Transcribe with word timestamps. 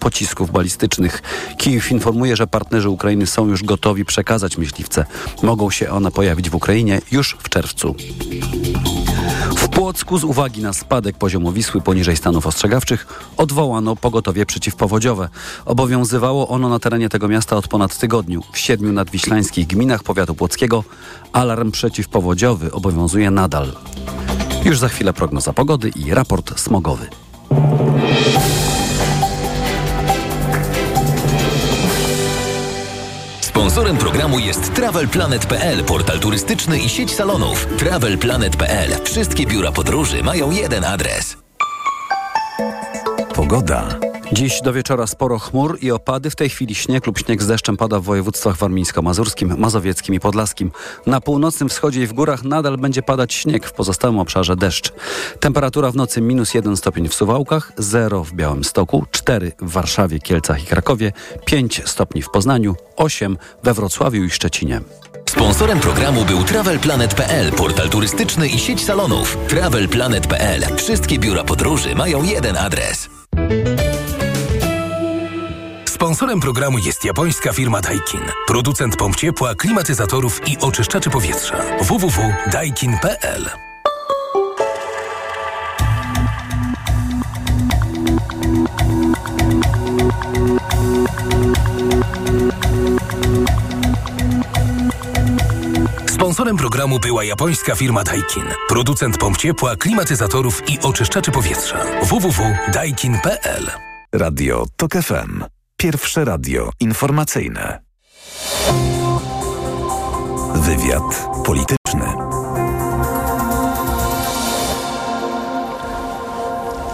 pocisków 0.00 0.50
balistycznych. 0.50 1.22
Kijów 1.56 1.90
informuje, 1.90 2.36
że 2.36 2.46
partnerzy 2.46 2.88
Ukrainy 2.88 3.26
są 3.26 3.46
już 3.46 3.62
gotowi 3.62 4.04
przekazać 4.04 4.58
myśliwce. 4.58 5.04
Mogą 5.42 5.70
się 5.70 5.90
one 5.90 6.10
pojawić 6.10 6.50
w 6.50 6.54
Ukrainie 6.54 7.00
już 7.12 7.36
w 7.42 7.48
czerwcu. 7.48 7.94
W 9.56 9.68
Płocku 9.68 10.18
z 10.18 10.24
uwagi 10.24 10.62
na 10.62 10.72
spadek 10.72 11.18
poziomu 11.18 11.52
Wisły 11.52 11.80
poniżej 11.80 12.16
stanów 12.16 12.46
ostrzegawczych 12.46 13.06
odwołano 13.36 13.96
pogotowie 13.96 14.46
przeciwpowodziowe. 14.46 15.28
Obowiązywało 15.64 16.48
ono 16.48 16.68
na 16.68 16.78
terenie 16.78 17.08
tego 17.08 17.28
miasta 17.28 17.56
od 17.56 17.68
ponad 17.68 17.98
tygodniu. 17.98 18.42
W 18.52 18.58
siedmiu 18.58 18.92
nadwiślańskich 18.92 19.66
gminach 19.66 20.02
powiatu 20.02 20.34
płockiego 20.34 20.84
alarm 21.32 21.70
przeciwpowodziowy 21.70 22.72
obowiązuje 22.72 23.30
nadal. 23.30 23.72
Już 24.64 24.78
za 24.78 24.88
chwilę 24.88 25.12
prognoza 25.12 25.52
pogody 25.52 25.88
i 25.88 26.14
raport 26.14 26.60
smogowy. 26.60 27.08
Sponsorem 33.60 33.96
programu 33.96 34.38
jest 34.38 34.74
TravelPlanet.pl, 34.74 35.84
portal 35.84 36.20
turystyczny 36.20 36.78
i 36.78 36.88
sieć 36.88 37.14
salonów. 37.14 37.66
TravelPlanet.pl. 37.78 39.04
Wszystkie 39.04 39.46
biura 39.46 39.72
podróży 39.72 40.22
mają 40.22 40.50
jeden 40.50 40.84
adres. 40.84 41.36
Pogoda. 43.34 44.09
Dziś 44.32 44.60
do 44.60 44.72
wieczora 44.72 45.06
sporo 45.06 45.38
chmur 45.38 45.78
i 45.80 45.90
opady. 45.90 46.30
W 46.30 46.36
tej 46.36 46.48
chwili 46.48 46.74
śnieg 46.74 47.06
lub 47.06 47.18
śnieg 47.18 47.42
z 47.42 47.46
deszczem 47.46 47.76
pada 47.76 48.00
w 48.00 48.02
województwach 48.02 48.56
warmińsko-mazurskim, 48.56 49.58
mazowieckim 49.58 50.14
i 50.14 50.20
podlaskim. 50.20 50.70
Na 51.06 51.20
północnym 51.20 51.68
wschodzie 51.68 52.02
i 52.02 52.06
w 52.06 52.12
górach 52.12 52.44
nadal 52.44 52.76
będzie 52.76 53.02
padać 53.02 53.34
śnieg, 53.34 53.66
w 53.66 53.72
pozostałym 53.72 54.18
obszarze 54.18 54.56
deszcz. 54.56 54.92
Temperatura 55.40 55.90
w 55.90 55.96
nocy 55.96 56.20
minus 56.20 56.54
1 56.54 56.76
stopień 56.76 57.08
w 57.08 57.14
Suwałkach, 57.14 57.72
0 57.78 58.24
w 58.24 58.32
Białymstoku, 58.32 59.04
4 59.10 59.52
w 59.60 59.72
Warszawie, 59.72 60.18
Kielcach 60.18 60.62
i 60.62 60.66
Krakowie, 60.66 61.12
5 61.44 61.82
stopni 61.84 62.22
w 62.22 62.30
Poznaniu, 62.30 62.74
8 62.96 63.38
we 63.62 63.74
Wrocławiu 63.74 64.24
i 64.24 64.30
Szczecinie. 64.30 64.80
Sponsorem 65.28 65.80
programu 65.80 66.24
był 66.24 66.44
TravelPlanet.pl, 66.44 67.52
portal 67.52 67.88
turystyczny 67.88 68.48
i 68.48 68.58
sieć 68.58 68.84
salonów. 68.84 69.38
TravelPlanet.pl. 69.48 70.76
Wszystkie 70.76 71.18
biura 71.18 71.44
podróży 71.44 71.94
mają 71.94 72.22
jeden 72.22 72.56
adres. 72.56 73.08
Sponsorem 76.00 76.40
programu 76.40 76.78
jest 76.78 77.04
japońska 77.04 77.52
firma 77.52 77.80
Daikin. 77.80 78.20
Producent 78.46 78.96
pomp 78.96 79.16
ciepła, 79.16 79.54
klimatyzatorów 79.54 80.48
i 80.48 80.58
oczyszczaczy 80.58 81.10
powietrza. 81.10 81.56
www.daikin.pl 81.80 83.50
Sponsorem 96.08 96.56
programu 96.56 96.98
była 96.98 97.24
japońska 97.24 97.74
firma 97.74 98.04
Daikin. 98.04 98.44
Producent 98.68 99.18
pomp 99.18 99.36
ciepła, 99.36 99.76
klimatyzatorów 99.76 100.68
i 100.68 100.78
oczyszczaczy 100.82 101.30
powietrza. 101.30 101.78
www.daikin.pl 102.02 103.70
Radio 104.12 104.66
TOK 104.76 104.92
FM. 104.92 105.59
Pierwsze 105.80 106.24
radio 106.24 106.70
informacyjne. 106.80 107.80
Wywiad 110.54 111.28
polityczny. 111.44 112.29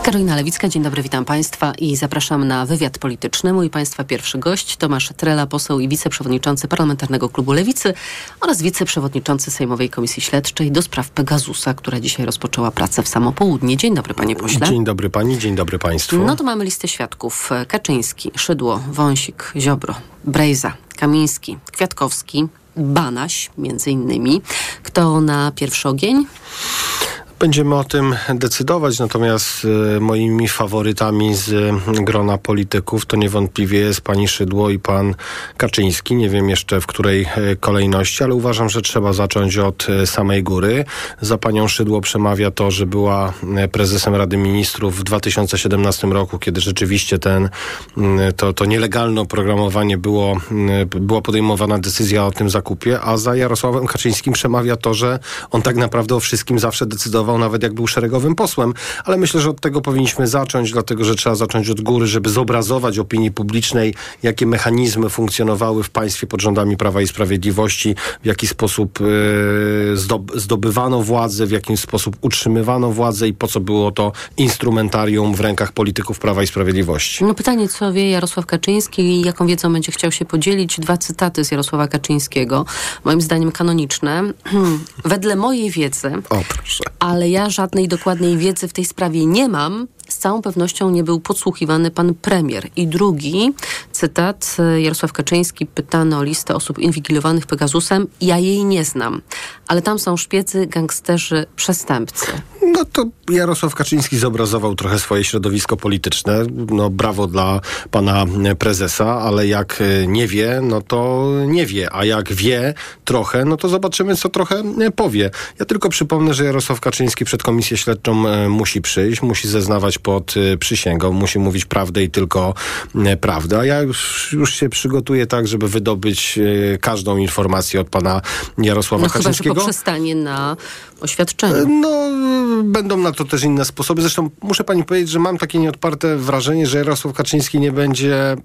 Karolina 0.07 0.37
Lewicka, 0.37 0.69
dzień 0.69 0.83
dobry, 0.83 1.03
witam 1.03 1.25
Państwa 1.25 1.73
i 1.79 1.97
zapraszam 1.97 2.49
na 2.49 2.67
wywiad 2.67 2.99
polityczny. 2.99 3.53
Mój 3.53 3.71
Państwa 3.71 4.05
pierwszy 4.05 4.39
gość 4.39 4.77
Tomasz 4.77 5.13
Trela, 5.17 5.47
poseł 5.47 5.81
i 5.81 5.89
wiceprzewodniczący 5.89 6.69
Parlamentarnego 6.69 7.29
Klubu 7.29 7.53
Lewicy 7.53 7.95
oraz 8.41 8.63
wiceprzewodniczący 8.63 9.51
Sejmowej 9.51 9.91
Komisji 9.91 10.23
Śledczej 10.23 10.73
do 10.73 10.83
spraw 10.83 11.11
Pegasusa, 11.11 11.75
która 11.75 12.01
dzisiaj 12.01 12.27
rozpoczęła 12.27 12.71
pracę 12.71 13.03
w 13.03 13.09
samo 13.09 13.33
południe. 13.33 13.77
Dzień 13.77 13.95
dobry, 13.95 14.15
panie 14.15 14.37
pośle. 14.37 14.67
Dzień 14.67 14.85
dobry 14.85 15.11
pani, 15.11 15.39
dzień 15.39 15.55
dobry 15.55 15.79
państwu. 15.79 16.19
No 16.19 16.37
to 16.37 16.45
mamy 16.45 16.65
listę 16.65 16.89
świadków. 16.89 17.51
Kaczyński, 17.69 18.31
Szydło, 18.37 18.83
Wąsik, 18.91 19.53
Ziobro, 19.57 19.95
Brejza, 20.25 20.73
Kamiński, 20.97 21.59
Kwiatkowski, 21.73 22.47
Banaś 22.77 23.51
między 23.59 23.91
innymi. 23.91 24.43
Kto 24.83 25.21
na 25.21 25.53
pierwszy 25.57 25.89
ogień? 25.89 26.27
Będziemy 27.39 27.75
o 27.75 27.85
tym 27.85 28.15
decydować, 28.35 28.99
natomiast 28.99 29.65
y, 29.97 30.01
moimi 30.01 30.49
faworytami 30.49 31.35
z 31.35 31.49
y, 31.49 31.73
grona 32.05 32.39
polityków 32.39 33.07
to 33.07 33.17
niewątpliwie 33.17 33.79
jest 33.79 34.01
pani 34.01 34.29
Szydło 34.29 34.71
i 34.71 34.79
pan 34.79 35.15
Kaczyński. 35.57 36.15
Nie 36.15 36.29
wiem 36.29 36.51
jeszcze 36.51 36.81
w 36.81 36.87
której 36.87 37.27
y, 37.53 37.57
kolejności, 37.57 38.25
ale 38.25 38.35
uważam, 38.35 38.69
że 38.69 38.83
trzeba 38.83 39.13
zacząć 39.13 39.59
od 39.59 39.87
samej 40.05 40.43
góry. 40.43 40.85
Za 41.21 41.39
panią 41.39 41.69
Szydło 41.69 42.01
przemawia 42.01 42.51
to, 42.51 42.71
że 42.71 42.87
była 42.87 43.33
prezesem 43.73 44.15
Rady 44.15 44.37
Ministrów 44.37 44.99
w 44.99 45.03
2017 45.03 46.07
roku, 46.07 46.39
kiedy 46.39 46.61
rzeczywiście 46.61 47.19
ten, 47.19 47.49
to, 48.37 48.53
to 48.53 48.65
nielegalne 48.65 49.21
oprogramowanie 49.21 49.99
było, 49.99 50.37
była 50.87 51.21
podejmowana 51.23 51.79
decyzja 51.79 52.27
o 52.27 52.31
tym 52.31 52.51
zakupie, 52.51 53.01
a 53.01 53.17
za 53.17 53.37
Jarosławem 53.37 53.87
Kaczyńskim 53.87 54.33
przemawia 54.33 54.77
to, 54.77 54.95
że 54.95 55.19
on 55.51 55.63
tak 55.63 55.77
naprawdę 55.77 56.15
o 56.15 56.21
wszystkim 56.21 56.59
zawsze 56.59 56.87
decydował 56.87 57.26
nawet 57.39 57.63
jak 57.63 57.75
był 57.75 57.87
szeregowym 57.87 58.35
posłem, 58.35 58.75
ale 59.05 59.17
myślę, 59.17 59.41
że 59.41 59.51
od 59.51 59.61
tego 59.61 59.81
powinniśmy 59.81 60.27
zacząć, 60.27 60.73
dlatego 60.73 61.05
że 61.05 61.15
trzeba 61.15 61.35
zacząć 61.35 61.71
od 61.71 61.81
góry, 61.81 62.07
żeby 62.07 62.31
zobrazować 62.31 62.99
opinii 62.99 63.31
publicznej, 63.31 63.95
jakie 64.23 64.47
mechanizmy 64.47 65.09
funkcjonowały 65.09 65.83
w 65.83 65.91
państwie 65.91 66.27
pod 66.27 66.43
rządami 66.43 66.77
Prawa 66.77 67.01
i 67.01 67.07
Sprawiedliwości, 67.07 67.95
w 68.23 68.27
jaki 68.27 68.47
sposób 68.47 69.01
yy, 69.01 69.97
zdobywano 70.35 71.03
władzę, 71.03 71.47
w 71.47 71.51
jaki 71.51 71.77
sposób 71.77 72.17
utrzymywano 72.21 72.93
władzę 72.93 73.29
i 73.29 73.33
po 73.33 73.49
co 73.49 73.61
było 73.61 73.91
to 73.91 74.13
instrumentarium 74.37 75.35
w 75.35 75.41
rękach 75.41 75.73
polityków 75.73 76.19
Prawa 76.19 76.43
i 76.43 76.47
Sprawiedliwości. 76.47 77.25
No 77.25 77.35
pytanie, 77.35 77.69
co 77.69 77.93
wie 77.93 78.11
Jarosław 78.11 78.47
Kaczyński 78.47 79.03
i 79.03 79.21
jaką 79.23 79.47
wiedzą 79.47 79.73
będzie 79.73 79.93
chciał 79.93 80.13
się 80.13 80.25
podzielić. 80.25 80.81
Dwa 80.81 80.97
cytaty 80.97 81.45
z 81.45 81.51
Jarosława 81.51 81.89
Kaczyńskiego, 81.89 82.65
moim 83.05 83.21
zdaniem 83.21 83.53
kanoniczne. 83.53 84.23
Wedle 85.05 85.37
mojej 85.37 85.71
wiedzy, 85.71 86.13
o, 86.31 86.43
proszę 86.49 86.85
ale 87.17 87.29
ja 87.29 87.51
żadnej 87.51 87.89
dokładnej 87.89 88.39
wiedzy 88.39 88.69
w 88.69 88.73
tej 88.73 88.85
sprawie 88.85 89.27
nie 89.27 89.49
mam. 89.49 89.87
Z 90.09 90.19
całą 90.19 90.43
pewnością 90.43 90.91
nie 90.91 91.05
był 91.05 91.21
podsłuchiwany 91.21 91.91
pan 91.91 92.15
premier. 92.15 92.69
I 92.77 92.87
drugi 92.87 93.53
cytat, 93.97 94.57
Jarosław 94.79 95.13
Kaczyński 95.13 95.67
pytany 95.67 96.17
o 96.17 96.23
listę 96.23 96.55
osób 96.55 96.79
inwigilowanych 96.79 97.47
Pegasusem. 97.47 98.07
Ja 98.21 98.39
jej 98.39 98.65
nie 98.65 98.85
znam, 98.85 99.23
ale 99.67 99.83
tam 99.83 99.99
są 99.99 100.17
szpiecy, 100.17 100.67
gangsterzy, 100.67 101.47
przestępcy. 101.57 102.27
No 102.73 102.85
to 102.85 103.05
Jarosław 103.31 103.75
Kaczyński 103.75 104.19
zobrazował 104.19 104.75
trochę 104.75 104.99
swoje 104.99 105.25
środowisko 105.25 105.77
polityczne. 105.77 106.43
No 106.71 106.91
brawo 106.91 107.27
dla 107.27 107.61
pana 107.91 108.25
prezesa, 108.59 109.21
ale 109.21 109.47
jak 109.47 109.83
nie 110.07 110.27
wie, 110.27 110.61
no 110.63 110.81
to 110.81 111.31
nie 111.47 111.67
wie, 111.67 111.93
a 111.93 112.05
jak 112.05 112.33
wie 112.33 112.75
trochę, 113.05 113.45
no 113.45 113.57
to 113.57 113.69
zobaczymy, 113.69 114.17
co 114.17 114.29
trochę 114.29 114.63
powie. 114.97 115.31
Ja 115.59 115.67
tylko 115.67 115.89
przypomnę, 115.89 116.35
że 116.35 116.45
Jarosław 116.45 116.81
Kaczyński 116.81 117.25
przed 117.25 117.43
komisję 117.43 117.77
śledczą 117.77 118.29
e, 118.29 118.49
musi 118.49 118.83
przyjść, 118.83 119.23
musi 119.23 119.49
zeznawać 119.49 119.99
pod 119.99 120.35
e, 120.37 120.57
przysięgą, 120.57 121.13
musi 121.13 121.39
mówić 121.39 121.65
prawdę 121.65 122.03
i 122.03 122.11
tylko 122.11 122.55
e, 122.95 123.17
prawdę. 123.17 123.59
A 123.59 123.65
ja 123.65 123.86
już, 123.87 124.33
już 124.33 124.55
się 124.55 124.69
przygotuję 124.69 125.27
tak, 125.27 125.49
żeby 125.49 125.69
wydobyć 125.69 126.39
każdą 126.81 127.17
informację 127.17 127.81
od 127.81 127.89
pana 127.89 128.23
Jarosława 128.59 129.07
no, 129.07 129.13
Kaczyńskiego. 129.13 129.55
Chyba, 129.55 129.61
że 129.61 129.67
poprzestanie 129.67 130.15
na 130.15 130.57
oświadczeniu. 131.01 131.69
No, 131.69 132.11
będą 132.65 132.97
na 132.97 133.13
to 133.13 133.25
też 133.25 133.43
inne 133.43 133.65
sposoby. 133.65 134.03
Zresztą 134.03 134.31
muszę 134.43 134.65
pani 134.65 134.85
powiedzieć, 134.85 135.11
że 135.11 135.19
mam 135.19 135.39
takie 135.39 135.59
nieodparte 135.59 136.17
wrażenie, 136.17 136.67
że 136.67 136.79
Jarosław 136.79 137.15
Kaczyński 137.15 137.61
nie 137.61 137.73
będzie 137.73 138.37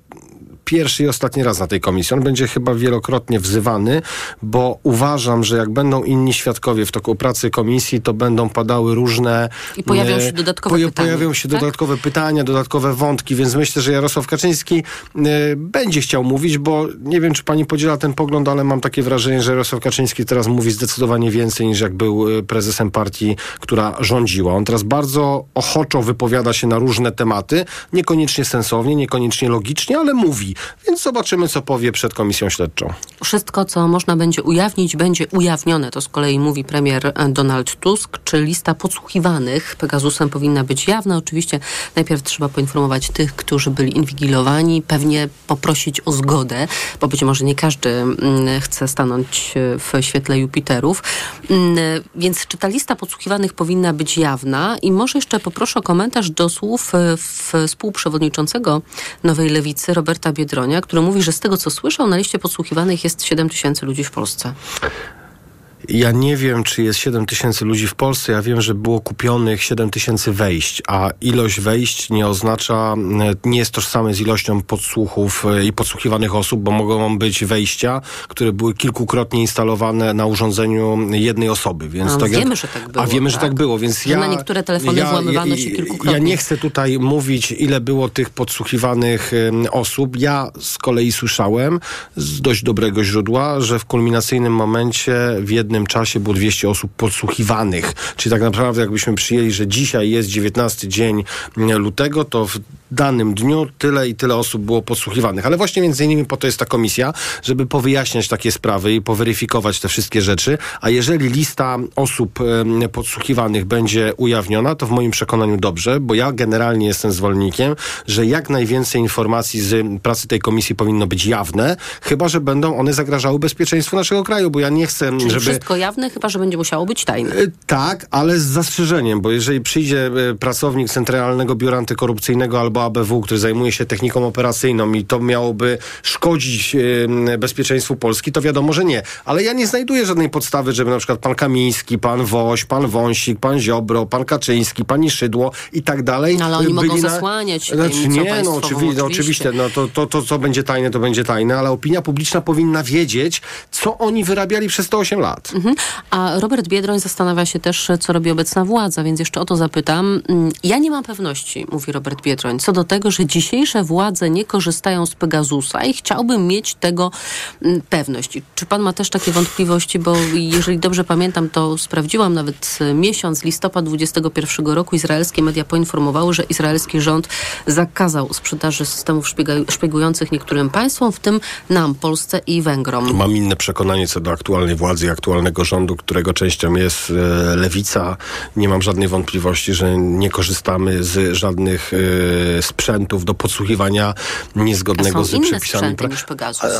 pierwszy 0.66 1.04
i 1.04 1.08
ostatni 1.08 1.44
raz 1.44 1.60
na 1.60 1.68
tej 1.68 1.82
komisji. 1.82 2.14
On 2.14 2.24
będzie 2.24 2.48
chyba 2.48 2.76
wielokrotnie 2.76 3.40
wzywany, 3.40 4.02
bo 4.42 4.80
uważam, 4.84 5.44
że 5.44 5.58
jak 5.58 5.70
będą 5.70 6.04
inni 6.04 6.34
świadkowie 6.34 6.86
w 6.86 6.92
toku 6.92 7.16
pracy 7.16 7.50
komisji, 7.50 8.02
to 8.02 8.14
będą 8.14 8.50
padały 8.50 8.96
różne... 8.96 9.50
I 9.78 9.84
pojawią 9.84 10.20
się 10.20 10.32
dodatkowe 10.32 10.76
poja 10.76 10.88
pytania. 10.88 11.08
Pojawią 11.08 11.34
się 11.34 11.50
tak? 11.50 11.60
dodatkowe 11.60 11.98
pytania, 11.98 12.44
dodatkowe 12.44 12.94
wątki, 12.94 13.36
więc 13.36 13.56
myślę, 13.56 13.82
że 13.82 13.92
Jarosław 13.92 14.28
Kaczyński 14.28 14.84
y, 15.16 15.22
będzie 15.58 16.02
chciał 16.02 16.24
mówić, 16.24 16.58
bo 16.58 16.88
nie 17.00 17.22
wiem, 17.22 17.34
czy 17.34 17.44
pani 17.44 17.66
podziela 17.66 17.98
ten 17.98 18.14
pogląd, 18.14 18.48
ale 18.48 18.64
mam 18.64 18.82
takie 18.82 19.04
wrażenie, 19.04 19.42
że 19.42 19.52
Jarosław 19.52 19.82
Kaczyński 19.82 20.26
teraz 20.26 20.48
mówi 20.48 20.72
zdecydowanie 20.72 21.32
więcej 21.32 21.68
niż 21.68 21.80
jak 21.80 21.94
był 21.94 22.26
prezesem 22.48 22.92
partii, 22.92 23.36
która 23.60 23.96
rządziła. 24.00 24.54
On 24.54 24.66
teraz 24.66 24.84
bardzo 24.84 25.46
ochoczo 25.56 26.02
wypowiada 26.02 26.54
się 26.54 26.68
na 26.68 26.80
różne 26.80 27.12
tematy, 27.12 27.66
niekoniecznie 27.94 28.46
sensownie, 28.46 28.96
niekoniecznie 28.96 29.50
logicznie, 29.50 29.98
ale 29.98 30.14
mówi. 30.14 30.51
Więc 30.88 31.02
zobaczymy, 31.02 31.48
co 31.48 31.62
powie 31.62 31.92
przed 31.92 32.14
komisją 32.14 32.50
śledczą. 32.50 32.94
Wszystko, 33.24 33.66
co 33.66 33.88
można 33.88 34.16
będzie 34.16 34.44
ujawnić, 34.44 34.96
będzie 34.96 35.28
ujawnione. 35.28 35.92
To 35.92 36.02
z 36.02 36.08
kolei 36.08 36.40
mówi 36.40 36.64
premier 36.64 37.14
Donald 37.30 37.76
Tusk. 37.76 38.20
Czy 38.24 38.42
lista 38.42 38.76
podsłuchiwanych 38.76 39.76
Pegasusem 39.76 40.30
powinna 40.30 40.64
być 40.64 40.88
jawna? 40.88 41.18
Oczywiście 41.18 41.60
najpierw 41.96 42.24
trzeba 42.24 42.50
poinformować 42.50 43.10
tych, 43.10 43.36
którzy 43.36 43.70
byli 43.70 43.98
inwigilowani, 43.98 44.82
pewnie 44.82 45.30
poprosić 45.48 46.02
o 46.06 46.12
zgodę, 46.12 46.68
bo 47.02 47.08
być 47.08 47.24
może 47.24 47.46
nie 47.46 47.56
każdy 47.56 47.90
mm, 47.90 48.62
chce 48.62 48.88
stanąć 48.88 49.54
w 49.56 49.92
świetle 50.02 50.40
Jupiterów. 50.40 51.04
Mm, 51.50 51.76
Więc 52.16 52.48
czy 52.48 52.58
ta 52.58 52.68
lista 52.68 52.96
podsłuchiwanych 52.96 53.54
powinna 53.54 53.94
być 53.94 54.18
jawna? 54.18 54.78
I 54.82 54.92
może 54.92 55.18
jeszcze 55.18 55.40
poproszę 55.40 55.80
o 55.80 55.84
komentarz 55.84 56.30
do 56.30 56.50
słów 56.50 56.92
e, 56.96 57.18
współprzewodniczącego 57.68 58.82
Nowej 59.24 59.50
Lewicy, 59.50 59.94
Roberta 59.94 60.32
Biedronia, 60.34 60.41
który 60.82 61.02
mówi, 61.02 61.22
że 61.22 61.32
z 61.32 61.40
tego 61.40 61.58
co 61.58 61.70
słyszał, 61.70 62.08
na 62.08 62.18
liście 62.18 62.40
podsłuchiwanych 62.40 63.04
jest 63.04 63.24
7 63.24 63.50
tysięcy 63.50 63.86
ludzi 63.86 64.04
w 64.04 64.12
Polsce. 64.12 64.54
Ja 65.90 66.12
nie 66.12 66.38
wiem, 66.38 66.64
czy 66.64 66.84
jest 66.84 67.00
7 67.00 67.26
tysięcy 67.26 67.66
ludzi 67.66 67.88
w 67.88 67.96
Polsce. 67.96 68.32
Ja 68.32 68.42
wiem, 68.42 68.62
że 68.62 68.74
było 68.76 69.02
kupionych 69.02 69.64
7 69.64 69.90
tysięcy 69.90 70.32
wejść, 70.32 70.82
a 70.88 71.10
ilość 71.22 71.60
wejść 71.60 72.10
nie 72.10 72.28
oznacza, 72.28 72.94
e, 73.22 73.50
nie 73.50 73.60
jest 73.60 73.72
tożsame 73.72 74.14
z 74.14 74.20
ilością 74.20 74.62
podsłuchów 74.62 75.46
e, 75.46 75.66
i 75.66 75.74
podsłuchiwanych 75.74 76.36
osób, 76.36 76.60
bo 76.62 76.72
mogą 76.72 77.18
być 77.18 77.46
wejścia, 77.46 78.02
które 78.28 78.54
były 78.54 78.74
kilkukrotnie 78.74 79.42
instalowane 79.42 80.14
na 80.14 80.26
urządzeniu 80.26 80.98
jednej 81.12 81.50
osoby. 81.50 81.90
Więc 81.90 82.12
A 82.12 82.18
tak 82.18 82.32
wiemy, 82.32 82.50
jak, 82.50 82.58
że 82.58 82.68
tak 82.68 82.90
było, 82.90 83.04
A 83.04 83.08
wiemy, 83.08 83.30
że 83.30 83.36
tak? 83.38 83.44
tak 83.44 83.54
było, 83.54 83.80
więc 83.80 84.06
ja... 84.06 84.20
na 84.20 84.28
niektóre 84.28 84.64
telefony 84.64 85.04
włamywano 85.06 85.58
się 85.58 85.70
ja- 85.70 85.76
kilkukrotnie. 85.76 86.12
Ja 86.12 86.20
nie 86.20 86.38
chcę 86.38 86.58
tutaj 86.58 87.00
mówić, 87.00 87.52
ile 87.52 87.82
było 87.82 88.10
tych 88.10 88.30
podsłuchiwanych 88.30 89.32
osób. 89.72 90.18
Ja 90.20 90.52
z 90.60 90.78
kolei 90.78 91.12
słyszałem 91.12 91.80
z 92.16 92.42
dość 92.42 92.64
dobrego 92.64 93.04
źródła, 93.04 93.62
że 93.62 93.80
w 93.80 93.86
kulminacyjnym 93.86 94.54
momencie 94.54 95.14
w 95.40 95.50
jednym 95.50 95.71
czasie 95.88 96.20
było 96.20 96.36
200 96.36 96.70
osób 96.70 96.92
podsłuchiwanych. 96.92 97.94
Czyli 98.16 98.32
tak 98.32 98.42
naprawdę 98.42 98.82
jakbyśmy 98.82 99.16
przyjęli, 99.16 99.52
że 99.52 99.68
dzisiaj 99.68 100.10
jest 100.10 100.30
19 100.30 100.88
dzień 100.88 101.24
lutego, 101.56 102.26
to 102.26 102.48
w 102.48 102.60
danym 102.92 103.34
dniu 103.34 103.68
tyle 103.78 104.10
i 104.10 104.16
tyle 104.16 104.36
osób 104.36 104.62
było 104.62 104.82
podsłuchiwanych. 104.82 105.46
Ale 105.46 105.58
właśnie 105.58 105.82
między 105.82 106.06
innymi 106.06 106.26
po 106.26 106.38
to 106.38 106.48
jest 106.48 106.60
ta 106.60 106.66
komisja, 106.66 107.14
żeby 107.44 107.66
powyjaśniać 107.66 108.28
takie 108.28 108.52
sprawy 108.52 108.94
i 108.94 109.02
poweryfikować 109.02 109.80
te 109.80 109.88
wszystkie 109.88 110.22
rzeczy. 110.22 110.58
A 110.82 110.90
jeżeli 110.90 111.30
lista 111.30 111.78
osób 111.96 112.40
podsłuchiwanych 112.92 113.66
będzie 113.66 114.14
ujawniona, 114.18 114.76
to 114.76 114.86
w 114.88 114.92
moim 114.92 115.12
przekonaniu 115.12 115.58
dobrze, 115.58 116.00
bo 116.00 116.14
ja 116.14 116.32
generalnie 116.32 116.88
jestem 116.88 117.12
zwolennikiem, 117.12 117.76
że 118.08 118.26
jak 118.26 118.50
najwięcej 118.50 119.02
informacji 119.02 119.62
z 119.62 120.02
pracy 120.02 120.28
tej 120.28 120.40
komisji 120.40 120.76
powinno 120.76 121.08
być 121.08 121.26
jawne, 121.26 121.78
chyba 122.02 122.28
że 122.28 122.42
będą 122.42 122.78
one 122.78 122.94
zagrażały 122.94 123.40
bezpieczeństwu 123.40 123.96
naszego 123.96 124.24
kraju, 124.24 124.52
bo 124.52 124.60
ja 124.60 124.70
nie 124.70 124.88
chcę, 124.88 125.12
Czyli 125.18 125.30
żeby... 125.30 125.42
wszystko 125.42 125.76
jawne, 125.76 126.10
chyba 126.10 126.30
że 126.30 126.40
będzie 126.40 126.58
musiało 126.58 126.86
być 126.86 127.06
tajne. 127.06 127.36
Y, 127.36 127.52
Tak, 127.68 128.08
ale 128.12 128.40
z 128.40 128.44
zastrzeżeniem, 128.44 129.22
bo 129.22 129.32
jeżeli 129.32 129.62
przyjdzie 129.62 130.12
y, 130.32 130.36
pracownik 130.36 130.90
Centralnego 130.90 131.56
Biura 131.56 131.78
Antykorupcyjnego 131.78 132.60
albo 132.60 132.81
ABW, 132.82 133.22
który 133.22 133.40
zajmuje 133.40 133.72
się 133.72 133.86
techniką 133.86 134.28
operacyjną 134.28 134.94
i 134.94 135.06
to 135.06 135.20
miałoby 135.20 135.78
szkodzić 136.04 136.76
bezpieczeństwu 137.38 137.96
Polski, 137.96 138.32
to 138.32 138.42
wiadomo, 138.42 138.74
że 138.74 138.86
nie. 138.86 139.04
Ale 139.26 139.44
ja 139.44 139.54
nie 139.54 139.68
znajduję 139.68 140.06
żadnej 140.06 140.30
podstawy, 140.30 140.74
żeby 140.74 140.92
na 140.92 140.98
przykład 140.98 141.20
pan 141.20 141.36
Kamiński, 141.36 141.98
pan 142.00 142.26
Woś, 142.26 142.66
pan 142.66 142.88
Wąsik, 142.88 143.40
pan 143.40 143.60
Ziobro, 143.60 144.06
pan 144.06 144.26
Kaczyński, 144.26 144.86
pani 144.86 145.12
Szydło 145.12 145.52
i 145.74 145.84
tak 145.84 146.04
dalej. 146.04 146.38
No, 146.38 146.46
ale 146.46 146.58
oni 146.58 146.74
mogą 146.74 146.88
byli 146.88 147.02
zasłaniać 147.02 147.72
Znaczy, 147.72 148.08
nie, 148.08 148.44
no 148.44 148.56
oczywiście, 148.56 148.98
no, 148.98 149.06
oczywiście. 149.06 149.06
oczywiście 149.06 149.52
no, 149.52 149.70
to, 149.70 149.88
to, 149.88 150.08
to, 150.08 150.22
co 150.22 150.40
będzie 150.40 150.64
tajne, 150.64 150.92
to 150.92 151.00
będzie 151.00 151.24
tajne, 151.24 151.58
ale 151.58 151.72
opinia 151.72 152.02
publiczna 152.02 152.42
powinna 152.42 152.84
wiedzieć, 152.84 153.42
co 153.72 153.98
oni 153.98 154.24
wyrabiali 154.24 154.68
przez 154.68 154.90
te 154.90 154.98
8 154.98 155.20
lat. 155.20 155.52
Mhm. 155.56 155.76
A 156.10 156.40
Robert 156.40 156.68
Biedroń 156.68 157.00
zastanawia 157.00 157.46
się 157.46 157.60
też, 157.60 157.92
co 158.00 158.14
robi 158.14 158.32
obecna 158.32 158.66
władza, 158.66 159.04
więc 159.04 159.20
jeszcze 159.20 159.40
o 159.40 159.46
to 159.46 159.56
zapytam. 159.56 160.22
Mm, 160.30 160.52
Ja 160.64 160.78
nie 160.78 160.92
mam 160.92 161.04
pewności, 161.04 161.66
mówi 161.72 161.92
Robert 161.92 162.22
Biedroń, 162.22 162.60
co 162.60 162.71
do 162.72 162.84
tego, 162.84 163.12
że 163.12 163.26
dzisiejsze 163.26 163.84
władze 163.84 164.30
nie 164.30 164.46
korzystają 164.46 165.06
z 165.06 165.16
Pegasusa 165.16 165.84
i 165.84 165.94
chciałbym 165.94 166.48
mieć 166.48 166.76
tego 166.76 167.12
mm, 167.62 167.82
pewność. 167.90 168.42
Czy 168.56 168.66
pan 168.66 168.82
ma 168.82 168.94
też 168.94 169.10
takie 169.10 169.32
wątpliwości? 169.32 170.00
Bo 170.00 170.16
jeżeli 170.34 170.80
dobrze 170.80 171.04
pamiętam, 171.04 171.50
to 171.50 171.78
sprawdziłam 171.78 172.34
nawet 172.34 172.78
e, 172.82 172.94
miesiąc, 172.94 173.44
listopad 173.44 173.86
2021 173.86 174.76
roku, 174.76 174.96
izraelskie 174.96 175.42
media 175.44 175.64
poinformowały, 175.64 176.34
że 176.34 176.44
izraelski 176.44 177.02
rząd 177.02 177.28
zakazał 177.68 178.34
sprzedaży 178.34 178.86
systemów 178.86 179.28
szpiegujących 179.70 180.32
niektórym 180.32 180.70
państwom, 180.70 181.12
w 181.12 181.20
tym 181.20 181.40
nam, 181.70 181.96
Polsce 181.96 182.42
i 182.48 182.62
Węgrom. 182.62 183.16
Mam 183.16 183.32
inne 183.32 183.56
przekonanie 183.56 184.08
co 184.08 184.20
do 184.20 184.32
aktualnej 184.32 184.76
władzy 184.76 185.06
i 185.06 185.10
aktualnego 185.10 185.66
rządu, 185.66 185.96
którego 185.96 186.34
częścią 186.34 186.76
jest 186.76 187.10
e, 187.10 187.56
lewica. 187.56 188.18
Nie 188.56 188.70
mam 188.70 188.82
żadnej 188.82 189.08
wątpliwości, 189.08 189.74
że 189.74 189.98
nie 189.98 190.30
korzystamy 190.30 191.04
z 191.04 191.36
żadnych 191.36 191.92
e, 192.58 192.61
sprzętów 192.62 193.26
do 193.26 193.34
podsłuchiwania 193.34 194.14
niezgodnego 194.56 195.24
z 195.24 195.40
przepisami. 195.40 195.96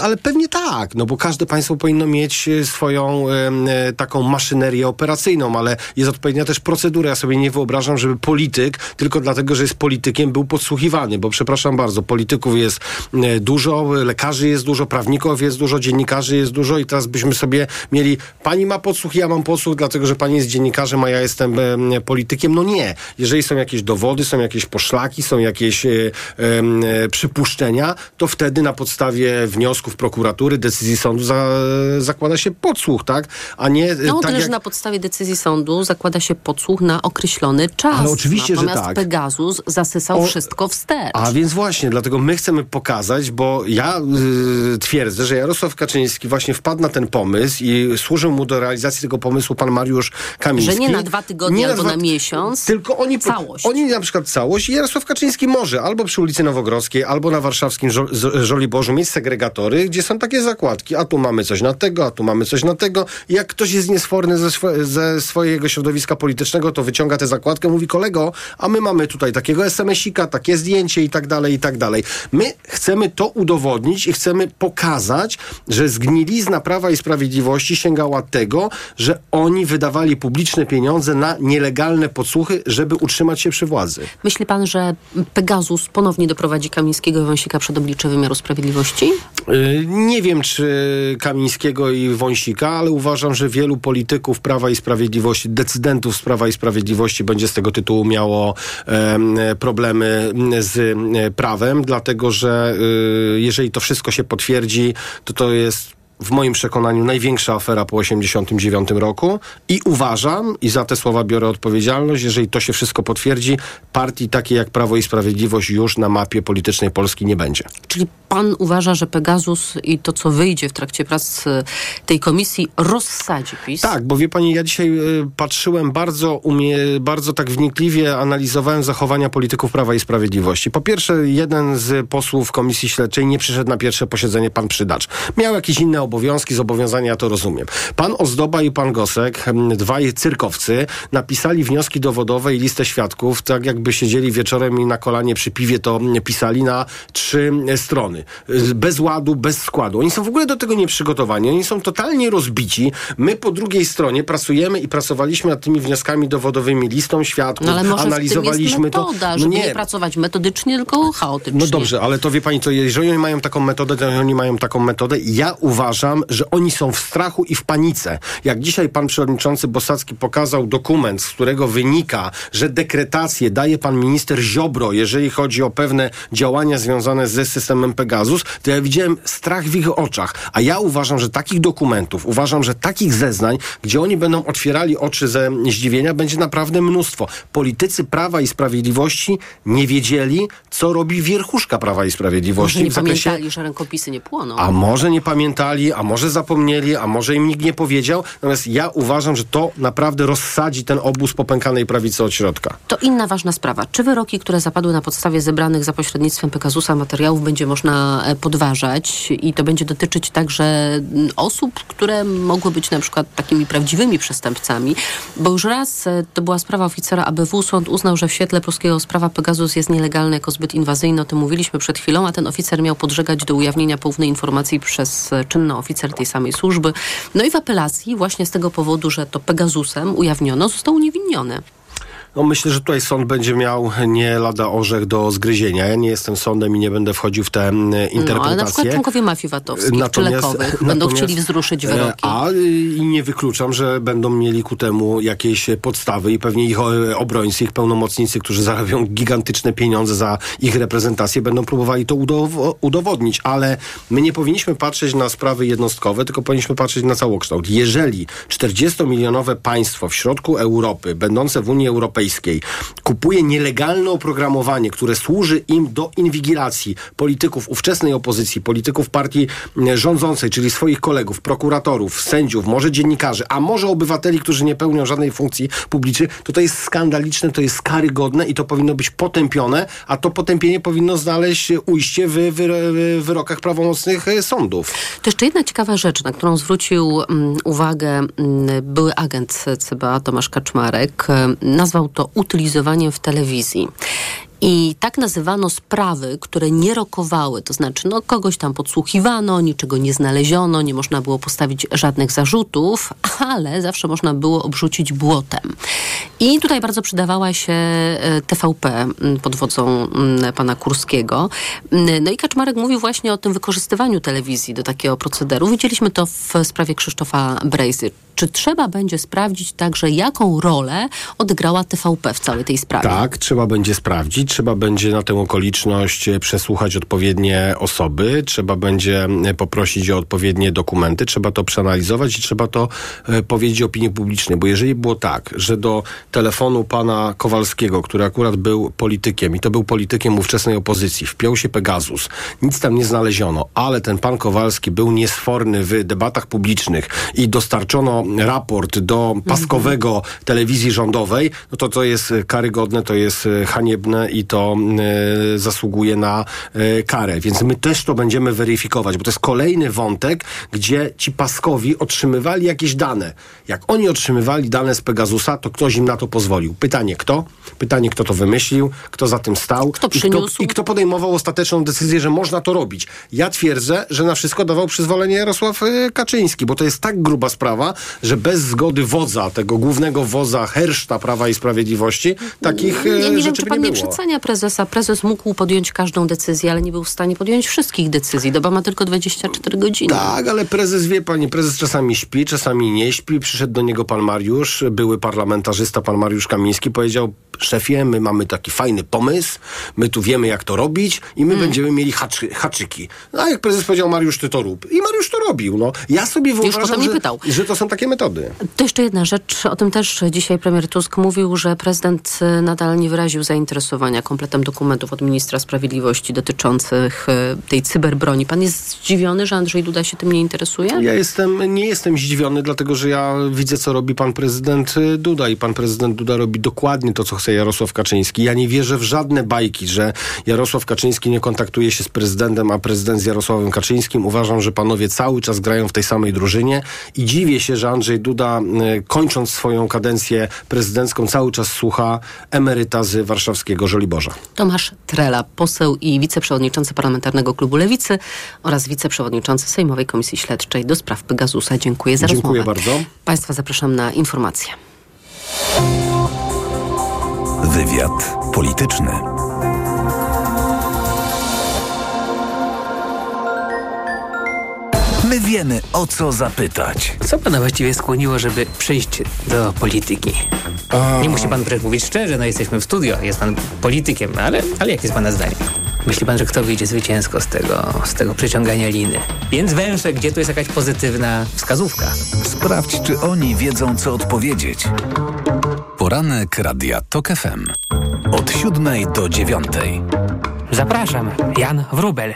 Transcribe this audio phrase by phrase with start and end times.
[0.02, 5.56] Ale, pewnie tak, no bo każde państwo powinno mieć e, swoją e, taką maszynerię operacyjną,
[5.56, 7.10] ale jest odpowiednia też procedura.
[7.10, 11.78] Ja sobie nie wyobrażam, żeby polityk, tylko dlatego, że jest politykiem, był podsłuchiwany, bo przepraszam
[11.78, 12.80] bardzo, polityków jest
[13.14, 17.68] e, dużo, lekarzy jest dużo, prawników jest dużo, dziennikarzy jest dużo i teraz byśmy sobie
[17.92, 21.60] mieli, pani ma podsłuch, ja mam podsłuch, dlatego, że pani jest dziennikarzem, a ja jestem
[21.60, 22.56] em, politykiem.
[22.56, 22.96] No nie.
[23.18, 25.90] Jeżeli są jakieś dowody, są jakieś poszlaki, są jakieś e,
[26.58, 31.46] em, e, przypuszczenia, to wtedy na podstawie wniosków prokuratury, decyzji sądu za,
[32.00, 33.26] zakłada się podsłuch, tak?
[33.58, 34.42] A nie e, No, tak tyle, jak...
[34.44, 38.00] że na podstawie decyzji sądu zakłada się podsłuch na określony czas.
[38.00, 38.96] Ale oczywiście, że Natomiast tak.
[38.96, 41.12] Pegasus zasysał O- wszystko wstecz.
[41.14, 44.00] A więc właśnie, dlatego my chcemy pokazać, bo ja
[44.76, 49.02] y, twierdzę, że Jarosław Kaczyński właśnie wpadł na ten pomysł i służył mu do realizacji
[49.02, 50.74] tego pomysłu pan Mariusz Kamiński.
[50.74, 53.66] Że nie na dwa tygodnie Nie albo na dwa- miesiąc, Tylko oni, całość.
[53.66, 57.90] oni na przykład całość i Jarosław Kaczyński może albo przy ulicy Nowogrodzkiej, albo na warszawskim
[58.34, 62.24] Żoliborzu mieć segregatory, gdzie są takie zakładki, a tu mamy coś na tego, a tu
[62.24, 63.06] mamy coś na tego.
[63.30, 64.50] Jak ktoś jest niesforny ze,
[64.86, 69.66] ze swojego środowiska politycznego, to wyciąga tę zakładkę, mówi kolego, a my mamy tutaj takiego
[69.66, 72.04] SMS-ika, takie zdjęcie i tak dalej, i tak dalej.
[72.32, 75.38] My chcemy to udowodnić i chcemy pokazać,
[75.68, 82.64] że zgnilizna Prawa i Sprawiedliwości sięgała tego, że oni wydawali publiczne pieniądze na nielegalne podsłuchy,
[82.66, 84.02] żeby utrzymać się przy władzy.
[84.24, 84.96] Myśli pan, że
[85.42, 89.12] Pegasus ponownie doprowadzi Kamińskiego i Wąsika przed oblicze wymiaru sprawiedliwości?
[89.48, 90.66] Yy, Nie wiem, czy
[91.20, 96.52] Kamińskiego i Wąsika, ale uważam, że wielu polityków Prawa i Sprawiedliwości, decydentów z Prawa i
[96.52, 98.54] Sprawiedliwości będzie z tego tytułu miało
[98.86, 100.98] em, problemy z
[101.36, 102.76] prawem, dlatego że
[103.36, 104.94] y, jeżeli to wszystko się potwierdzi,
[105.26, 110.86] to to jest w moim przekonaniu największa afera po 89 roku i uważam, i za
[110.86, 113.58] te słowa biorę odpowiedzialność, jeżeli to się wszystko potwierdzi,
[113.94, 117.64] partii takiej jak Prawo i Sprawiedliwość już na mapie politycznej Polski nie będzie.
[117.88, 121.64] Czyli pan uważa, że Pegasus i to, co wyjdzie w trakcie prac e,
[122.06, 123.82] tej komisji, rozsadzi PiS?
[123.82, 129.30] Tak, bo wie pani, ja dzisiaj y, patrzyłem bardzo, umie, bardzo tak wnikliwie, analizowałem zachowania
[129.30, 130.72] polityków Prawa i Sprawiedliwości.
[130.72, 135.08] Po pierwsze, jeden z posłów Komisji Śledczej nie przyszedł na pierwsze posiedzenie, pan Przydacz.
[135.38, 136.11] Miał jakieś inne obowiązki,
[136.56, 137.68] zobowiązania, ja to rozumiem.
[137.96, 143.66] Pan Ozdoba i pan Gosek, m, dwaj cyrkowcy, napisali wnioski dowodowe i listę świadków, tak
[143.66, 148.24] jakby siedzieli wieczorem i na kolanie przy piwie to m, pisali na trzy e, strony.
[148.50, 150.00] Y, Bez ładu, bez składu.
[150.00, 151.50] Oni są w ogóle do tego nieprzygotowani.
[151.50, 152.92] Oni są totalnie rozbici.
[153.18, 157.84] My po drugiej stronie pracujemy i pracowaliśmy nad tymi wnioskami dowodowymi, listą świadków, No ale
[157.90, 159.40] może analizowaliśmy w tym jest metoda, to.
[159.40, 159.74] żeby nie.
[159.74, 161.60] pracować metodycznie, tylko chaotycznie.
[161.60, 164.58] No dobrze, ale to wie pani, to jeżeli oni mają taką metodę, to oni mają
[164.58, 165.18] taką metodę.
[165.20, 165.92] Ja uważam,
[166.30, 168.20] że oni są w strachu i w panice.
[168.44, 174.40] Jak dzisiaj pan przewodniczący Bosacki pokazał dokument, z którego wynika, że dekretację daje pan minister
[174.40, 179.76] Ziobro, jeżeli chodzi o pewne działania związane ze systemem Pegasus, to ja widziałem strach w
[179.76, 180.34] ich oczach.
[180.54, 185.28] A ja uważam, że takich dokumentów, uważam, że takich zeznań, gdzie oni będą otwierali oczy
[185.28, 187.28] ze zdziwienia, będzie naprawdę mnóstwo.
[187.52, 192.94] Politycy Prawa i Sprawiedliwości nie wiedzieli, co robi wierchuszka Prawa i Sprawiedliwości Może nie w
[192.94, 194.56] zakresie pamiętali, że rękopisy nie płoną.
[194.58, 198.24] a może nie pamiętali, a może zapomnieli, a może im nikt nie powiedział.
[198.34, 202.78] Natomiast ja uważam, że to naprawdę rozsadzi ten obóz popękanej prawicy od środka.
[202.88, 203.86] To inna ważna sprawa.
[203.92, 209.32] Czy wyroki, które zapadły na podstawie zebranych za pośrednictwem Pegasusa materiałów będzie można e, podważać
[209.32, 214.96] i to będzie dotyczyć także mm, osób, które mogły być na przykład takimi prawdziwymi przestępcami?
[215.38, 217.62] Bo już raz e, to była sprawa oficera ABW.
[217.64, 221.22] Sąd uznał, że w świetle polskiego sprawa Pegasus jest nielegalny jako zbyt inwazyjny.
[221.22, 225.34] O tym mówiliśmy przed chwilą, a ten oficer miał podżegać do ujawnienia poufnej informacji przez
[225.34, 226.94] e, czynny oficer tej samej służby.
[227.36, 231.62] No i w apelacji właśnie z tego powodu, że to Pegasusem ujawniono, został uniewinniony.
[232.36, 235.86] No myślę, że tutaj sąd będzie miał nie lada orzech do zgryzienia.
[235.88, 238.36] Ja nie jestem sądem i nie będę wchodził w te mm, No, ale na przykład
[238.46, 238.92] interpretacje.
[238.92, 242.20] członkowie mafii VAT-owskich czy lekowych będą natomiast, chcieli wzruszyć e, wyroki.
[242.22, 242.64] A y,
[242.96, 246.78] i nie wykluczam, że będą mieli ku temu jakieś podstawy i pewnie ich
[247.18, 253.40] obrońcy, ich pełnomocnicy, którzy zarabiają gigantyczne pieniądze za ich reprezentację, będą próbowali to udow- udowodnić.
[253.44, 253.78] Ale
[254.10, 257.70] my nie powinniśmy patrzeć na sprawy jednostkowe, tylko powinniśmy patrzeć na całokształt.
[257.70, 262.21] Jeżeli 40-milionowe państwo w środku Europy, będące w Unii Europejskiej,
[263.04, 269.48] kupuje nielegalne oprogramowanie, które służy im do inwigilacji polityków ówczesnej opozycji, polityków partii
[269.94, 275.32] rządzącej, czyli swoich kolegów, prokuratorów, sędziów, może dziennikarzy, a może obywateli, którzy nie pełnią żadnej
[275.32, 280.18] funkcji publicznej, to to jest skandaliczne, to jest karygodne i to powinno być potępione, a
[280.18, 284.92] to potępienie powinno znaleźć ujście w wyro- wyrokach prawomocnych e, sądów.
[285.22, 287.22] To jeszcze jedna ciekawa rzecz, na którą zwrócił
[287.64, 288.22] uwagę
[288.84, 291.26] były agent CBA Tomasz Kaczmarek.
[291.30, 293.88] em, Nazwał to utylizowaniem w telewizji.
[294.64, 300.14] I tak nazywano sprawy, które nie rokowały, to znaczy no, kogoś tam podsłuchiwano, niczego nie
[300.14, 305.76] znaleziono, nie można było postawić żadnych zarzutów, ale zawsze można było obrzucić błotem.
[306.40, 309.08] I tutaj bardzo przydawała się e, TVP
[309.42, 310.08] pod wodzą
[310.56, 311.50] pana Kurskiego.
[312.22, 315.68] No i Kaczmarek mówił właśnie o tym wykorzystywaniu telewizji do takiego procederu.
[315.68, 318.12] Widzieliśmy to w sprawie Krzysztofa Brejzy.
[318.36, 323.10] Czy trzeba będzie sprawdzić także, jaką rolę odegrała TVP w całej tej sprawie?
[323.10, 329.28] Tak, trzeba będzie sprawdzić, trzeba będzie na tę okoliczność e, przesłuchać odpowiednie osoby, trzeba będzie
[329.46, 332.90] e, poprosić o odpowiednie dokumenty, trzeba to przeanalizować i trzeba to
[333.28, 338.56] e, powiedzieć opinii publicznej, bo jeżeli było tak, że do telefonu pana Kowalskiego, który akurat
[338.56, 342.30] był politykiem i to był politykiem ówczesnej opozycji, wpiął się Pegasus,
[342.62, 348.24] nic tam nie znaleziono, ale ten pan Kowalski był niesforny w debatach publicznych i dostarczono
[348.38, 354.76] raport do paskowego telewizji rządowej, no to to jest karygodne, to jest haniebne i to
[355.56, 357.40] e, zasługuje na e, karę.
[357.40, 362.66] Więc my też to będziemy weryfikować, bo to jest kolejny wątek, gdzie ci paskowi otrzymywali
[362.66, 363.34] jakieś dane.
[363.68, 366.74] Jak oni otrzymywali dane z Pegasusa, to ktoś im na to pozwolił.
[366.80, 367.46] Pytanie kto?
[367.80, 371.84] Pytanie kto to wymyślił, kto za tym stał Kto i, kto, i kto podejmował ostateczną
[371.84, 373.08] decyzję, że można to robić.
[373.32, 377.50] Ja twierdzę, że na wszystko dawał przyzwolenie Jarosław e, Kaczyński, bo to jest tak gruba
[377.50, 377.94] sprawa,
[378.24, 383.42] że bez zgody wodza, tego głównego wodza herszta Prawa i Sprawiedliwości, takich Nie, nie wiem,
[383.42, 384.12] rzeczy czy by pan nie, było.
[384.40, 384.86] Prezesa.
[384.86, 388.52] Prezes mógł podjąć każdą decyzję, ale nie był w stanie podjąć wszystkich decyzji.
[388.52, 390.14] Doba ma tylko 24 godziny.
[390.14, 393.40] Tak, ale prezes wie pani, prezes czasami śpi, czasami nie śpi.
[393.40, 397.34] Przyszedł do niego pan Mariusz, były parlamentarzysta, pan Mariusz Kamiński, powiedział,
[397.64, 399.60] szefie, my mamy taki fajny pomysł,
[399.98, 403.10] my tu wiemy jak to robić i my będziemy mieli haczy, haczyki.
[403.34, 404.92] No a jak prezes powiedział, Mariusz, ty to rób.
[404.92, 405.78] I Mariusz to robił.
[405.78, 405.92] No.
[406.10, 407.12] Ja sobie wyobrażam, że,
[407.46, 408.52] że to są takie metody.
[408.78, 413.10] To jeszcze jedna rzecz, o tym też dzisiaj premier Tusk mówił, że prezydent nadal nie
[413.10, 418.46] wyraził zainteresowania kompletem dokumentów od ministra sprawiedliwości dotyczących y, tej cyberbroni.
[418.46, 420.92] Pan jest zdziwiony, że Andrzej Duda się tym nie interesuje?
[421.02, 425.50] Ja jestem, nie jestem zdziwiony, dlatego że ja widzę, co robi pan prezydent y, Duda
[425.50, 428.44] i pan prezydent Duda robi dokładnie to, co chce Jarosław Kaczyński.
[428.44, 430.14] Ja nie wierzę w żadne bajki, że
[430.46, 434.26] Jarosław Kaczyński nie kontaktuje się z prezydentem, a prezydent z Jarosławem Kaczyńskim.
[434.26, 436.82] Uważam, że panowie cały czas grają w tej samej drużynie
[437.18, 438.60] i dziwię się, że Andrzej Duda,
[438.98, 442.20] y, kończąc swoją kadencję prezydencką, cały czas słucha
[442.52, 444.11] emeryta z warszawskiego Żoliborza.
[444.56, 448.20] Tomasz Trela, poseł i wiceprzewodniczący Parlamentarnego Klubu Lewicy
[448.64, 451.78] oraz wiceprzewodniczący Sejmowej Komisji Śledczej do spraw Pegasusa.
[451.78, 452.76] Dziękuję za Dziękuję rozmowę.
[452.76, 453.04] bardzo.
[453.26, 454.74] Państwa zapraszam na informacje.
[457.64, 459.12] Wywiad polityczny.
[465.52, 467.18] Wiemy, o co zapytać.
[467.28, 470.34] Co pana właściwie skłoniło, żeby przyjść do polityki?
[471.22, 474.92] Nie musi pan wręcz mówić szczerze, no jesteśmy w studio, jest pan politykiem, ale, ale
[474.92, 475.56] jakie jest pana zdanie?
[476.08, 479.20] Myśli pan, że kto wyjdzie zwycięsko z tego, z tego przeciągania liny?
[479.52, 482.06] Więc węże, gdzie tu jest jakaś pozytywna wskazówka?
[482.44, 484.84] Sprawdź, czy oni wiedzą, co odpowiedzieć.
[485.98, 487.66] Poranek Radia TOK FM.
[488.32, 490.02] Od siódmej do dziewiątej.
[490.72, 492.34] Zapraszam, Jan Wrubel.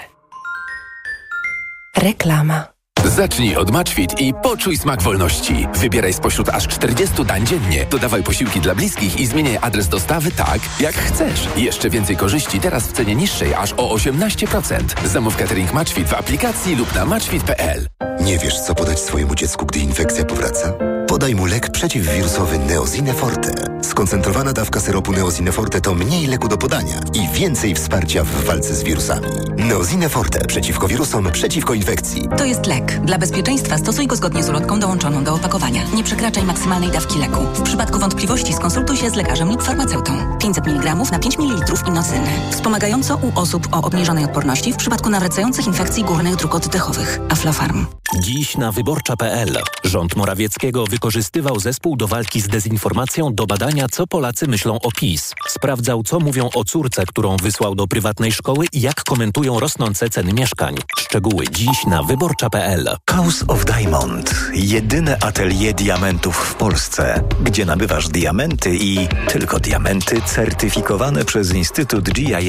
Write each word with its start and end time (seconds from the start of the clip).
Reklama. 1.98 2.75
Zacznij 3.06 3.56
od 3.56 3.72
Matchfit 3.72 4.22
i 4.22 4.34
poczuj 4.34 4.78
smak 4.78 5.02
wolności. 5.02 5.68
Wybieraj 5.74 6.14
spośród 6.14 6.50
aż 6.50 6.68
40 6.68 7.26
dań 7.26 7.48
dziennie. 7.48 7.86
Dodawaj 7.90 8.24
posiłki 8.24 8.60
dla 8.60 8.76
bliskich 8.76 9.20
i 9.20 9.26
zmieniaj 9.26 9.58
adres 9.62 9.88
dostawy 9.88 10.32
tak, 10.32 10.60
jak 10.80 10.96
chcesz. 10.96 11.48
Jeszcze 11.58 11.90
więcej 11.90 12.18
korzyści 12.18 12.60
teraz 12.60 12.88
w 12.88 12.92
cenie 12.92 13.16
niższej 13.16 13.54
aż 13.54 13.74
o 13.74 13.96
18%. 13.96 15.08
Zamów 15.08 15.38
catering 15.38 15.74
Matchfit 15.74 16.08
w 16.08 16.14
aplikacji 16.14 16.76
lub 16.76 16.96
na 16.96 17.06
matchfit.pl. 17.06 17.88
Nie 18.22 18.38
wiesz, 18.38 18.60
co 18.60 18.76
podać 18.76 19.00
swojemu 19.00 19.36
dziecku, 19.36 19.66
gdy 19.66 19.80
infekcja 19.80 20.26
powraca? 20.26 20.74
Podaj 21.08 21.36
mu 21.36 21.46
lek 21.46 21.70
przeciwwirusowy 21.70 22.60
Neozine 22.60 23.14
Forte. 23.14 23.75
Skoncentrowana 23.96 24.54
dawka 24.54 24.80
syropu 24.80 25.12
Neozine 25.12 25.52
Forte 25.52 25.82
to 25.82 25.94
mniej 25.94 26.28
leku 26.28 26.48
do 26.48 26.58
podania 26.58 27.00
i 27.14 27.30
więcej 27.40 27.76
wsparcia 27.76 28.24
w 28.24 28.46
walce 28.46 28.76
z 28.76 28.84
wirusami. 28.84 29.28
Neozine 29.58 30.10
Forte 30.10 30.46
przeciwko 30.46 30.88
wirusom, 30.88 31.32
przeciwko 31.32 31.74
infekcji. 31.74 32.30
To 32.38 32.46
jest 32.46 32.66
lek. 32.66 33.00
Dla 33.06 33.18
bezpieczeństwa 33.18 33.78
stosuj 33.78 34.08
go 34.08 34.16
zgodnie 34.16 34.44
z 34.44 34.50
ulotką 34.50 34.80
dołączoną 34.80 35.24
do 35.24 35.34
opakowania. 35.34 35.82
Nie 35.94 36.04
przekraczaj 36.04 36.44
maksymalnej 36.44 36.92
dawki 36.92 37.20
leku. 37.20 37.42
W 37.54 37.62
przypadku 37.62 38.00
wątpliwości 38.00 38.54
skonsultuj 38.54 38.98
się 38.98 39.10
z 39.10 39.16
lekarzem 39.16 39.50
lub 39.50 39.64
farmaceutą. 39.64 40.38
500 40.40 40.68
mg 40.68 40.96
na 40.96 41.20
5 41.20 41.38
ml 41.40 41.74
inocyny. 41.88 42.28
Wspomagająco 42.52 43.18
u 43.18 43.40
osób 43.40 43.68
o 43.72 43.82
obniżonej 43.82 44.26
odporności 44.26 44.74
w 44.74 44.78
przypadku 44.78 45.10
nawracających 45.10 45.68
infekcji 45.68 46.04
górnych 46.04 46.36
dróg 46.36 46.56
oddechowych. 46.56 47.20
Aflofarm. 47.30 47.86
Dziś 48.20 48.58
na 48.58 48.72
wyborcza.pl. 48.72 49.58
Rząd 49.84 50.16
Morawieckiego 50.16 50.86
wykorzystywał 50.86 51.60
zespół 51.60 51.98
do 51.98 52.08
walki 52.08 52.42
z 52.42 52.48
dezinformacją 52.48 53.34
do 53.34 53.46
badania, 53.46 53.85
co 53.92 54.08
Polacy 54.08 54.48
myślą 54.48 54.80
o 54.80 54.92
PiS. 54.92 55.34
Sprawdzał, 55.48 56.04
co 56.04 56.20
mówią 56.20 56.50
o 56.56 56.64
córce, 56.64 57.06
którą 57.06 57.38
wysłał 57.38 57.76
do 57.76 57.88
prywatnej 57.88 58.32
szkoły 58.32 58.66
i 58.74 58.82
jak 58.82 59.04
komentują 59.04 59.60
rosnące 59.60 60.10
ceny 60.10 60.34
mieszkań. 60.34 60.76
Szczegóły 60.98 61.46
dziś 61.52 61.86
na 61.88 62.04
wyborcza.pl. 62.04 62.90
House 63.10 63.44
of 63.48 63.66
Diamond. 63.66 64.36
Jedyne 64.54 65.18
atelier 65.22 65.74
diamentów 65.74 66.36
w 66.36 66.56
Polsce, 66.56 67.24
gdzie 67.42 67.66
nabywasz 67.66 68.10
diamenty 68.10 68.76
i 68.76 69.08
tylko 69.28 69.60
diamenty 69.60 70.22
certyfikowane 70.22 71.26
przez 71.26 71.54
Instytut 71.54 72.10
GIA. 72.10 72.40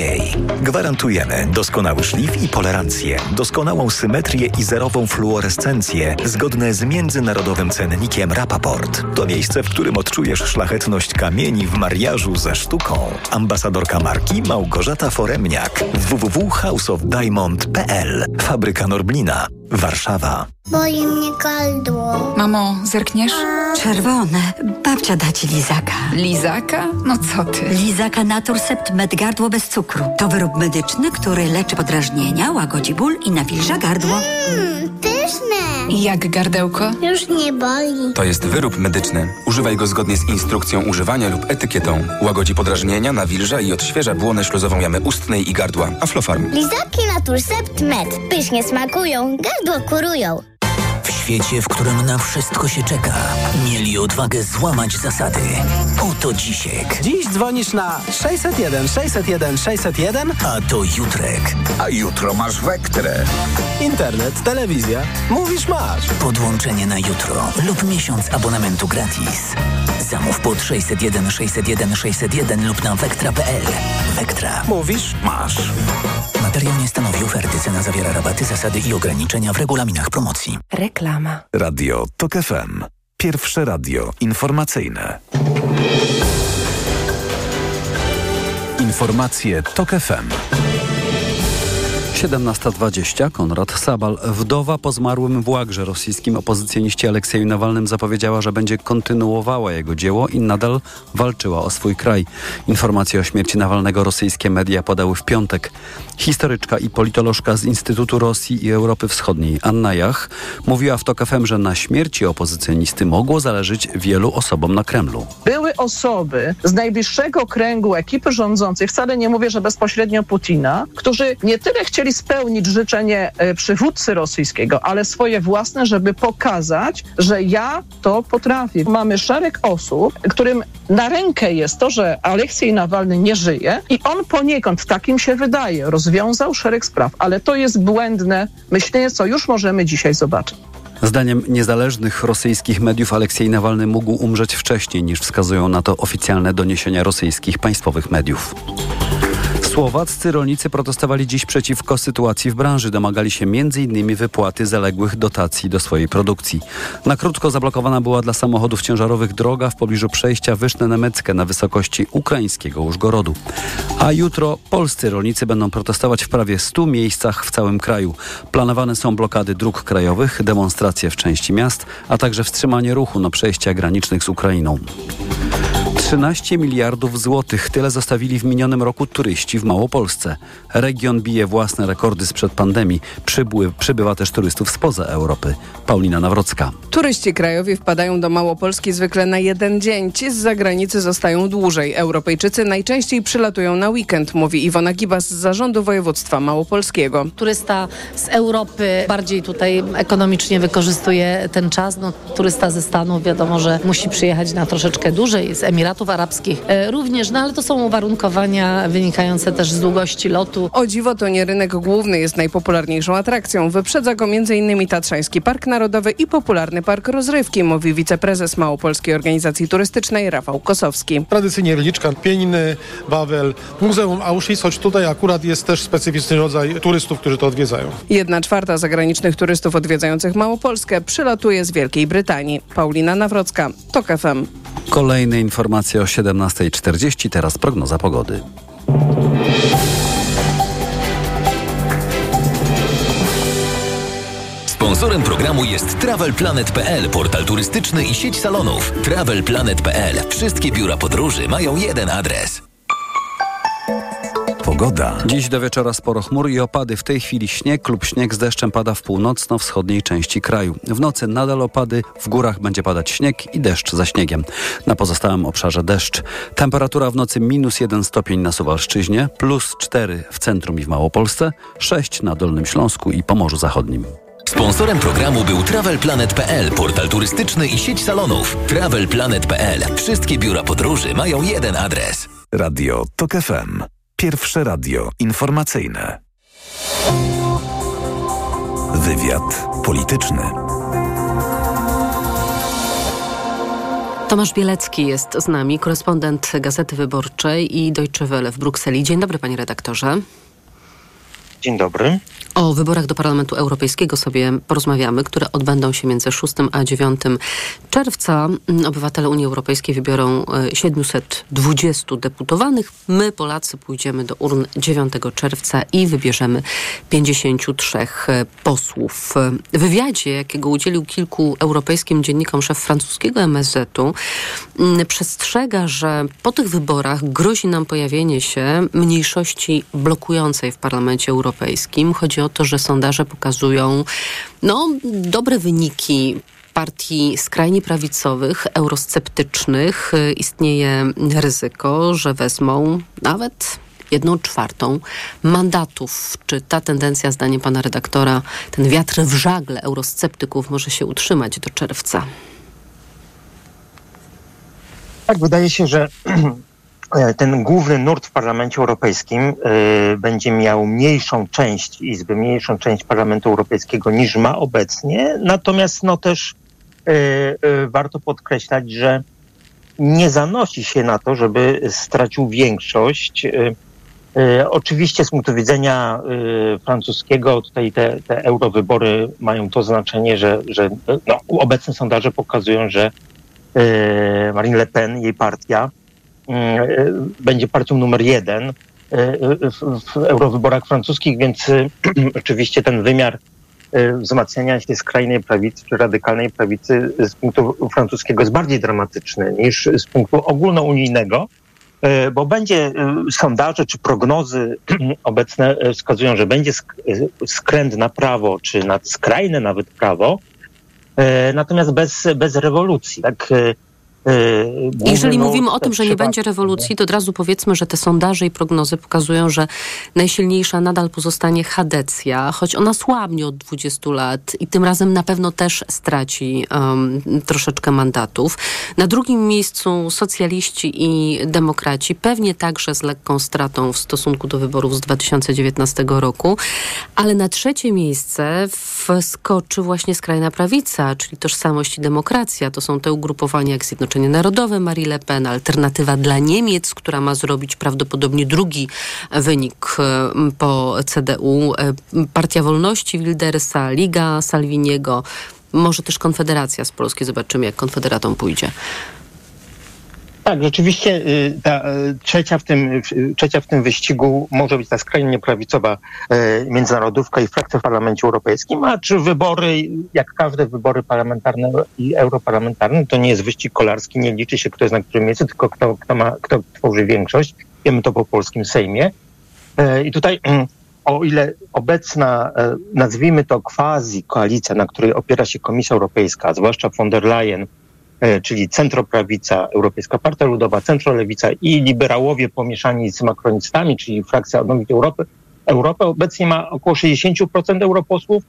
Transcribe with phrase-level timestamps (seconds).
[0.62, 9.02] Gwarantujemy doskonały szlif i polerancję, doskonałą symetrię i zerową fluorescencję zgodne z międzynarodowym cennikiem Rapaport.
[9.14, 12.98] To miejsce, w którym odczujesz szlachetność kamieni w mariażu ze sztuką.
[13.30, 15.84] Ambasadorka marki Małgorzata Foremniak.
[15.94, 19.46] www.houseofdiamond.pl Fabryka Norblina.
[19.70, 20.46] Warszawa.
[20.70, 22.34] Boli mnie gardło.
[22.36, 23.32] Mamo, zerkniesz?
[23.82, 24.38] Czerwone.
[24.84, 25.92] Babcia da ci lizaka.
[26.12, 26.86] Lizaka?
[27.04, 27.68] No co ty?
[27.68, 30.04] Lizaka Naturcept Med Gardło bez cukru.
[30.18, 34.20] To wyrób medyczny, który leczy podrażnienia, łagodzi ból i nawilża gardło.
[34.50, 35.56] Mmm, pyszne.
[35.88, 36.90] Jak gardełko?
[37.02, 38.12] Już nie boli.
[38.14, 39.34] To jest wyrób medyczny.
[39.46, 42.04] Używaj go zgodnie z instrukcją używania lub etykietą.
[42.22, 45.90] Łagodzi podrażnienia, nawilża i odświeża błonę śluzową jamy ustnej i gardła.
[46.00, 46.50] Aflofarm.
[46.52, 48.08] Lizaki Naturcept Med.
[48.30, 49.55] Pysznie smakują, gardło
[49.88, 50.42] kurują.
[51.02, 53.14] W świecie, w którym na wszystko się czeka,
[53.64, 55.40] mieli odwagę złamać zasady.
[56.10, 57.02] Oto Dzisiek.
[57.02, 61.54] Dziś dzwonisz na 601 601 601, a to Jutrek.
[61.78, 63.24] A jutro masz Wektrę.
[63.80, 65.02] Internet, telewizja.
[65.30, 66.06] Mówisz masz.
[66.06, 69.54] Podłączenie na jutro lub miesiąc abonamentu gratis.
[70.10, 73.62] Zamów pod 601 601 601 lub na wektra.pl.
[74.14, 74.62] Wektra.
[74.68, 75.56] Mówisz masz.
[76.42, 77.58] Materiał nie stanowi oferty.
[77.58, 80.58] Cena zawiera rabaty, zasady i ograniczenia w regulaminach promocji.
[80.72, 81.40] Reklama.
[81.52, 82.84] Radio TOK FM.
[83.16, 85.18] Pierwsze radio informacyjne.
[88.80, 90.65] Informacje TOK FM.
[92.16, 94.18] 17.20 Konrad Sabal.
[94.24, 100.28] Wdowa po zmarłym w łagrze rosyjskim opozycjoniście Aleksieju Nawalnym zapowiedziała, że będzie kontynuowała jego dzieło
[100.28, 100.80] i nadal
[101.14, 102.26] walczyła o swój kraj.
[102.68, 105.70] Informacje o śmierci Nawalnego rosyjskie media podały w piątek.
[106.16, 110.30] Historyczka i politolożka z Instytutu Rosji i Europy Wschodniej Anna Jach
[110.66, 115.26] mówiła w TOK FM, że na śmierci opozycjonisty mogło zależeć wielu osobom na Kremlu.
[115.44, 121.58] Były osoby z najbliższego kręgu ekipy rządzącej, wcale nie mówię, że bezpośrednio Putina, którzy nie
[121.58, 128.22] tyle chcieli spełnić życzenie e, przywódcy rosyjskiego, ale swoje własne, żeby pokazać, że ja to
[128.22, 128.84] potrafię.
[128.84, 134.24] Mamy szereg osób, którym na rękę jest to, że Aleksiej Nawalny nie żyje i on
[134.24, 139.84] poniekąd, takim się wydaje, rozwiązał szereg spraw, ale to jest błędne myślenie, co już możemy
[139.84, 140.58] dzisiaj zobaczyć.
[141.02, 147.02] Zdaniem niezależnych rosyjskich mediów Aleksiej Nawalny mógł umrzeć wcześniej niż wskazują na to oficjalne doniesienia
[147.02, 148.54] rosyjskich państwowych mediów.
[149.76, 152.90] Słowaccy rolnicy protestowali dziś przeciwko sytuacji w branży.
[152.90, 154.16] Domagali się m.in.
[154.16, 156.60] wypłaty zaległych dotacji do swojej produkcji.
[157.06, 162.82] Na krótko zablokowana była dla samochodów ciężarowych droga w pobliżu przejścia Wyszne-Nemeckie na wysokości ukraińskiego
[162.82, 163.34] Użgorodu.
[163.98, 168.14] A jutro polscy rolnicy będą protestować w prawie 100 miejscach w całym kraju.
[168.52, 173.74] Planowane są blokady dróg krajowych, demonstracje w części miast, a także wstrzymanie ruchu na przejściach
[173.74, 174.78] granicznych z Ukrainą.
[176.06, 177.70] 13 miliardów złotych.
[177.70, 180.36] Tyle zostawili w minionym roku turyści w Małopolsce.
[180.74, 183.00] Region bije własne rekordy sprzed pandemii.
[183.24, 185.54] Przybły, przybywa też turystów spoza Europy.
[185.86, 186.70] Paulina Nawrocka.
[186.90, 190.12] Turyści krajowi wpadają do Małopolski zwykle na jeden dzień.
[190.12, 191.94] Ci z zagranicy zostają dłużej.
[191.94, 197.24] Europejczycy najczęściej przylatują na weekend, mówi Iwona Gibas z Zarządu Województwa Małopolskiego.
[197.36, 201.96] Turysta z Europy bardziej tutaj ekonomicznie wykorzystuje ten czas.
[201.96, 206.90] No, turysta ze Stanów wiadomo, że musi przyjechać na troszeczkę dłużej, z Emiratów Arabskich e,
[206.90, 210.70] również, no ale to są uwarunkowania wynikające też z długości lotu.
[210.72, 213.70] O dziwo to nie rynek główny jest najpopularniejszą atrakcją.
[213.70, 214.88] Wyprzedza go m.in.
[214.88, 221.24] Tatrzański Park Narodowy i popularny park rozrywki, mówi wiceprezes Małopolskiej Organizacji Turystycznej Rafał Kosowski.
[221.28, 222.76] Tradycyjnie Liczka, Pieniny,
[223.08, 227.86] Wawel, Muzeum Auschwitz, choć tutaj akurat jest też specyficzny rodzaj turystów, którzy to odwiedzają.
[228.10, 232.60] Jedna czwarta zagranicznych turystów odwiedzających Małopolskę przylatuje z Wielkiej Brytanii.
[232.74, 234.65] Paulina Nawrocka, TOK FM.
[234.90, 238.42] Kolejne informacje o 17.40, teraz prognoza pogody.
[244.66, 248.92] Sponsorem programu jest TravelPlanet.pl, portal turystyczny i sieć salonów.
[249.04, 250.16] TravelPlanet.pl.
[250.28, 252.65] Wszystkie biura podróży mają jeden adres.
[254.78, 255.16] Pogoda.
[255.26, 256.96] Dziś do wieczora sporo chmur i opady.
[256.96, 260.76] W tej chwili śnieg lub śnieg z deszczem pada w północno-wschodniej części kraju.
[260.84, 264.44] W nocy nadal opady, w górach będzie padać śnieg i deszcz za śniegiem.
[264.86, 266.22] Na pozostałym obszarze deszcz.
[266.54, 271.50] Temperatura w nocy minus 1 stopień na Suwalszczyźnie, plus 4 w centrum i w Małopolsce,
[271.78, 274.04] 6 na Dolnym Śląsku i Pomorzu Zachodnim.
[274.48, 278.56] Sponsorem programu był TravelPlanet.pl, portal turystyczny i sieć salonów.
[278.66, 279.80] TravelPlanet.pl.
[279.96, 282.28] Wszystkie biura podróży mają jeden adres.
[282.52, 283.95] Radio TOK FM.
[284.16, 286.20] Pierwsze radio informacyjne.
[288.94, 290.42] Wywiad polityczny.
[294.28, 299.02] Tomasz Bielecki jest z nami, korespondent Gazety Wyborczej i Deutsche Welle w Brukseli.
[299.02, 300.20] Dzień dobry, panie redaktorze.
[301.62, 302.18] Dzień dobry.
[302.54, 307.20] O wyborach do Parlamentu Europejskiego sobie porozmawiamy, które odbędą się między 6 a 9
[307.90, 308.48] czerwca.
[308.86, 312.92] Obywatele Unii Europejskiej wybiorą 720 e, deputowanych.
[313.08, 316.62] My, Polacy, pójdziemy do urn 9 czerwca i wybierzemy
[317.10, 318.06] 53 e,
[318.64, 319.34] posłów.
[319.72, 324.14] W wywiadzie, jakiego udzielił kilku europejskim dziennikom szef francuskiego MSZ-u,
[325.08, 331.45] przestrzega, że po tych wyborach grozi nam pojawienie się mniejszości blokującej w Parlamencie Europejskim.
[332.14, 334.04] Chodzi o to, że sondaże pokazują
[334.62, 336.40] no, dobre wyniki
[336.74, 340.12] partii skrajnie prawicowych, eurosceptycznych.
[340.36, 343.78] Istnieje ryzyko, że wezmą nawet
[344.10, 345.00] jedną czwartą
[345.42, 346.36] mandatów.
[346.46, 351.70] Czy ta tendencja, zdaniem pana redaktora, ten wiatr w żagle eurosceptyków może się utrzymać do
[351.70, 352.26] czerwca?
[355.26, 356.08] Tak, wydaje się, że
[357.36, 359.54] ten główny nurt w Parlamencie Europejskim y,
[360.18, 365.38] będzie miał mniejszą część Izby, mniejszą część Parlamentu Europejskiego niż ma obecnie.
[365.42, 366.54] Natomiast no też
[367.08, 369.22] y, y, warto podkreślać, że
[369.98, 373.46] nie zanosi się na to, żeby stracił większość.
[374.70, 376.20] Oczywiście z punktu widzenia
[376.84, 380.90] francuskiego tutaj te, te eurowybory mają to znaczenie, że, że
[381.26, 383.10] no, obecne sondaże pokazują, że
[384.54, 385.90] Marine Le Pen, jej partia,
[387.40, 388.72] będzie partią numer jeden
[389.10, 391.66] w, w eurowyborach francuskich, więc
[392.40, 393.38] oczywiście ten wymiar
[394.18, 400.06] wzmacniania się skrajnej prawicy czy radykalnej prawicy z punktu francuskiego jest bardziej dramatyczny niż z
[400.06, 401.48] punktu ogólnounijnego,
[402.32, 402.92] bo będzie
[403.30, 404.76] sondaże czy prognozy
[405.24, 406.72] obecne wskazują, że będzie
[407.46, 410.38] skręt na prawo, czy na skrajne nawet prawo,
[411.54, 413.22] natomiast bez, bez rewolucji.
[413.22, 413.48] Tak?
[415.04, 418.46] Jeżeli mówimy o tym, że nie będzie rewolucji, to od razu powiedzmy, że te sondaże
[418.46, 419.68] i prognozy pokazują, że
[420.14, 425.52] najsilniejsza nadal pozostanie Hadecja, choć ona słabnie od 20 lat i tym razem na pewno
[425.52, 428.58] też straci um, troszeczkę mandatów.
[428.96, 434.96] Na drugim miejscu socjaliści i demokraci, pewnie także z lekką stratą w stosunku do wyborów
[434.96, 436.56] z 2019 roku,
[437.16, 438.68] ale na trzecie miejsce
[439.20, 442.70] wskoczy właśnie skrajna prawica, czyli tożsamość i demokracja.
[442.70, 447.20] To są te ugrupowania jak Zjednoczenie Zjednoczenie Narodowe Marie Le Pen, alternatywa dla Niemiec, która
[447.20, 448.88] ma zrobić prawdopodobnie drugi
[449.30, 449.96] wynik
[450.58, 451.94] po CDU, e,
[452.32, 455.22] Partia Wolności Wildersa, Liga Salviniego,
[455.72, 457.24] może też Konfederacja z Polski.
[457.24, 458.70] Zobaczymy, jak Konfederatom pójdzie.
[460.46, 463.02] Tak, rzeczywiście y, ta y, trzecia w tym,
[463.36, 465.98] trzecia w tym wyścigu może być ta skrajnie prawicowa
[466.32, 472.14] y, międzynarodówka i frakcja w Parlamencie Europejskim, a czy wybory, jak każde wybory parlamentarne i
[472.14, 475.68] europarlamentarne, to nie jest wyścig kolarski, nie liczy się kto jest na którym miejscu, tylko
[475.68, 477.54] kto, kto, ma, kto tworzy większość.
[477.84, 479.10] Wiemy to po polskim Sejmie.
[480.04, 480.40] I tutaj
[481.04, 482.52] o ile obecna,
[482.94, 487.66] nazwijmy to quasi koalicja, na której opiera się Komisja Europejska, zwłaszcza von der Leyen,
[488.42, 495.26] czyli centroprawica, Europejska Partia Ludowa, centrolewica i liberałowie pomieszani z makronistami, czyli frakcja Odnowić Europy,
[495.66, 496.06] Europę.
[496.06, 498.42] Obecnie ma około 60% europosłów,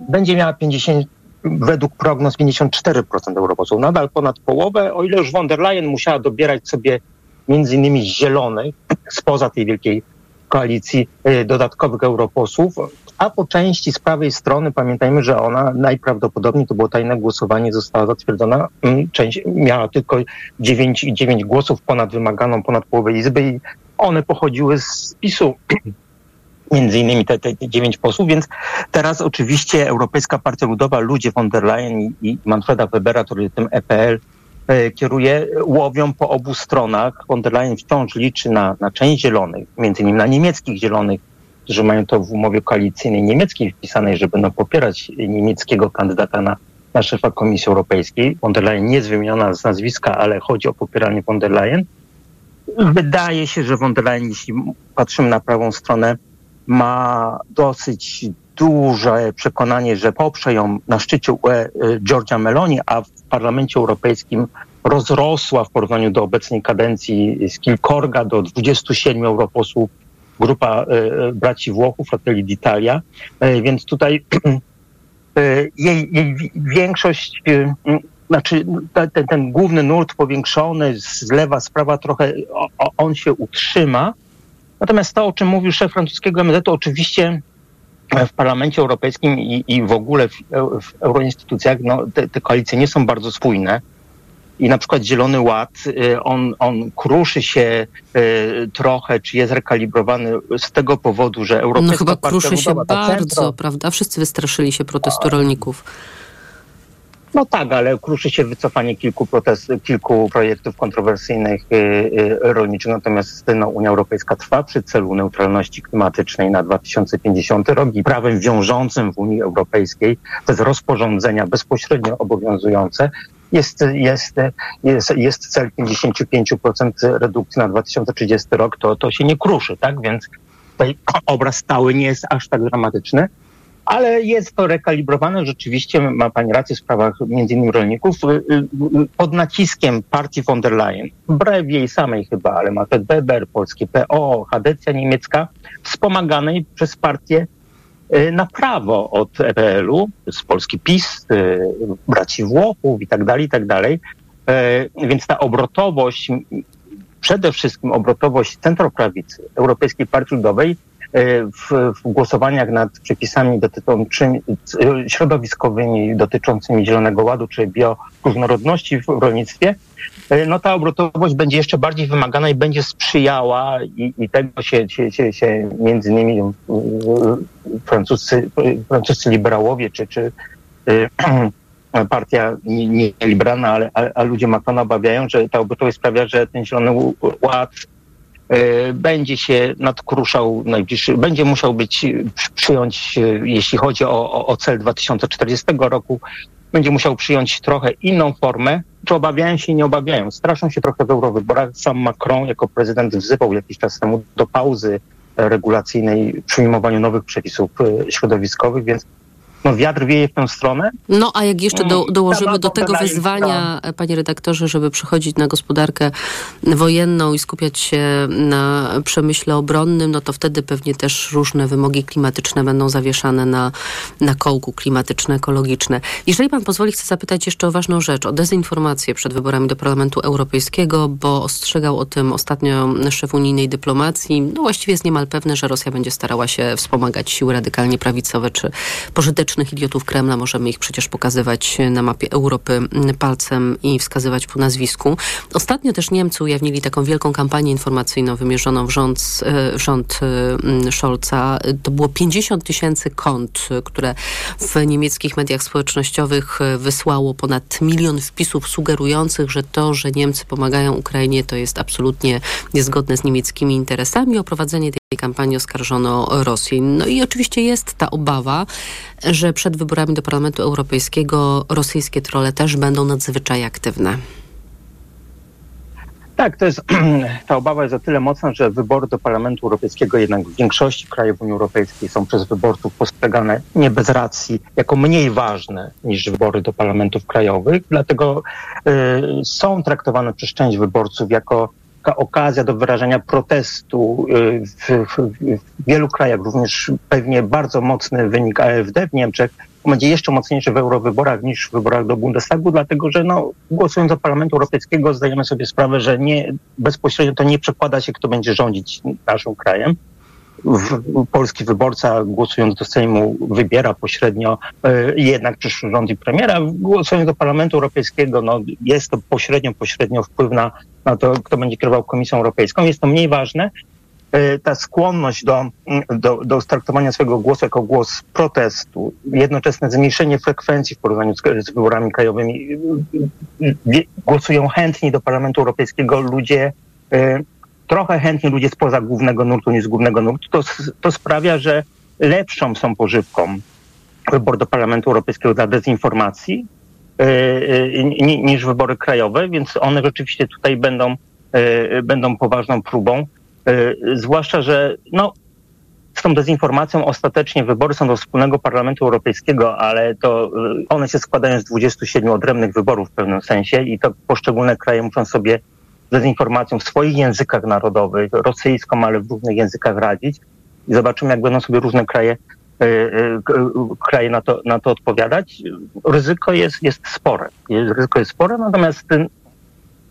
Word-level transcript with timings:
będzie 0.00 0.36
miała 0.36 0.52
50, 0.52 1.06
według 1.44 1.96
prognoz 1.96 2.38
54% 2.38 3.36
europosłów, 3.36 3.80
nadal 3.80 4.10
ponad 4.10 4.38
połowę, 4.38 4.94
o 4.94 5.04
ile 5.04 5.18
już 5.18 5.32
von 5.32 5.46
der 5.46 5.58
Leyen 5.58 5.86
musiała 5.86 6.18
dobierać 6.18 6.68
sobie 6.68 7.00
między 7.48 7.76
innymi 7.76 8.06
zielonych 8.06 8.74
spoza 9.10 9.50
tej 9.50 9.66
wielkiej 9.66 10.02
koalicji 10.48 11.08
e, 11.24 11.44
dodatkowych 11.44 12.02
europosłów, 12.02 12.74
a 13.18 13.30
po 13.30 13.46
części 13.46 13.92
z 13.92 13.98
prawej 13.98 14.32
strony 14.32 14.72
pamiętajmy, 14.72 15.22
że 15.22 15.40
ona 15.40 15.72
najprawdopodobniej 15.74 16.66
to 16.66 16.74
było 16.74 16.88
tajne 16.88 17.16
głosowanie, 17.16 17.72
została 17.72 18.06
zatwierdzona. 18.06 18.68
Mm, 18.82 19.10
część 19.10 19.40
miała 19.46 19.88
tylko 19.88 20.16
9, 20.60 21.06
9 21.12 21.44
głosów 21.44 21.82
ponad 21.82 22.12
wymaganą, 22.12 22.62
ponad 22.62 22.84
połowę 22.84 23.12
Izby 23.12 23.42
i 23.42 23.60
one 23.98 24.22
pochodziły 24.22 24.78
z 24.78 25.16
PiSu. 25.20 25.54
Między 26.72 26.98
innymi 26.98 27.24
te, 27.24 27.38
te, 27.38 27.68
dziewięć 27.68 27.98
posłów, 27.98 28.28
więc 28.28 28.48
teraz 28.90 29.20
oczywiście 29.20 29.88
Europejska 29.88 30.38
Partia 30.38 30.66
Ludowa, 30.66 30.98
ludzie 30.98 31.32
von 31.32 31.48
der 31.48 31.64
Leyen 31.64 32.00
i, 32.00 32.14
i 32.22 32.38
Manfreda 32.44 32.86
Webera, 32.86 33.24
który 33.24 33.50
tym 33.50 33.68
EPL 33.70 34.18
kieruje, 34.94 35.46
łowią 35.64 36.12
po 36.12 36.28
obu 36.28 36.54
stronach. 36.54 37.24
Von 37.28 37.42
der 37.42 37.52
Leyen 37.52 37.76
wciąż 37.76 38.14
liczy 38.14 38.50
na, 38.50 38.76
na 38.80 38.90
część 38.90 39.22
zielonych, 39.22 39.68
między 39.78 40.02
innymi 40.02 40.18
na 40.18 40.26
niemieckich 40.26 40.78
zielonych, 40.78 41.20
którzy 41.64 41.84
mają 41.84 42.06
to 42.06 42.20
w 42.20 42.32
umowie 42.32 42.60
koalicyjnej 42.60 43.22
niemieckiej 43.22 43.72
wpisanej, 43.72 44.16
że 44.16 44.28
będą 44.28 44.50
popierać 44.50 45.08
niemieckiego 45.18 45.90
kandydata 45.90 46.42
na, 46.42 46.56
na 46.94 47.02
szefa 47.02 47.30
Komisji 47.30 47.68
Europejskiej. 47.68 48.38
Von 48.42 48.52
der 48.52 48.64
Leyen 48.64 48.86
nie 48.86 48.94
jest 48.94 49.08
wymieniona 49.08 49.54
z 49.54 49.64
nazwiska, 49.64 50.18
ale 50.18 50.40
chodzi 50.40 50.68
o 50.68 50.74
popieranie 50.74 51.22
von 51.22 51.38
der 51.38 51.50
Leyen. 51.50 51.84
Wydaje 52.78 53.46
się, 53.46 53.62
że 53.62 53.76
von 53.76 53.94
der 53.94 54.04
Leyen, 54.04 54.28
jeśli 54.28 54.54
patrzymy 54.94 55.28
na 55.28 55.40
prawą 55.40 55.72
stronę, 55.72 56.16
ma 56.66 57.38
dosyć 57.50 58.26
duże 58.56 59.32
przekonanie, 59.32 59.96
że 59.96 60.12
poprze 60.12 60.54
ją 60.54 60.78
na 60.88 60.98
szczycie 60.98 61.32
UE 61.32 61.50
e, 61.50 61.68
Georgia 62.00 62.38
Meloni, 62.38 62.80
a 62.86 63.02
w 63.02 63.10
Parlamencie 63.30 63.80
Europejskim 63.80 64.46
rozrosła 64.84 65.64
w 65.64 65.70
porównaniu 65.70 66.10
do 66.10 66.22
obecnej 66.22 66.62
kadencji 66.62 67.48
z 67.48 67.58
kilkorga 67.58 68.24
do 68.24 68.42
27 68.42 69.24
europosłów 69.24 69.90
grupa 70.40 70.84
e, 70.84 71.28
e, 71.28 71.32
braci 71.32 71.72
Włochów, 71.72 72.08
Fratelli 72.08 72.44
d'Italia, 72.44 73.00
e, 73.40 73.62
więc 73.62 73.84
tutaj 73.84 74.24
jej, 75.78 76.08
jej 76.12 76.36
większość, 76.54 77.42
znaczy 78.30 78.66
ten, 78.92 79.26
ten, 79.28 79.52
główny 79.52 79.82
nurt 79.82 80.14
powiększony 80.14 81.00
z 81.00 81.32
lewa, 81.32 81.60
z 81.60 81.70
prawa 81.70 81.98
trochę, 81.98 82.32
on 82.96 83.14
się 83.14 83.32
utrzyma. 83.32 84.14
Natomiast 84.80 85.14
to, 85.14 85.26
o 85.26 85.32
czym 85.32 85.48
mówił 85.48 85.72
szef 85.72 85.92
francuskiego 85.92 86.44
MZ, 86.44 86.64
to 86.64 86.72
oczywiście 86.72 87.42
w 88.28 88.32
Parlamencie 88.32 88.82
Europejskim 88.82 89.38
i, 89.38 89.64
i 89.68 89.82
w 89.82 89.92
ogóle 89.92 90.28
w, 90.28 90.34
w 90.82 91.02
euroinstytucjach 91.02 91.78
no, 91.80 92.06
te, 92.14 92.28
te 92.28 92.40
koalicje 92.40 92.78
nie 92.78 92.86
są 92.86 93.06
bardzo 93.06 93.32
spójne 93.32 93.80
i 94.58 94.68
na 94.68 94.78
przykład 94.78 95.02
Zielony 95.02 95.40
Ład, 95.40 95.70
y, 95.86 96.22
on, 96.22 96.54
on 96.58 96.90
kruszy 96.90 97.42
się 97.42 97.86
y, 98.16 98.70
trochę, 98.72 99.20
czy 99.20 99.36
jest 99.36 99.52
rekalibrowany 99.52 100.32
z 100.58 100.72
tego 100.72 100.96
powodu, 100.96 101.44
że 101.44 101.60
Europejska 101.60 101.92
No 101.92 101.98
chyba 101.98 102.16
Partia 102.16 102.30
kruszy 102.30 102.56
się 102.56 102.70
Ludowa, 102.70 102.84
bardzo, 102.84 103.16
centro, 103.16 103.52
prawda? 103.52 103.90
Wszyscy 103.90 104.20
wystraszyli 104.20 104.72
się 104.72 104.84
protestu 104.84 105.28
rolników. 105.28 105.84
No 107.36 107.46
tak, 107.46 107.72
ale 107.72 107.98
kruszy 107.98 108.30
się 108.30 108.44
wycofanie 108.44 108.96
kilku, 108.96 109.26
protest, 109.26 109.72
kilku 109.82 110.28
projektów 110.32 110.76
kontrowersyjnych 110.76 111.62
y, 111.72 111.76
y, 111.76 112.38
rolniczych, 112.40 112.92
natomiast 112.92 113.46
no, 113.54 113.68
Unia 113.68 113.88
Europejska 113.88 114.36
trwa 114.36 114.62
przy 114.62 114.82
celu 114.82 115.14
neutralności 115.14 115.82
klimatycznej 115.82 116.50
na 116.50 116.62
2050 116.62 117.68
rok 117.68 117.94
i 117.94 118.02
prawem 118.02 118.40
wiążącym 118.40 119.12
w 119.12 119.18
Unii 119.18 119.42
Europejskiej 119.42 120.18
przez 120.44 120.60
rozporządzenia 120.60 121.46
bezpośrednio 121.46 122.18
obowiązujące 122.18 123.10
jest, 123.52 123.84
jest, 123.92 124.36
jest, 124.84 125.10
jest 125.16 125.46
cel 125.46 125.70
55% 125.78 126.90
redukcji 127.02 127.60
na 127.60 127.68
2030 127.68 128.48
rok, 128.50 128.76
to, 128.76 128.96
to 128.96 129.10
się 129.10 129.24
nie 129.24 129.36
kruszy, 129.36 129.76
tak? 129.76 130.00
Więc 130.00 130.28
tutaj 130.72 130.98
obraz 131.26 131.56
stały 131.56 131.94
nie 131.94 132.06
jest 132.06 132.26
aż 132.30 132.48
tak 132.48 132.64
dramatyczny, 132.64 133.28
ale 133.86 134.22
jest 134.22 134.56
to 134.56 134.66
rekalibrowane. 134.66 135.46
Rzeczywiście 135.46 136.10
ma 136.10 136.30
Pani 136.30 136.52
rację 136.52 136.76
w 136.76 136.78
sprawach 136.78 137.14
między 137.26 137.54
innymi 137.54 137.72
rolników 137.72 138.16
y, 138.24 138.26
y, 138.26 139.08
pod 139.16 139.32
naciskiem 139.32 140.02
partii 140.02 140.42
von 140.42 140.60
der 140.60 140.72
Leyen, 140.72 141.08
wbrew 141.28 141.70
jej 141.70 141.88
samej 141.88 142.24
chyba, 142.24 142.54
ale 142.54 142.70
ma 142.70 142.86
Weber, 143.08 143.46
polskie 143.46 143.86
PO, 143.86 144.46
Hadecja 144.50 144.92
niemiecka, 144.92 145.48
wspomaganej 145.82 146.64
przez 146.74 146.96
partię 146.96 147.46
Y, 148.14 148.32
na 148.32 148.46
prawo 148.46 149.10
od 149.10 149.40
EPL-u, 149.40 150.08
z 150.30 150.42
Polski 150.42 150.78
PiS, 150.78 151.26
braci 152.08 152.44
Włochów 152.44 153.02
i 153.02 153.06
tak 153.06 153.24
dalej, 153.24 153.44
i 153.44 153.48
tak 153.48 153.66
dalej. 153.66 154.00
Więc 155.08 155.26
ta 155.26 155.38
obrotowość, 155.38 156.30
przede 157.20 157.52
wszystkim 157.52 157.92
obrotowość 157.92 158.58
centroprawicy 158.58 159.42
Europejskiej 159.54 160.06
Partii 160.06 160.34
Ludowej 160.34 160.76
w, 161.12 161.92
w 161.96 162.02
głosowaniach 162.02 162.70
nad 162.70 163.00
przepisami 163.00 163.58
dotyczącymi, 163.58 164.40
środowiskowymi 165.08 166.16
dotyczącymi 166.16 166.86
Zielonego 166.86 167.24
Ładu 167.24 167.48
czy 167.48 167.66
bioróżnorodności 167.66 169.00
w 169.00 169.08
rolnictwie, 169.08 169.74
e, 170.30 170.46
no 170.46 170.58
ta 170.58 170.74
obrotowość 170.74 171.34
będzie 171.34 171.56
jeszcze 171.56 171.78
bardziej 171.78 172.06
wymagana 172.06 172.48
i 172.48 172.54
będzie 172.54 172.82
sprzyjała 172.82 173.82
i, 173.82 174.14
i 174.18 174.28
tego 174.28 174.62
się, 174.62 174.88
się, 174.88 175.12
się, 175.12 175.32
się 175.32 175.70
między 175.78 176.10
innymi 176.10 176.40
e, 176.40 176.52
francuscy, 177.84 178.50
francuscy 178.88 179.30
liberałowie 179.30 179.90
czy, 179.90 180.06
czy 180.06 180.32
e, 180.88 181.08
partia 182.10 182.56
nieliberalna, 182.64 183.68
ale 183.68 183.90
a, 183.94 184.00
a 184.14 184.22
ludzie 184.22 184.46
Macrona 184.46 184.82
obawiają, 184.82 185.28
że 185.28 185.48
ta 185.48 185.58
obrotowość 185.58 185.96
sprawia, 185.96 186.28
że 186.28 186.46
ten 186.46 186.64
Zielony 186.64 187.12
Ład 187.42 187.70
e, 187.74 187.95
będzie 188.94 189.36
się 189.36 189.74
nadkruszał 189.78 190.64
będzie 191.16 191.44
musiał 191.44 191.74
być, 191.74 192.04
e, 192.04 192.10
przyjąć, 192.54 193.18
e, 193.18 193.20
jeśli 193.48 193.78
chodzi 193.78 194.04
o, 194.04 194.46
o, 194.46 194.56
cel 194.56 194.78
2040 194.78 195.66
roku, 195.78 196.20
będzie 196.72 196.90
musiał 196.90 197.16
przyjąć 197.16 197.60
trochę 197.60 197.90
inną 197.90 198.32
formę. 198.32 198.82
Czy 199.04 199.14
obawiają 199.14 199.56
się 199.56 199.72
i 199.72 199.74
nie 199.74 199.84
obawiają? 199.84 200.30
Straszą 200.30 200.70
się 200.70 200.80
trochę 200.80 201.04
w 201.04 201.10
eurowyborach. 201.10 201.70
Sam 201.74 201.98
Macron 201.98 202.48
jako 202.48 202.68
prezydent 202.68 203.16
wzywał 203.16 203.52
jakiś 203.52 203.78
czas 203.78 204.00
temu 204.00 204.24
do 204.36 204.46
pauzy 204.46 205.00
regulacyjnej 205.36 206.32
w 206.32 206.44
przyjmowaniu 206.44 207.00
nowych 207.00 207.24
przepisów 207.24 207.70
środowiskowych, 208.08 208.84
więc 208.84 209.06
no 209.64 209.76
wiatr 209.76 210.06
wieje 210.06 210.28
w 210.28 210.32
tę 210.32 210.48
stronę. 210.48 210.90
No 211.08 211.30
a 211.34 211.44
jak 211.44 211.62
jeszcze 211.62 211.84
do, 211.84 211.96
Mm, 212.02 212.12
dołożymy 212.12 212.58
do 212.58 212.70
tego 212.70 212.94
wyzwania, 212.94 213.80
panie 213.96 214.16
redaktorze, 214.16 214.68
żeby 214.68 214.90
przychodzić 214.90 215.36
na 215.36 215.46
gospodarkę 215.46 216.10
wojenną 216.62 217.32
i 217.32 217.38
skupiać 217.38 217.78
się 217.78 218.28
na 218.28 218.90
przemyśle 219.04 219.56
obronnym, 219.56 220.10
no 220.10 220.20
to 220.20 220.32
wtedy 220.32 220.62
pewnie 220.62 220.94
też 220.94 221.32
różne 221.32 221.66
wymogi 221.66 222.04
klimatyczne 222.04 222.64
będą 222.64 222.88
zawieszane 222.88 223.46
na, 223.46 223.72
na 224.20 224.34
kołku 224.34 224.72
klimatyczne, 224.72 225.34
ekologiczne. 225.34 226.00
Jeżeli 226.26 226.48
pan 226.48 226.64
pozwoli, 226.64 226.92
chcę 226.92 227.06
zapytać 227.06 227.46
jeszcze 227.46 227.66
o 227.66 227.72
ważną 227.72 228.00
rzecz, 228.00 228.26
o 228.26 228.32
dezinformację 228.32 229.14
przed 229.14 229.34
wyborami 229.34 229.68
do 229.68 229.76
Parlamentu 229.76 230.20
Europejskiego, 230.20 231.08
bo 231.08 231.42
ostrzegał 231.42 231.98
o 231.98 232.04
tym 232.04 232.32
ostatnio 232.32 232.94
szef 233.10 233.34
unijnej 233.34 233.68
dyplomacji. 233.68 234.40
No 234.40 234.62
właściwie 234.62 234.92
jest 234.92 235.04
niemal 235.04 235.26
pewne, 235.26 235.56
że 235.56 235.68
Rosja 235.68 235.92
będzie 235.92 236.10
starała 236.10 236.46
się 236.46 236.74
wspomagać 236.76 237.30
siły 237.30 237.52
radykalnie 237.52 237.98
prawicowe 237.98 238.50
czy 238.50 238.70
pożytecznych 239.46 239.72
idiotów 239.72 240.04
Kremla. 240.04 240.36
Możemy 240.36 240.68
ich 240.70 240.78
przecież 240.78 241.08
pokazywać 241.08 241.78
na 241.90 242.02
mapie 242.02 242.30
Europy 242.30 242.80
palcem 243.18 243.76
i 243.82 243.98
wskazywać 243.98 244.46
po 244.46 244.58
nazwisku. 244.58 245.16
Ostatnio 245.54 245.92
też 245.92 246.10
Niemcy 246.10 246.44
ujawnili 246.44 246.80
taką 246.80 247.04
wielką 247.04 247.32
kampanię 247.32 247.72
informacyjną 247.72 248.36
wymierzoną 248.36 248.86
w 248.86 248.90
rząd, 248.90 249.40
w 249.74 249.80
rząd 249.80 250.20
mm, 250.22 250.92
Scholza. 250.92 251.58
To 251.82 251.90
było 251.90 252.08
50 252.08 252.64
tysięcy 252.64 253.10
kont, 253.10 253.68
które 253.84 254.14
w 254.60 254.86
niemieckich 254.86 255.36
mediach 255.36 255.62
społecznościowych 255.62 256.58
wysłało 256.78 257.34
ponad 257.34 257.80
milion 257.80 258.20
wpisów 258.20 258.68
sugerujących, 258.68 259.50
że 259.50 259.62
to, 259.62 259.94
że 259.94 260.10
Niemcy 260.10 260.44
pomagają 260.44 260.92
Ukrainie, 260.92 261.44
to 261.44 261.56
jest 261.56 261.78
absolutnie 261.78 262.40
niezgodne 262.74 263.16
z 263.16 263.24
niemieckimi 263.24 263.74
interesami. 263.74 264.38
O 264.38 264.44
prowadzenie 264.44 264.90
tej 264.90 265.05
kampanii 265.16 265.56
oskarżono 265.56 266.28
Rosję. 266.30 266.82
No 266.82 267.06
i 267.06 267.22
oczywiście 267.22 267.62
jest 267.62 267.94
ta 267.94 268.10
obawa, 268.10 268.66
że 269.24 269.52
przed 269.52 269.76
wyborami 269.76 270.14
do 270.14 270.22
Parlamentu 270.22 270.62
Europejskiego 270.62 271.66
rosyjskie 271.68 272.22
trole 272.22 272.52
też 272.52 272.76
będą 272.76 273.04
nadzwyczaj 273.04 273.64
aktywne. 273.64 274.18
Tak, 276.36 276.56
to 276.56 276.64
jest, 276.64 276.80
ta 277.48 277.56
obawa 277.56 277.82
jest 277.82 277.94
o 277.94 277.98
tyle 277.98 278.20
mocna, 278.20 278.52
że 278.52 278.70
wybory 278.70 279.06
do 279.06 279.18
Parlamentu 279.18 279.66
Europejskiego 279.66 280.18
jednak 280.18 280.42
w 280.42 280.56
większości 280.56 281.06
krajów 281.06 281.40
Unii 281.40 281.52
Europejskiej 281.52 282.08
są 282.08 282.26
przez 282.26 282.44
wyborców 282.44 282.94
postrzegane 282.94 283.60
nie 283.74 283.90
bez 283.90 284.08
racji 284.08 284.62
jako 284.76 284.96
mniej 284.96 285.30
ważne 285.30 285.90
niż 286.04 286.30
wybory 286.30 286.62
do 286.62 286.72
parlamentów 286.72 287.26
krajowych. 287.26 287.82
Dlatego 287.90 288.42
y, 289.40 289.44
są 289.44 289.82
traktowane 289.82 290.32
przez 290.32 290.54
część 290.54 290.78
wyborców 290.78 291.30
jako 291.30 291.72
taka 292.06 292.16
okazja 292.16 292.64
do 292.64 292.76
wyrażenia 292.76 293.18
protestu 293.18 294.26
y, 294.30 294.62
w, 294.66 295.06
w, 295.08 295.16
w 295.18 295.86
wielu 295.86 296.08
krajach, 296.08 296.40
również 296.44 296.92
pewnie 297.08 297.42
bardzo 297.42 297.80
mocny 297.80 298.28
wynik 298.28 298.60
AfD 298.60 299.08
w 299.08 299.12
Niemczech 299.12 299.50
będzie 299.86 300.08
jeszcze 300.08 300.32
mocniejszy 300.32 300.72
w 300.72 300.76
eurowyborach 300.76 301.42
niż 301.42 301.68
w 301.68 301.72
wyborach 301.72 302.06
do 302.06 302.16
Bundestagu, 302.16 302.70
dlatego 302.72 303.10
że 303.10 303.24
no, 303.24 303.50
głosując 303.70 304.08
do 304.08 304.16
Parlamentu 304.16 304.56
Europejskiego 304.56 305.14
zdajemy 305.14 305.44
sobie 305.44 305.66
sprawę, 305.66 306.00
że 306.00 306.18
nie, 306.18 306.52
bezpośrednio 306.78 307.34
to 307.34 307.44
nie 307.44 307.58
przekłada 307.58 308.00
się, 308.00 308.12
kto 308.12 308.28
będzie 308.28 308.54
rządzić 308.54 309.02
naszym 309.26 309.54
krajem. 309.54 309.96
W, 310.64 311.26
polski 311.26 311.64
wyborca 311.64 312.24
głosując 312.24 312.74
do 312.74 312.84
Sejmu 312.84 313.36
wybiera 313.50 313.94
pośrednio 313.94 314.58
y, 314.86 315.14
jednak 315.16 315.56
przyszły 315.56 315.90
rząd 315.90 316.10
i 316.10 316.16
premiera. 316.16 316.58
Głosując 316.72 317.26
do 317.26 317.34
Parlamentu 317.34 317.76
Europejskiego 317.76 318.42
no, 318.42 318.60
jest 318.84 319.10
to 319.10 319.18
pośrednio, 319.28 319.72
pośrednio 319.74 320.22
wpływ 320.22 320.50
na, 320.50 320.72
na 321.06 321.16
to, 321.16 321.32
kto 321.44 321.56
będzie 321.56 321.76
kierował 321.76 322.04
Komisją 322.04 322.38
Europejską. 322.38 322.84
Jest 322.84 323.00
to 323.00 323.06
mniej 323.06 323.28
ważne, 323.28 323.70
y, 324.34 324.58
ta 324.58 324.74
skłonność 324.74 325.44
do, 325.44 325.66
do, 326.08 326.40
do 326.44 326.62
traktowania 326.62 327.12
swojego 327.12 327.38
głosu 327.38 327.64
jako 327.64 327.82
głos 327.82 328.22
protestu, 328.32 329.12
jednoczesne 329.32 329.90
zmniejszenie 329.90 330.38
frekwencji 330.38 330.96
w 330.96 330.98
porównaniu 330.98 331.34
z, 331.34 331.42
z 331.66 331.70
wyborami 331.70 332.12
krajowymi, 332.12 332.68
y, 333.62 333.76
y, 333.94 334.04
głosują 334.26 334.68
chętniej 334.68 335.12
do 335.12 335.20
Parlamentu 335.20 335.60
Europejskiego 335.60 336.20
ludzie, 336.20 336.72
trochę 337.86 338.18
chętniej 338.18 338.52
ludzie 338.52 338.68
spoza 338.68 339.00
głównego 339.00 339.44
nurtu 339.44 339.70
niż 339.70 339.84
z 339.84 339.88
głównego 339.88 340.22
nurtu. 340.22 340.48
To, 340.50 340.60
to 341.00 341.12
sprawia, 341.12 341.58
że 341.58 341.82
lepszą 342.18 342.74
są 342.74 342.96
pożywką 342.96 343.58
wybór 344.32 344.58
do 344.58 344.66
Parlamentu 344.66 345.10
Europejskiego 345.10 345.54
dla 345.54 345.66
dezinformacji 345.66 346.66
niż 348.20 348.64
wybory 348.64 348.96
krajowe, 348.96 349.48
więc 349.48 349.76
one 349.80 350.02
rzeczywiście 350.02 350.48
tutaj 350.48 350.76
będą, 350.76 351.16
y, 351.96 352.02
będą 352.02 352.36
poważną 352.36 352.82
próbą. 352.82 353.26
Y, 353.68 353.96
Zwłaszcza, 354.14 354.62
że 354.62 354.96
no, 355.12 355.32
z 356.14 356.22
tą 356.22 356.34
dezinformacją 356.34 357.04
ostatecznie 357.04 357.64
wybory 357.64 357.94
są 357.94 358.08
do 358.08 358.16
wspólnego 358.16 358.58
Parlamentu 358.58 359.04
Europejskiego, 359.04 359.78
ale 359.78 360.14
to 360.14 360.50
y, 360.80 360.88
one 360.88 361.08
się 361.08 361.18
składają 361.18 361.60
z 361.60 361.64
27 361.64 362.30
odrębnych 362.30 362.72
wyborów 362.72 363.08
w 363.08 363.12
pewnym 363.12 363.42
sensie 363.42 363.82
i 363.82 363.98
to 363.98 364.12
poszczególne 364.26 364.76
kraje 364.76 365.02
muszą 365.02 365.24
sobie 365.24 365.58
z 366.06 366.10
dezinformacją 366.10 366.78
w 366.78 366.82
swoich 366.82 367.16
językach 367.16 367.64
narodowych, 367.64 368.32
rosyjską, 368.32 369.04
ale 369.04 369.20
w 369.20 369.30
różnych 369.30 369.56
językach 369.56 369.96
radzić 369.96 370.40
i 370.88 370.94
zobaczymy, 370.94 371.30
jak 371.30 371.40
będą 371.40 371.60
sobie 371.60 371.80
różne 371.80 372.06
kraje, 372.06 372.32
y, 372.32 372.36
y, 372.36 372.36
y, 372.36 372.55
kraje 374.00 374.30
na, 374.30 374.40
to, 374.40 374.60
na 374.64 374.78
to 374.78 374.90
odpowiadać. 374.90 375.62
Ryzyko 376.04 376.52
jest, 376.52 376.82
jest 376.82 377.08
spore. 377.08 377.48
Ryzyko 377.70 378.18
jest 378.18 378.30
spore, 378.30 378.58
natomiast 378.58 379.06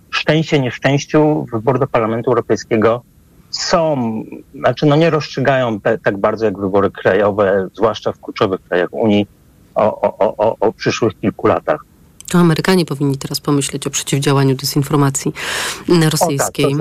szczęście, 0.09 0.59
nieszczęściu 0.59 1.45
wybory 1.51 1.79
do 1.79 1.87
Parlamentu 1.87 2.31
Europejskiego 2.31 3.03
są, 3.49 4.23
znaczy 4.55 4.85
no 4.85 4.95
nie 4.95 5.09
rozstrzygają 5.09 5.79
te, 5.79 5.97
tak 5.97 6.17
bardzo 6.17 6.45
jak 6.45 6.59
wybory 6.59 6.91
krajowe, 6.91 7.67
zwłaszcza 7.73 8.11
w 8.11 8.21
kluczowych 8.21 8.61
krajach 8.61 8.93
Unii 8.93 9.27
o, 9.75 10.01
o, 10.01 10.37
o, 10.37 10.55
o 10.59 10.73
przyszłych 10.73 11.19
kilku 11.19 11.47
latach. 11.47 11.85
Amerykanie 12.39 12.85
powinni 12.85 13.17
teraz 13.17 13.39
pomyśleć 13.39 13.87
o 13.87 13.89
przeciwdziałaniu 13.89 14.55
dezinformacji 14.55 15.33
mm, 15.89 16.09
rosyjskiej. 16.09 16.75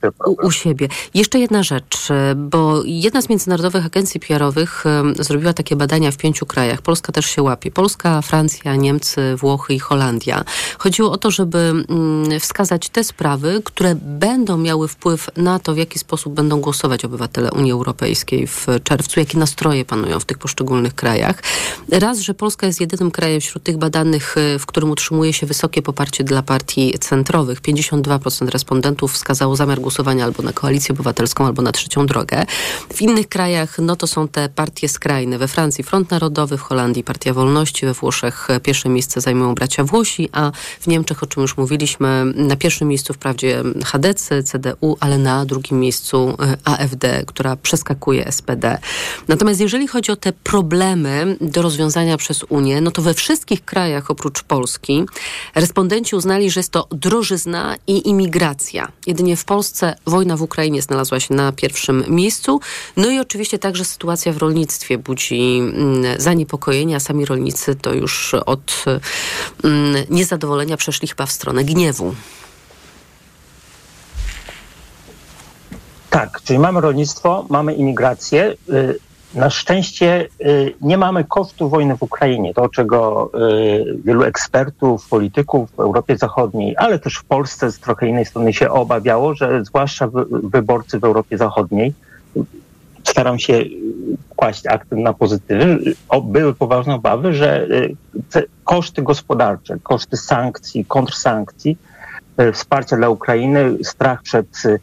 Tak, 0.00 0.28
u, 0.28 0.46
u 0.46 0.50
siebie. 0.50 0.88
Jeszcze 1.14 1.38
jedna 1.38 1.62
rzecz, 1.62 2.10
e, 2.10 2.34
bo 2.34 2.82
jedna 2.84 3.22
z 3.22 3.28
międzynarodowych 3.28 3.86
agencji 3.86 4.20
PR-owych 4.20 4.86
em, 4.86 5.14
zrobiła 5.18 5.52
takie 5.52 5.76
badania 5.76 6.10
w 6.10 6.16
pięciu 6.16 6.46
krajach. 6.46 6.82
Polska 6.82 7.12
też 7.12 7.26
się 7.26 7.42
łapie. 7.42 7.70
Polska, 7.70 8.22
Francja, 8.22 8.76
Niemcy, 8.76 9.36
Włochy 9.36 9.74
i 9.74 9.78
Holandia. 9.78 10.44
Chodziło 10.78 11.12
o 11.12 11.16
to, 11.16 11.30
żeby 11.30 11.58
mm, 11.58 12.40
wskazać 12.40 12.88
te 12.88 13.04
sprawy, 13.04 13.62
które 13.64 13.94
będą 13.94 14.56
miały 14.56 14.88
wpływ 14.88 15.30
na 15.36 15.58
to, 15.58 15.74
w 15.74 15.78
jaki 15.78 15.98
sposób 15.98 16.34
będą 16.34 16.60
głosować 16.60 17.04
obywatele 17.04 17.52
Unii 17.52 17.72
Europejskiej 17.72 18.46
w 18.46 18.66
czerwcu, 18.84 19.20
jakie 19.20 19.38
nastroje 19.38 19.84
panują 19.84 20.20
w 20.20 20.24
tych 20.24 20.38
poszczególnych 20.38 20.94
krajach. 20.94 21.42
Raz, 21.88 22.18
że 22.18 22.34
Polska 22.34 22.66
jest 22.66 22.80
jedynym 22.80 23.10
krajem 23.10 23.40
wśród 23.40 23.62
tych 23.62 23.78
badanych, 23.78 24.36
e, 24.36 24.58
w 24.58 24.66
którym 24.70 24.90
utrzymuje 24.90 25.32
się 25.32 25.46
wysokie 25.46 25.82
poparcie 25.82 26.24
dla 26.24 26.42
partii 26.42 26.94
centrowych. 27.00 27.60
52% 27.60 28.48
respondentów 28.48 29.12
wskazało 29.12 29.56
zamiar 29.56 29.80
głosowania 29.80 30.24
albo 30.24 30.42
na 30.42 30.52
koalicję 30.52 30.92
obywatelską, 30.92 31.46
albo 31.46 31.62
na 31.62 31.72
trzecią 31.72 32.06
drogę. 32.06 32.46
W 32.94 33.02
innych 33.02 33.28
krajach, 33.28 33.78
no 33.78 33.96
to 33.96 34.06
są 34.06 34.28
te 34.28 34.48
partie 34.48 34.88
skrajne. 34.88 35.38
We 35.38 35.48
Francji 35.48 35.84
Front 35.84 36.10
Narodowy, 36.10 36.58
w 36.58 36.60
Holandii 36.60 37.04
Partia 37.04 37.34
Wolności, 37.34 37.86
we 37.86 37.94
Włoszech 37.94 38.48
pierwsze 38.62 38.88
miejsce 38.88 39.20
zajmują 39.20 39.54
bracia 39.54 39.84
Włosi, 39.84 40.28
a 40.32 40.52
w 40.80 40.86
Niemczech, 40.86 41.22
o 41.22 41.26
czym 41.26 41.42
już 41.42 41.56
mówiliśmy, 41.56 42.24
na 42.34 42.56
pierwszym 42.56 42.88
miejscu 42.88 43.14
wprawdzie 43.14 43.62
HDC, 43.84 44.42
CDU, 44.42 44.96
ale 45.00 45.18
na 45.18 45.44
drugim 45.44 45.80
miejscu 45.80 46.36
e, 46.42 46.56
AfD, 46.64 47.24
która 47.26 47.56
przeskakuje 47.56 48.32
SPD. 48.32 48.78
Natomiast 49.28 49.60
jeżeli 49.60 49.88
chodzi 49.88 50.12
o 50.12 50.16
te 50.16 50.32
problemy 50.32 51.36
do 51.40 51.62
rozwiązania 51.62 52.16
przez 52.16 52.44
Unię, 52.48 52.80
no 52.80 52.90
to 52.90 53.02
we 53.02 53.14
wszystkich 53.14 53.64
krajach 53.64 54.10
oprócz 54.10 54.42
Polski 54.42 54.59
respondenci 55.54 56.16
uznali, 56.16 56.50
że 56.50 56.60
jest 56.60 56.72
to 56.72 56.86
drożyzna 56.90 57.76
i 57.86 58.08
imigracja. 58.08 58.92
Jedynie 59.06 59.36
w 59.36 59.44
Polsce 59.44 59.96
wojna 60.06 60.36
w 60.36 60.42
Ukrainie 60.42 60.82
znalazła 60.82 61.20
się 61.20 61.34
na 61.34 61.52
pierwszym 61.52 62.04
miejscu. 62.08 62.60
No 62.96 63.10
i 63.10 63.18
oczywiście 63.18 63.58
także 63.58 63.84
sytuacja 63.84 64.32
w 64.32 64.36
rolnictwie 64.36 64.98
budzi 64.98 65.58
mm, 65.58 66.20
zaniepokojenia. 66.20 67.00
Sami 67.00 67.24
rolnicy 67.24 67.74
to 67.74 67.94
już 67.94 68.34
od 68.34 68.84
mm, 69.64 70.04
niezadowolenia 70.10 70.76
przeszli 70.76 71.08
chyba 71.08 71.26
w 71.26 71.32
stronę 71.32 71.64
gniewu. 71.64 72.14
Tak, 76.10 76.42
czyli 76.44 76.58
mamy 76.58 76.80
rolnictwo, 76.80 77.46
mamy 77.48 77.74
imigrację. 77.74 78.54
Y, 79.34 79.38
Na 79.38 79.50
szczęście 79.50 80.28
y, 80.40 80.74
nie 80.80 80.98
mamy 80.98 81.24
kosztu 81.24 81.68
wojny 81.68 81.96
w 81.96 82.02
Ukrainie. 82.02 82.54
To, 82.54 82.68
czego 82.68 83.30
y, 83.34 83.98
wielu 84.04 84.22
ekspertów, 84.22 85.08
polityków 85.08 85.70
w 85.70 85.80
Europie 85.80 86.16
Zachodniej, 86.16 86.74
ale 86.78 86.98
też 86.98 87.14
w 87.14 87.24
Polsce 87.24 87.72
z 87.72 87.78
trochę 87.78 88.08
innej 88.08 88.26
strony 88.26 88.52
się 88.52 88.70
obawiało, 88.70 89.34
że 89.34 89.64
zwłaszcza 89.64 90.06
wy, 90.06 90.24
wyborcy 90.42 90.98
w 90.98 91.04
Europie 91.04 91.38
Zachodniej, 91.38 91.94
staram 93.04 93.38
się 93.38 93.54
y, 93.54 93.70
kłaść 94.36 94.66
akcent 94.66 95.02
na 95.02 95.12
pozytywy, 95.12 95.78
były 96.24 96.54
poważne 96.54 96.94
obawy, 96.94 97.32
że 97.34 97.66
y, 98.36 98.46
koszty 98.64 99.02
gospodarcze, 99.02 99.76
koszty 99.82 100.16
sankcji, 100.16 100.84
kontrsankcji, 100.84 101.70
y, 101.70 101.89
wsparcia 102.52 102.96
dla 102.96 103.08
Ukrainy, 103.08 103.76
strach 103.84 104.22
przed 104.22 104.62
y, 104.66 104.80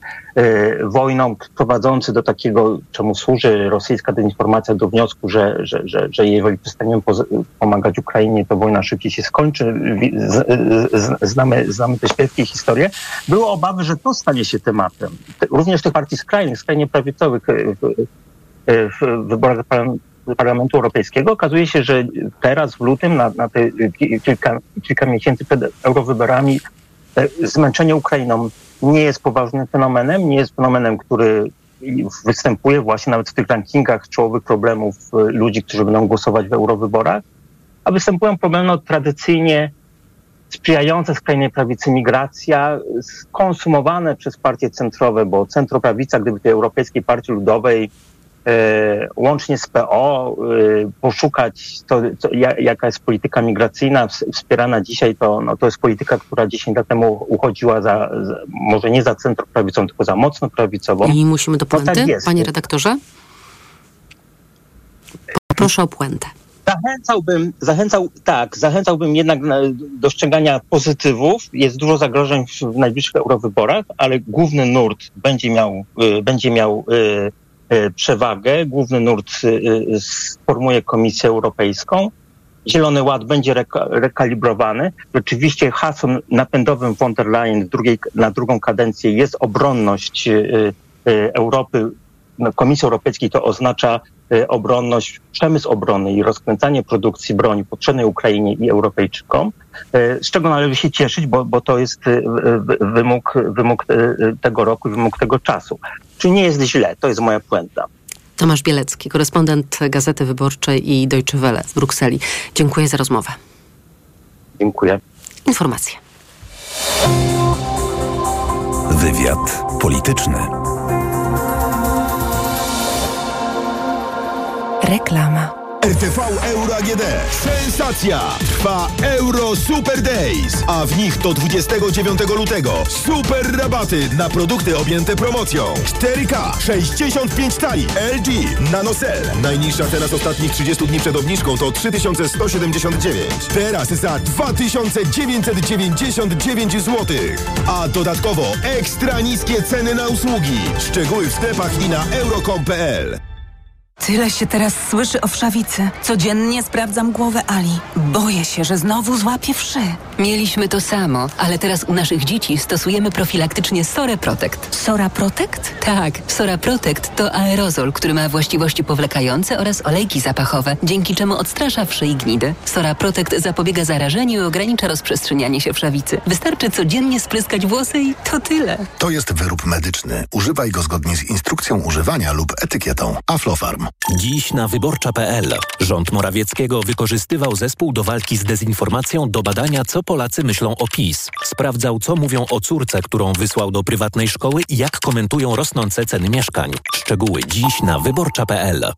wojną 0.83 1.36
prowadzący 1.55 2.13
do 2.13 2.23
takiego, 2.23 2.79
czemu 2.91 3.15
służy 3.15 3.69
rosyjska 3.69 4.12
dezinformacja, 4.12 4.75
do 4.75 4.88
wniosku, 4.89 5.29
że, 5.29 5.57
że, 5.60 5.81
że, 5.86 6.07
że 6.12 6.25
jeżeli 6.25 6.57
przestaniemy 6.57 7.01
pomagać 7.60 7.99
Ukrainie, 7.99 8.45
to 8.45 8.57
wojna 8.57 8.83
szybciej 8.83 9.12
się 9.12 9.23
skończy. 9.23 9.73
Znamy, 11.21 11.65
znamy 11.73 11.99
te 11.99 12.07
świeckie 12.10 12.45
historie. 12.45 12.89
Były 13.27 13.45
obawy, 13.45 13.83
że 13.83 13.97
to 13.97 14.13
stanie 14.13 14.45
się 14.45 14.60
tematem. 14.60 15.10
Te- 15.39 15.47
Również 15.51 15.81
tych 15.81 15.93
partii 15.93 16.17
skrajnych, 16.17 16.60
skrajnie 16.60 16.88
prawicowych 16.88 17.49
y, 17.49 17.75
w, 18.67 19.27
wyborach 19.27 19.65
Parlamentu 20.38 20.77
Europejskiego. 20.77 21.31
Okazuje 21.31 21.67
się, 21.67 21.83
że 21.83 22.03
teraz 22.41 22.75
w 22.75 22.81
lutym, 22.81 23.15
na, 23.15 23.31
na 23.38 23.49
te 23.49 23.71
ki- 23.71 24.21
kilka, 24.21 24.60
kilka 24.83 25.05
miesięcy 25.05 25.45
przed 25.45 25.62
eurowyborami, 25.83 26.55
e, 26.55 26.60
zmęczenie 27.43 27.95
Ukrainą 27.95 28.49
nie 28.82 29.02
jest 29.02 29.19
poważnym 29.19 29.67
fenomenem, 29.67 30.29
nie 30.29 30.35
jest 30.35 30.56
fenomenem, 30.56 30.98
który 30.98 31.52
występuje 32.25 32.81
właśnie 32.81 33.12
nawet 33.12 33.29
w 33.29 33.33
tych 33.33 33.48
rankingach 33.48 34.10
czołowych 34.10 34.44
problemów 34.44 34.96
e, 35.13 35.17
ludzi, 35.17 35.63
którzy 35.63 35.85
będą 35.85 36.08
głosować 36.08 36.48
w 36.48 36.54
eurowyborach, 36.54 37.23
a 37.83 37.91
występują 37.91 38.37
problemy 38.37 38.77
tradycyjnie 38.79 39.71
sprzyjające 40.50 41.15
skrajnej 41.15 41.52
prawicy. 41.52 41.91
Migracja, 41.91 42.79
skonsumowane 43.02 44.15
przez 44.15 44.37
partie 44.37 44.69
centrowe, 44.69 45.25
bo 45.25 45.46
centroprawica, 45.46 46.19
gdyby 46.19 46.39
tej 46.39 46.52
Europejskiej 46.52 47.04
Partii 47.04 47.31
Ludowej 47.31 47.83
e, 47.83 47.89
łącznie 49.15 49.58
z 49.58 49.67
PO 49.67 50.35
e, 50.85 50.91
poszukać, 51.02 51.81
to, 51.87 52.02
to, 52.21 52.29
ja- 52.31 52.60
jaka 52.60 52.87
jest 52.87 53.00
polityka 53.00 53.41
migracyjna 53.41 54.08
ws- 54.08 54.23
wspierana 54.33 54.81
dzisiaj, 54.81 55.15
to, 55.15 55.41
no, 55.41 55.58
to 55.58 55.65
jest 55.65 55.77
polityka, 55.77 56.17
która 56.17 56.48
10 56.48 56.77
lat 56.77 56.87
temu 56.87 57.25
uchodziła 57.29 57.81
za, 57.81 58.10
za 58.23 58.35
może 58.50 58.91
nie 58.91 59.04
za 59.04 59.15
centroprawicą, 59.15 59.87
tylko 59.87 60.04
za 60.04 60.15
mocno 60.15 60.50
prawicową. 60.50 61.06
I 61.08 61.25
musimy 61.25 61.58
do 61.58 61.65
tak 61.65 61.83
puenty, 61.83 62.12
jest. 62.12 62.25
panie 62.25 62.43
redaktorze? 62.43 62.98
Proszę 65.56 65.83
o 65.83 65.87
puentę. 65.87 66.27
Zachęcałbym, 66.67 67.54
zachęcał, 67.60 68.10
tak, 68.23 68.58
zachęcałbym 68.58 69.15
jednak 69.15 69.39
na, 69.41 69.56
do 70.00 70.10
ściągania 70.10 70.62
pozytywów. 70.69 71.41
Jest 71.54 71.77
dużo 71.77 71.98
zagrożeń 71.98 72.45
w, 72.62 72.77
najbliższych 72.77 73.15
eurowyborach, 73.15 73.85
ale 73.98 74.19
główny 74.19 74.65
nurt 74.65 75.00
będzie 75.15 75.50
miał, 75.50 75.85
y, 76.19 76.21
będzie 76.23 76.52
miał 76.52 76.85
przewagę. 77.95 78.65
Główny 78.65 78.99
nurt 78.99 79.31
y, 79.43 79.99
sformuje 79.99 80.81
Komisję 80.81 81.29
Europejską. 81.29 82.11
Zielony 82.67 83.03
Ład 83.03 83.23
będzie 83.23 83.53
reka, 83.53 83.87
rekalibrowany. 83.89 84.91
Rzeczywiście 85.15 85.71
hasłem 85.71 86.19
napędowym 86.31 86.93
von 86.93 87.13
der 87.13 87.27
Leyen 87.27 87.67
drugiej, 87.67 87.99
na 88.15 88.31
drugą 88.31 88.59
kadencję 88.59 89.11
jest 89.11 89.37
obronność 89.39 90.27
y, 90.27 90.73
Europy 91.33 91.91
no, 92.39 92.53
Komisji 92.53 92.85
Europejskiej 92.85 93.29
to 93.29 93.43
oznacza 93.43 93.99
e, 94.31 94.47
obronność, 94.47 95.21
przemysł 95.31 95.69
obronny 95.69 96.13
i 96.13 96.23
rozkręcanie 96.23 96.83
produkcji 96.83 97.35
broni 97.35 97.65
potrzebnej 97.65 98.05
Ukrainie 98.05 98.53
i 98.53 98.69
Europejczykom, 98.69 99.51
e, 99.93 100.23
z 100.23 100.31
czego 100.31 100.49
należy 100.49 100.75
się 100.75 100.91
cieszyć, 100.91 101.27
bo, 101.27 101.45
bo 101.45 101.61
to 101.61 101.79
jest 101.79 102.07
e, 102.07 102.21
wy- 102.59 102.77
wymóg, 102.81 103.33
wymóg 103.49 103.85
e, 103.89 104.15
tego 104.41 104.65
roku 104.65 104.89
wymóg 104.89 105.17
tego 105.17 105.39
czasu. 105.39 105.79
Czyli 106.17 106.33
nie 106.33 106.43
jest 106.43 106.61
źle, 106.61 106.95
to 106.99 107.07
jest 107.07 107.19
moja 107.19 107.39
puenta. 107.39 107.85
Tomasz 108.37 108.63
Bielecki, 108.63 109.09
korespondent 109.09 109.79
Gazety 109.89 110.25
Wyborczej 110.25 110.91
i 110.91 111.07
Deutsche 111.07 111.37
Welle 111.37 111.63
z 111.63 111.73
Brukseli. 111.73 112.19
Dziękuję 112.55 112.87
za 112.87 112.97
rozmowę. 112.97 113.29
Dziękuję. 114.59 114.99
Informacje. 115.45 115.95
Wywiad 118.91 119.63
polityczny. 119.81 120.37
Reklama. 124.83 125.56
RTV 125.86 126.19
Euro 126.44 126.75
AGD. 126.75 127.02
Sensacja! 127.32 128.21
Trwa 128.40 128.88
Euro 129.04 129.56
Super 129.56 130.02
Days, 130.02 130.63
a 130.67 130.86
w 130.86 130.98
nich 130.98 131.17
do 131.17 131.34
29 131.34 132.19
lutego 132.36 132.84
super 132.88 133.58
rabaty 133.58 134.10
na 134.17 134.30
produkty 134.30 134.78
objęte 134.78 135.15
promocją. 135.15 135.73
4K, 135.73 136.60
65 136.60 137.56
cali, 137.56 137.88
LG, 138.15 138.28
NanoCell. 138.71 139.42
Najniższa 139.42 139.88
cena 139.88 140.08
z 140.08 140.13
ostatnich 140.13 140.52
30 140.52 140.88
dni 140.88 141.00
przed 141.00 141.15
obniżką 141.15 141.58
to 141.58 141.71
3179. 141.71 143.32
Teraz 143.54 143.88
za 143.88 144.19
2999 144.19 146.71
zł. 146.71 147.06
A 147.67 147.88
dodatkowo 147.88 148.46
ekstra 148.63 149.21
niskie 149.21 149.63
ceny 149.63 149.96
na 149.96 150.08
usługi. 150.08 150.60
Szczegóły 150.80 151.28
w 151.28 151.34
sklepach 151.34 151.82
i 151.82 151.90
na 151.90 152.06
euro.com.pl. 152.12 153.27
Tyle 154.06 154.29
się 154.31 154.48
teraz 154.48 154.73
słyszy 154.89 155.21
o 155.21 155.27
wszawicy. 155.27 155.89
Codziennie 156.02 156.63
sprawdzam 156.63 157.12
głowę 157.12 157.41
Ali. 157.48 157.79
Boję 157.95 158.45
się, 158.45 158.63
że 158.63 158.77
znowu 158.77 159.17
złapię 159.17 159.54
wszy. 159.54 159.79
Mieliśmy 160.19 160.67
to 160.69 160.81
samo, 160.81 161.27
ale 161.37 161.60
teraz 161.60 161.83
u 161.83 161.93
naszych 161.93 162.23
dzieci 162.25 162.58
stosujemy 162.58 163.12
profilaktycznie 163.12 163.85
Sora 163.85 164.17
Protect. 164.17 164.75
Sora 164.75 165.10
Protect? 165.10 165.73
Tak, 165.85 166.19
Sora 166.27 166.58
Protect 166.58 167.15
to 167.15 167.33
aerozol, 167.35 167.93
który 167.93 168.13
ma 168.13 168.29
właściwości 168.29 168.83
powlekające 168.83 169.60
oraz 169.60 169.85
olejki 169.85 170.19
zapachowe, 170.21 170.77
dzięki 170.83 171.15
czemu 171.15 171.33
odstrasza 171.37 171.85
wszy 171.85 172.06
i 172.08 172.15
gnidy. 172.15 172.54
Sora 172.65 172.95
Protect 172.95 173.41
zapobiega 173.41 173.85
zarażeniu 173.85 174.41
i 174.41 174.45
ogranicza 174.45 174.87
rozprzestrzenianie 174.87 175.62
się 175.62 175.73
wszawicy. 175.73 176.21
Wystarczy 176.27 176.69
codziennie 176.71 177.19
spryskać 177.19 177.65
włosy 177.65 178.00
i 178.00 178.15
to 178.31 178.39
tyle. 178.39 178.77
To 179.00 179.10
jest 179.10 179.33
wyrób 179.33 179.65
medyczny. 179.65 180.25
Używaj 180.31 180.69
go 180.71 180.81
zgodnie 180.81 181.17
z 181.17 181.23
instrukcją 181.23 181.77
używania 181.79 182.33
lub 182.33 182.54
etykietą. 182.62 183.15
Aflofarm. 183.27 183.87
Dziś 184.15 184.54
na 184.54 184.67
wyborcza.pl. 184.67 185.54
Rząd 185.79 186.12
Morawieckiego 186.12 186.83
wykorzystywał 186.83 187.56
zespół 187.56 187.94
do 187.94 188.04
walki 188.04 188.38
z 188.38 188.44
dezinformacją 188.44 189.31
do 189.31 189.44
badania, 189.44 189.85
co 189.85 190.04
Polacy 190.04 190.44
myślą 190.44 190.75
o 190.75 190.88
PiS. 190.88 191.29
Sprawdzał, 191.44 192.00
co 192.00 192.15
mówią 192.15 192.46
o 192.52 192.60
córce, 192.60 193.02
którą 193.02 193.33
wysłał 193.33 193.71
do 193.71 193.83
prywatnej 193.83 194.27
szkoły 194.27 194.62
i 194.69 194.77
jak 194.77 195.00
komentują 195.00 195.56
rosnące 195.56 196.06
ceny 196.06 196.29
mieszkań. 196.29 196.71
Szczegóły 196.96 197.42
dziś 197.48 197.81
na 197.81 198.00
wyborcza.pl. 198.00 198.94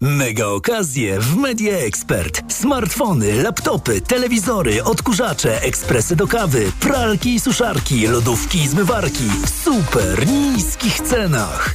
Mega 0.00 0.46
okazje 0.46 1.20
w 1.20 1.36
Media 1.36 1.78
Expert. 1.78 2.42
Smartfony, 2.52 3.42
laptopy, 3.42 4.00
telewizory, 4.00 4.84
odkurzacze, 4.84 5.62
ekspresy 5.62 6.16
do 6.16 6.26
kawy, 6.26 6.72
pralki 6.80 7.34
i 7.34 7.40
suszarki, 7.40 8.06
lodówki 8.06 8.58
i 8.58 8.68
zmywarki 8.68 9.24
w 9.44 9.64
super 9.64 10.26
niskich 10.28 11.00
cenach. 11.00 11.74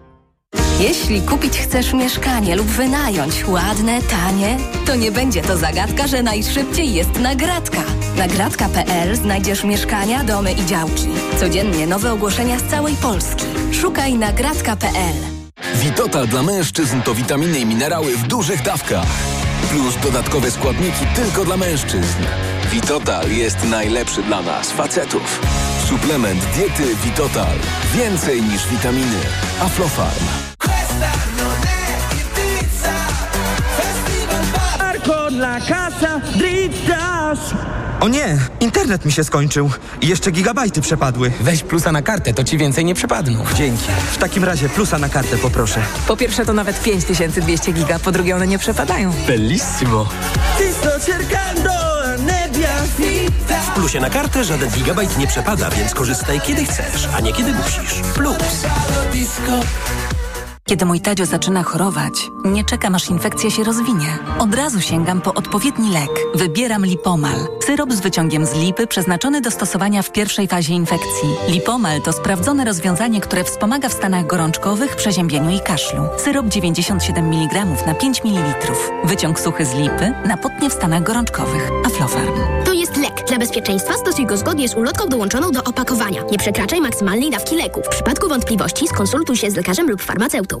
Jeśli 0.81 1.21
kupić 1.21 1.57
chcesz 1.57 1.93
mieszkanie 1.93 2.55
lub 2.55 2.67
wynająć 2.67 3.47
ładne, 3.47 4.01
tanie, 4.01 4.57
to 4.85 4.95
nie 4.95 5.11
będzie 5.11 5.41
to 5.41 5.57
zagadka, 5.57 6.07
że 6.07 6.23
najszybciej 6.23 6.93
jest 6.93 7.19
nagradka. 7.19 7.83
Nagradka.pl 8.17 9.15
znajdziesz 9.15 9.63
mieszkania, 9.63 10.23
domy 10.23 10.51
i 10.51 10.65
działki. 10.65 11.07
Codziennie 11.39 11.87
nowe 11.87 12.13
ogłoszenia 12.13 12.59
z 12.59 12.63
całej 12.63 12.95
Polski. 12.95 13.45
Szukaj 13.71 14.13
nagradka.pl. 14.13 15.15
Witotal 15.75 16.27
dla 16.27 16.43
mężczyzn 16.43 17.01
to 17.01 17.13
witaminy 17.13 17.59
i 17.59 17.65
minerały 17.65 18.17
w 18.17 18.27
dużych 18.27 18.61
dawkach. 18.61 19.07
Plus 19.69 19.95
dodatkowe 20.03 20.51
składniki 20.51 21.05
tylko 21.15 21.45
dla 21.45 21.57
mężczyzn. 21.57 22.23
Witotal 22.71 23.31
jest 23.31 23.63
najlepszy 23.63 24.23
dla 24.23 24.41
nas, 24.41 24.71
facetów. 24.71 25.41
Suplement 25.91 26.45
diety 26.55 26.95
Witotal. 27.03 27.55
Więcej 27.93 28.41
niż 28.41 28.67
witaminy. 28.67 29.19
Aflofarm. 29.61 30.25
O 37.99 38.09
nie, 38.09 38.37
internet 38.59 39.05
mi 39.05 39.11
się 39.11 39.23
skończył. 39.23 39.71
I 40.01 40.07
jeszcze 40.07 40.31
gigabajty 40.31 40.81
przepadły. 40.81 41.31
Weź 41.41 41.63
plusa 41.63 41.91
na 41.91 42.01
kartę, 42.01 42.33
to 42.33 42.43
ci 42.43 42.57
więcej 42.57 42.85
nie 42.85 42.95
przepadną. 42.95 43.43
Dzięki. 43.55 43.83
W 44.11 44.17
takim 44.17 44.43
razie 44.43 44.69
plusa 44.69 44.99
na 44.99 45.09
kartę 45.09 45.37
poproszę. 45.37 45.81
Po 46.07 46.17
pierwsze 46.17 46.45
to 46.45 46.53
nawet 46.53 46.83
5200 46.83 47.71
giga, 47.71 47.99
po 47.99 48.11
drugie 48.11 48.35
one 48.35 48.47
nie 48.47 48.59
przepadają. 48.59 49.13
Bellissimo. 49.27 50.09
Sto 50.79 50.99
cercando 50.99 51.70
W 53.61 53.73
plusie 53.73 53.99
na 53.99 54.09
kartę 54.09 54.43
żaden 54.43 54.69
gigabajt 54.69 55.17
nie 55.17 55.27
przepada, 55.27 55.69
więc 55.69 55.93
korzystaj 55.93 56.41
kiedy 56.41 56.65
chcesz, 56.65 57.07
a 57.15 57.19
nie 57.19 57.33
kiedy 57.33 57.53
musisz. 57.53 58.01
Plus. 58.13 58.65
Kiedy 60.71 60.85
mój 60.85 61.01
Tadzio 61.01 61.25
zaczyna 61.25 61.63
chorować, 61.63 62.13
nie 62.45 62.63
czekam 62.63 62.95
aż 62.95 63.09
infekcja 63.09 63.49
się 63.49 63.63
rozwinie. 63.63 64.17
Od 64.39 64.55
razu 64.55 64.81
sięgam 64.81 65.21
po 65.21 65.33
odpowiedni 65.33 65.91
lek. 65.93 66.09
Wybieram 66.35 66.85
Lipomal. 66.85 67.47
Syrop 67.65 67.93
z 67.93 67.99
wyciągiem 67.99 68.45
z 68.45 68.53
lipy 68.53 68.87
przeznaczony 68.87 69.41
do 69.41 69.51
stosowania 69.51 70.01
w 70.01 70.11
pierwszej 70.11 70.47
fazie 70.47 70.73
infekcji. 70.73 71.29
Lipomal 71.47 72.01
to 72.01 72.13
sprawdzone 72.13 72.65
rozwiązanie, 72.65 73.21
które 73.21 73.43
wspomaga 73.43 73.89
w 73.89 73.93
stanach 73.93 74.27
gorączkowych, 74.27 74.95
przeziębieniu 74.95 75.49
i 75.49 75.59
kaszlu. 75.59 76.03
Syrop 76.17 76.45
97 76.47 77.25
mg 77.25 77.65
na 77.87 77.93
5 77.93 78.23
ml. 78.23 78.71
Wyciąg 79.03 79.39
suchy 79.39 79.65
z 79.65 79.73
lipy 79.73 80.13
na 80.25 80.37
potnie 80.37 80.69
w 80.69 80.73
stanach 80.73 81.03
gorączkowych. 81.03 81.69
Aflofarm. 81.85 82.33
To 82.65 82.73
jest 82.73 82.97
lek. 82.97 83.25
Dla 83.27 83.37
bezpieczeństwa 83.37 83.93
stosuj 83.93 84.25
go 84.25 84.37
zgodnie 84.37 84.69
z 84.69 84.75
ulotką 84.75 85.09
dołączoną 85.09 85.51
do 85.51 85.63
opakowania. 85.63 86.23
Nie 86.31 86.37
przekraczaj 86.37 86.81
maksymalnej 86.81 87.31
dawki 87.31 87.55
leku. 87.55 87.81
W 87.85 87.89
przypadku 87.89 88.29
wątpliwości 88.29 88.87
skonsultuj 88.87 89.37
się 89.37 89.51
z 89.51 89.55
lekarzem 89.55 89.89
lub 89.89 90.01
farmaceutą. 90.01 90.60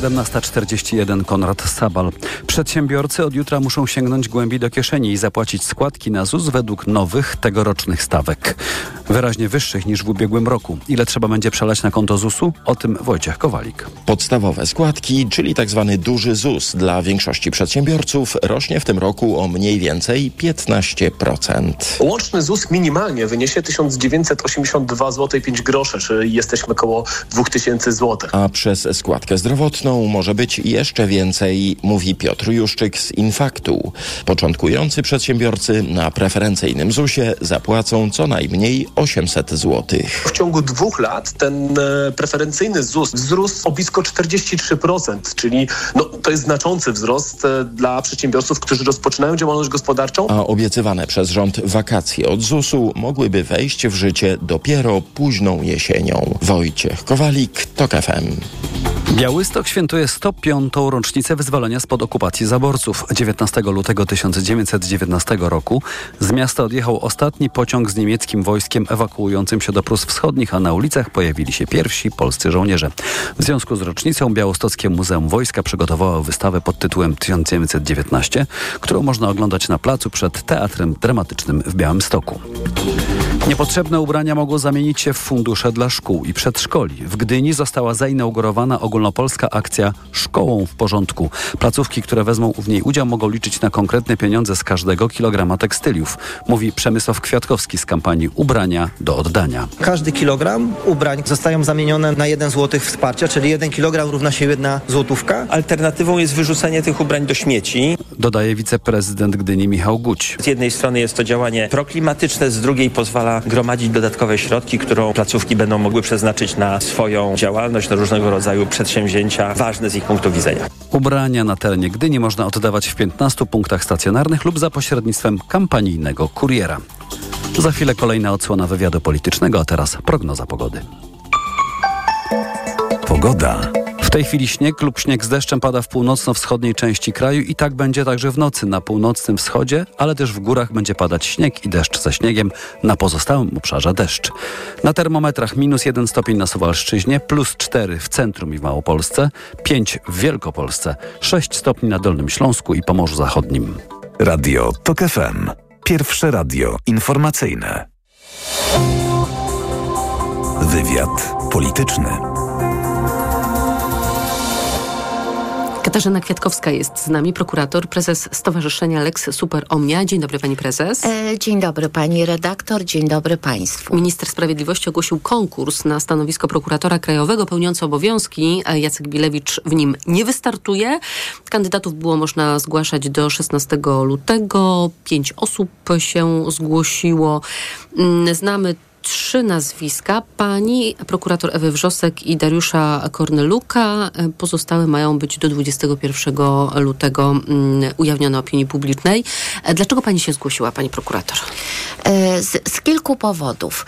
17.41 0.00 1.24
Konrad 1.24 1.62
Sabal. 1.62 2.12
Przedsiębiorcy 2.46 3.24
od 3.24 3.34
jutra 3.34 3.60
muszą 3.60 3.86
sięgnąć 3.86 4.28
głębiej 4.28 4.60
do 4.60 4.70
kieszeni 4.70 5.12
i 5.12 5.16
zapłacić 5.16 5.64
składki 5.64 6.10
na 6.10 6.24
ZUS 6.24 6.48
według 6.48 6.86
nowych, 6.86 7.36
tegorocznych 7.36 8.02
stawek. 8.02 8.54
Wyraźnie 9.08 9.48
wyższych 9.48 9.86
niż 9.86 10.04
w 10.04 10.08
ubiegłym 10.08 10.48
roku. 10.48 10.78
Ile 10.88 11.06
trzeba 11.06 11.28
będzie 11.28 11.50
przelać 11.50 11.82
na 11.82 11.90
konto 11.90 12.18
ZUS-u? 12.18 12.52
O 12.64 12.74
tym 12.76 12.98
Wojciech 13.00 13.38
Kowalik. 13.38 13.86
Podstawowe 14.06 14.66
składki, 14.66 15.26
czyli 15.30 15.54
tzw. 15.54 15.86
Tak 15.88 16.00
duży 16.00 16.34
ZUS 16.34 16.76
dla 16.76 17.02
większości 17.02 17.50
przedsiębiorców 17.50 18.36
rośnie 18.42 18.80
w 18.80 18.84
tym 18.84 18.98
roku 18.98 19.40
o 19.40 19.48
mniej 19.48 19.78
więcej 19.78 20.32
15%. 20.38 21.72
Łączny 22.00 22.42
ZUS 22.42 22.70
minimalnie 22.70 23.26
wyniesie 23.26 23.62
1982 23.62 25.12
zł 25.12 25.40
5 25.40 25.62
groszy, 25.62 25.98
czyli 25.98 26.32
jesteśmy 26.32 26.68
około 26.68 27.04
2000 27.30 27.92
zł. 27.92 28.18
A 28.32 28.48
przez 28.48 28.88
składkę 28.92 29.38
zdrowotną 29.38 29.85
może 29.94 30.34
być 30.34 30.58
jeszcze 30.58 31.06
więcej, 31.06 31.76
mówi 31.82 32.14
Piotr 32.14 32.50
Juszczyk 32.50 32.98
z 32.98 33.12
Infaktu. 33.12 33.92
Początkujący 34.24 35.02
przedsiębiorcy 35.02 35.82
na 35.82 36.10
preferencyjnym 36.10 36.92
ZUSie 36.92 37.34
zapłacą 37.40 38.10
co 38.10 38.26
najmniej 38.26 38.88
800 38.96 39.50
zł. 39.50 39.84
W 40.24 40.32
ciągu 40.32 40.62
dwóch 40.62 40.98
lat 40.98 41.32
ten 41.32 41.78
e, 41.78 42.12
preferencyjny 42.12 42.82
ZUS 42.82 43.12
wzrósł 43.12 43.68
o 43.68 43.72
blisko 43.72 44.02
43%, 44.02 45.34
czyli 45.34 45.68
no, 45.94 46.04
to 46.04 46.30
jest 46.30 46.42
znaczący 46.42 46.92
wzrost 46.92 47.44
e, 47.44 47.64
dla 47.64 48.02
przedsiębiorców, 48.02 48.60
którzy 48.60 48.84
rozpoczynają 48.84 49.36
działalność 49.36 49.70
gospodarczą. 49.70 50.28
A 50.28 50.46
obiecywane 50.46 51.06
przez 51.06 51.30
rząd 51.30 51.60
wakacje 51.64 52.28
od 52.28 52.42
ZUS-u 52.42 52.92
mogłyby 52.94 53.44
wejść 53.44 53.86
w 53.86 53.94
życie 53.94 54.36
dopiero 54.42 55.02
późną 55.14 55.62
jesienią. 55.62 56.38
Wojciech 56.42 57.04
Kowalik, 57.04 57.66
TOK 57.66 57.90
FM. 57.90 58.36
Białystok 59.12 59.65
świętuje 59.68 60.08
105. 60.08 60.72
rocznicę 60.90 61.36
wyzwolenia 61.36 61.80
spod 61.80 62.02
okupacji 62.02 62.46
zaborców. 62.46 63.04
19 63.12 63.60
lutego 63.60 64.06
1919 64.06 65.38
roku 65.40 65.82
z 66.20 66.32
miasta 66.32 66.64
odjechał 66.64 67.04
ostatni 67.04 67.50
pociąg 67.50 67.90
z 67.90 67.96
niemieckim 67.96 68.42
wojskiem 68.42 68.86
ewakuującym 68.88 69.60
się 69.60 69.72
do 69.72 69.82
Prus 69.82 70.04
Wschodnich, 70.04 70.54
a 70.54 70.60
na 70.60 70.72
ulicach 70.72 71.10
pojawili 71.10 71.52
się 71.52 71.66
pierwsi 71.66 72.10
polscy 72.10 72.52
żołnierze. 72.52 72.90
W 73.38 73.44
związku 73.44 73.76
z 73.76 73.82
rocznicą 73.82 74.34
Białostockie 74.34 74.90
Muzeum 74.90 75.28
Wojska 75.28 75.62
przygotowało 75.62 76.22
wystawę 76.22 76.60
pod 76.60 76.78
tytułem 76.78 77.16
1919, 77.16 78.46
którą 78.80 79.02
można 79.02 79.28
oglądać 79.28 79.68
na 79.68 79.78
placu 79.78 80.10
przed 80.10 80.42
Teatrem 80.42 80.94
Dramatycznym 81.00 81.62
w 81.66 81.74
Białymstoku. 81.74 82.40
Niepotrzebne 83.46 84.00
ubrania 84.00 84.34
mogą 84.34 84.58
zamienić 84.58 85.00
się 85.00 85.12
w 85.12 85.18
fundusze 85.18 85.72
dla 85.72 85.90
szkół 85.90 86.24
i 86.24 86.34
przedszkoli. 86.34 86.94
W 86.94 87.16
Gdyni 87.16 87.52
została 87.52 87.94
zainaugurowana 87.94 88.80
ogólnopolska 88.80 89.50
akcja 89.50 89.92
Szkołą 90.12 90.66
w 90.66 90.74
porządku. 90.74 91.30
Placówki, 91.58 92.02
które 92.02 92.24
wezmą 92.24 92.52
w 92.58 92.68
niej 92.68 92.82
udział, 92.82 93.06
mogą 93.06 93.28
liczyć 93.28 93.60
na 93.60 93.70
konkretne 93.70 94.16
pieniądze 94.16 94.56
z 94.56 94.64
każdego 94.64 95.08
kilograma 95.08 95.56
tekstyliów, 95.56 96.18
mówi 96.48 96.72
Przemysław 96.72 97.20
Kwiatkowski 97.20 97.78
z 97.78 97.86
kampanii 97.86 98.28
Ubrania 98.34 98.90
do 99.00 99.16
oddania. 99.16 99.68
Każdy 99.80 100.12
kilogram 100.12 100.74
ubrań 100.84 101.22
zostają 101.24 101.64
zamienione 101.64 102.12
na 102.12 102.26
1 102.26 102.50
zł 102.50 102.80
wsparcia, 102.80 103.28
czyli 103.28 103.50
1 103.50 103.70
kilogram 103.70 104.10
równa 104.10 104.30
się 104.30 104.44
1 104.44 104.80
złotówka. 104.88 105.46
Alternatywą 105.50 106.18
jest 106.18 106.34
wyrzucenie 106.34 106.82
tych 106.82 107.00
ubrań 107.00 107.26
do 107.26 107.34
śmieci. 107.34 107.96
Dodaje 108.18 108.54
wiceprezydent 108.54 109.36
Gdyni 109.36 109.68
Michał 109.68 109.98
Guć. 109.98 110.36
Z 110.40 110.46
jednej 110.46 110.70
strony 110.70 111.00
jest 111.00 111.16
to 111.16 111.24
działanie 111.24 111.68
proklimatyczne, 111.70 112.50
z 112.50 112.60
drugiej 112.60 112.90
pozwala 112.90 113.35
gromadzić 113.46 113.88
dodatkowe 113.88 114.38
środki, 114.38 114.78
którą 114.78 115.12
placówki 115.12 115.56
będą 115.56 115.78
mogły 115.78 116.02
przeznaczyć 116.02 116.56
na 116.56 116.80
swoją 116.80 117.36
działalność, 117.36 117.88
na 117.88 117.96
różnego 117.96 118.30
rodzaju 118.30 118.66
przedsięwzięcia 118.66 119.54
ważne 119.54 119.90
z 119.90 119.94
ich 119.94 120.04
punktu 120.04 120.32
widzenia. 120.32 120.66
Ubrania 120.90 121.44
na 121.44 121.56
terenie 121.56 121.90
Gdyni 121.90 122.20
można 122.20 122.46
oddawać 122.46 122.86
w 122.86 122.94
15 122.94 123.46
punktach 123.46 123.84
stacjonarnych 123.84 124.44
lub 124.44 124.58
za 124.58 124.70
pośrednictwem 124.70 125.38
kampanijnego 125.48 126.28
kuriera. 126.28 126.78
Za 127.58 127.72
chwilę 127.72 127.94
kolejna 127.94 128.32
odsłona 128.32 128.66
wywiadu 128.66 129.00
politycznego, 129.00 129.60
a 129.60 129.64
teraz 129.64 129.98
prognoza 130.04 130.46
pogody. 130.46 130.80
Pogoda. 133.06 133.85
Tej 134.16 134.24
chwili 134.24 134.48
śnieg 134.48 134.82
lub 134.82 134.98
śnieg 134.98 135.24
z 135.24 135.28
deszczem 135.28 135.60
pada 135.60 135.82
w 135.82 135.88
północno-wschodniej 135.88 136.74
części 136.74 137.12
kraju 137.12 137.42
i 137.42 137.54
tak 137.54 137.74
będzie 137.74 138.04
także 138.04 138.30
w 138.30 138.38
nocy 138.38 138.66
na 138.66 138.80
północnym 138.80 139.36
wschodzie, 139.36 139.86
ale 139.98 140.14
też 140.14 140.32
w 140.32 140.38
górach 140.38 140.72
będzie 140.72 140.94
padać 140.94 141.26
śnieg 141.26 141.64
i 141.64 141.68
deszcz 141.68 142.00
ze 142.00 142.12
śniegiem, 142.12 142.50
na 142.82 142.96
pozostałym 142.96 143.56
obszarze 143.56 143.94
deszcz. 143.94 144.30
Na 144.84 144.92
termometrach 144.92 145.56
minus 145.56 145.84
1 145.84 146.08
stopień 146.08 146.36
na 146.36 146.46
Suwalszczyźnie, 146.46 147.20
plus 147.20 147.56
4 147.56 147.98
w 147.98 148.08
centrum 148.08 148.54
i 148.54 148.58
w 148.58 148.62
Małopolsce, 148.62 149.30
5 149.62 149.98
w 150.08 150.18
Wielkopolsce, 150.18 150.96
6 151.20 151.56
stopni 151.56 151.88
na 151.88 151.98
Dolnym 151.98 152.28
Śląsku 152.28 152.74
i 152.74 152.82
Pomorzu 152.82 153.16
Zachodnim. 153.16 153.74
Radio 154.18 154.72
TOK 154.84 154.98
FM. 154.98 155.50
Pierwsze 155.84 156.30
radio 156.30 156.76
informacyjne. 156.86 157.88
Wywiad 160.60 161.34
polityczny. 161.50 162.35
Katarzyna 165.96 166.20
Kwiatkowska 166.20 166.70
jest 166.70 166.98
z 166.98 167.08
nami, 167.08 167.32
prokurator, 167.32 167.88
prezes 167.88 168.28
Stowarzyszenia 168.32 169.02
Lex 169.02 169.34
Super 169.34 169.66
Omnia. 169.68 170.04
Dzień 170.04 170.20
dobry 170.20 170.38
pani 170.38 170.56
prezes. 170.56 171.04
E, 171.04 171.38
dzień 171.38 171.60
dobry 171.60 171.88
pani 171.88 172.26
redaktor, 172.26 172.84
dzień 172.84 173.08
dobry 173.08 173.36
państwu. 173.36 173.96
Minister 173.96 174.28
Sprawiedliwości 174.28 174.88
ogłosił 174.88 175.20
konkurs 175.20 175.84
na 175.84 176.00
stanowisko 176.00 176.48
prokuratora 176.48 176.98
krajowego 176.98 177.46
pełniący 177.46 177.84
obowiązki. 177.84 178.62
E, 178.66 178.80
Jacek 178.80 179.08
Bilewicz 179.08 179.60
w 179.64 179.74
nim 179.74 179.96
nie 180.06 180.24
wystartuje. 180.24 181.00
Kandydatów 181.50 181.94
było 181.94 182.16
można 182.16 182.58
zgłaszać 182.58 183.10
do 183.10 183.30
16 183.30 183.78
lutego. 184.04 184.90
Pięć 185.04 185.32
osób 185.36 185.68
się 185.98 186.50
zgłosiło. 186.50 187.40
Mm, 187.98 188.34
Znamy 188.34 188.74
trzy 189.06 189.42
nazwiska. 189.42 190.22
Pani, 190.36 190.94
prokurator 191.06 191.50
Ewy 191.56 191.72
Wrzosek 191.72 192.22
i 192.22 192.36
Dariusza 192.36 193.08
Korneluka. 193.12 194.10
E, 194.14 194.28
pozostałe 194.28 194.86
mają 194.86 195.18
być 195.18 195.38
do 195.38 195.48
21 195.48 196.34
lutego 196.76 197.30
mm, 197.30 197.92
ujawnione 197.96 198.38
opinii 198.38 198.66
publicznej. 198.66 199.24
E, 199.62 199.74
dlaczego 199.74 200.02
pani 200.02 200.20
się 200.20 200.32
zgłosiła, 200.32 200.72
pani 200.72 200.90
prokurator? 200.90 201.38
E, 202.04 202.42
z, 202.42 202.70
z 202.72 202.80
kilku 202.80 203.16
powodów. 203.16 203.86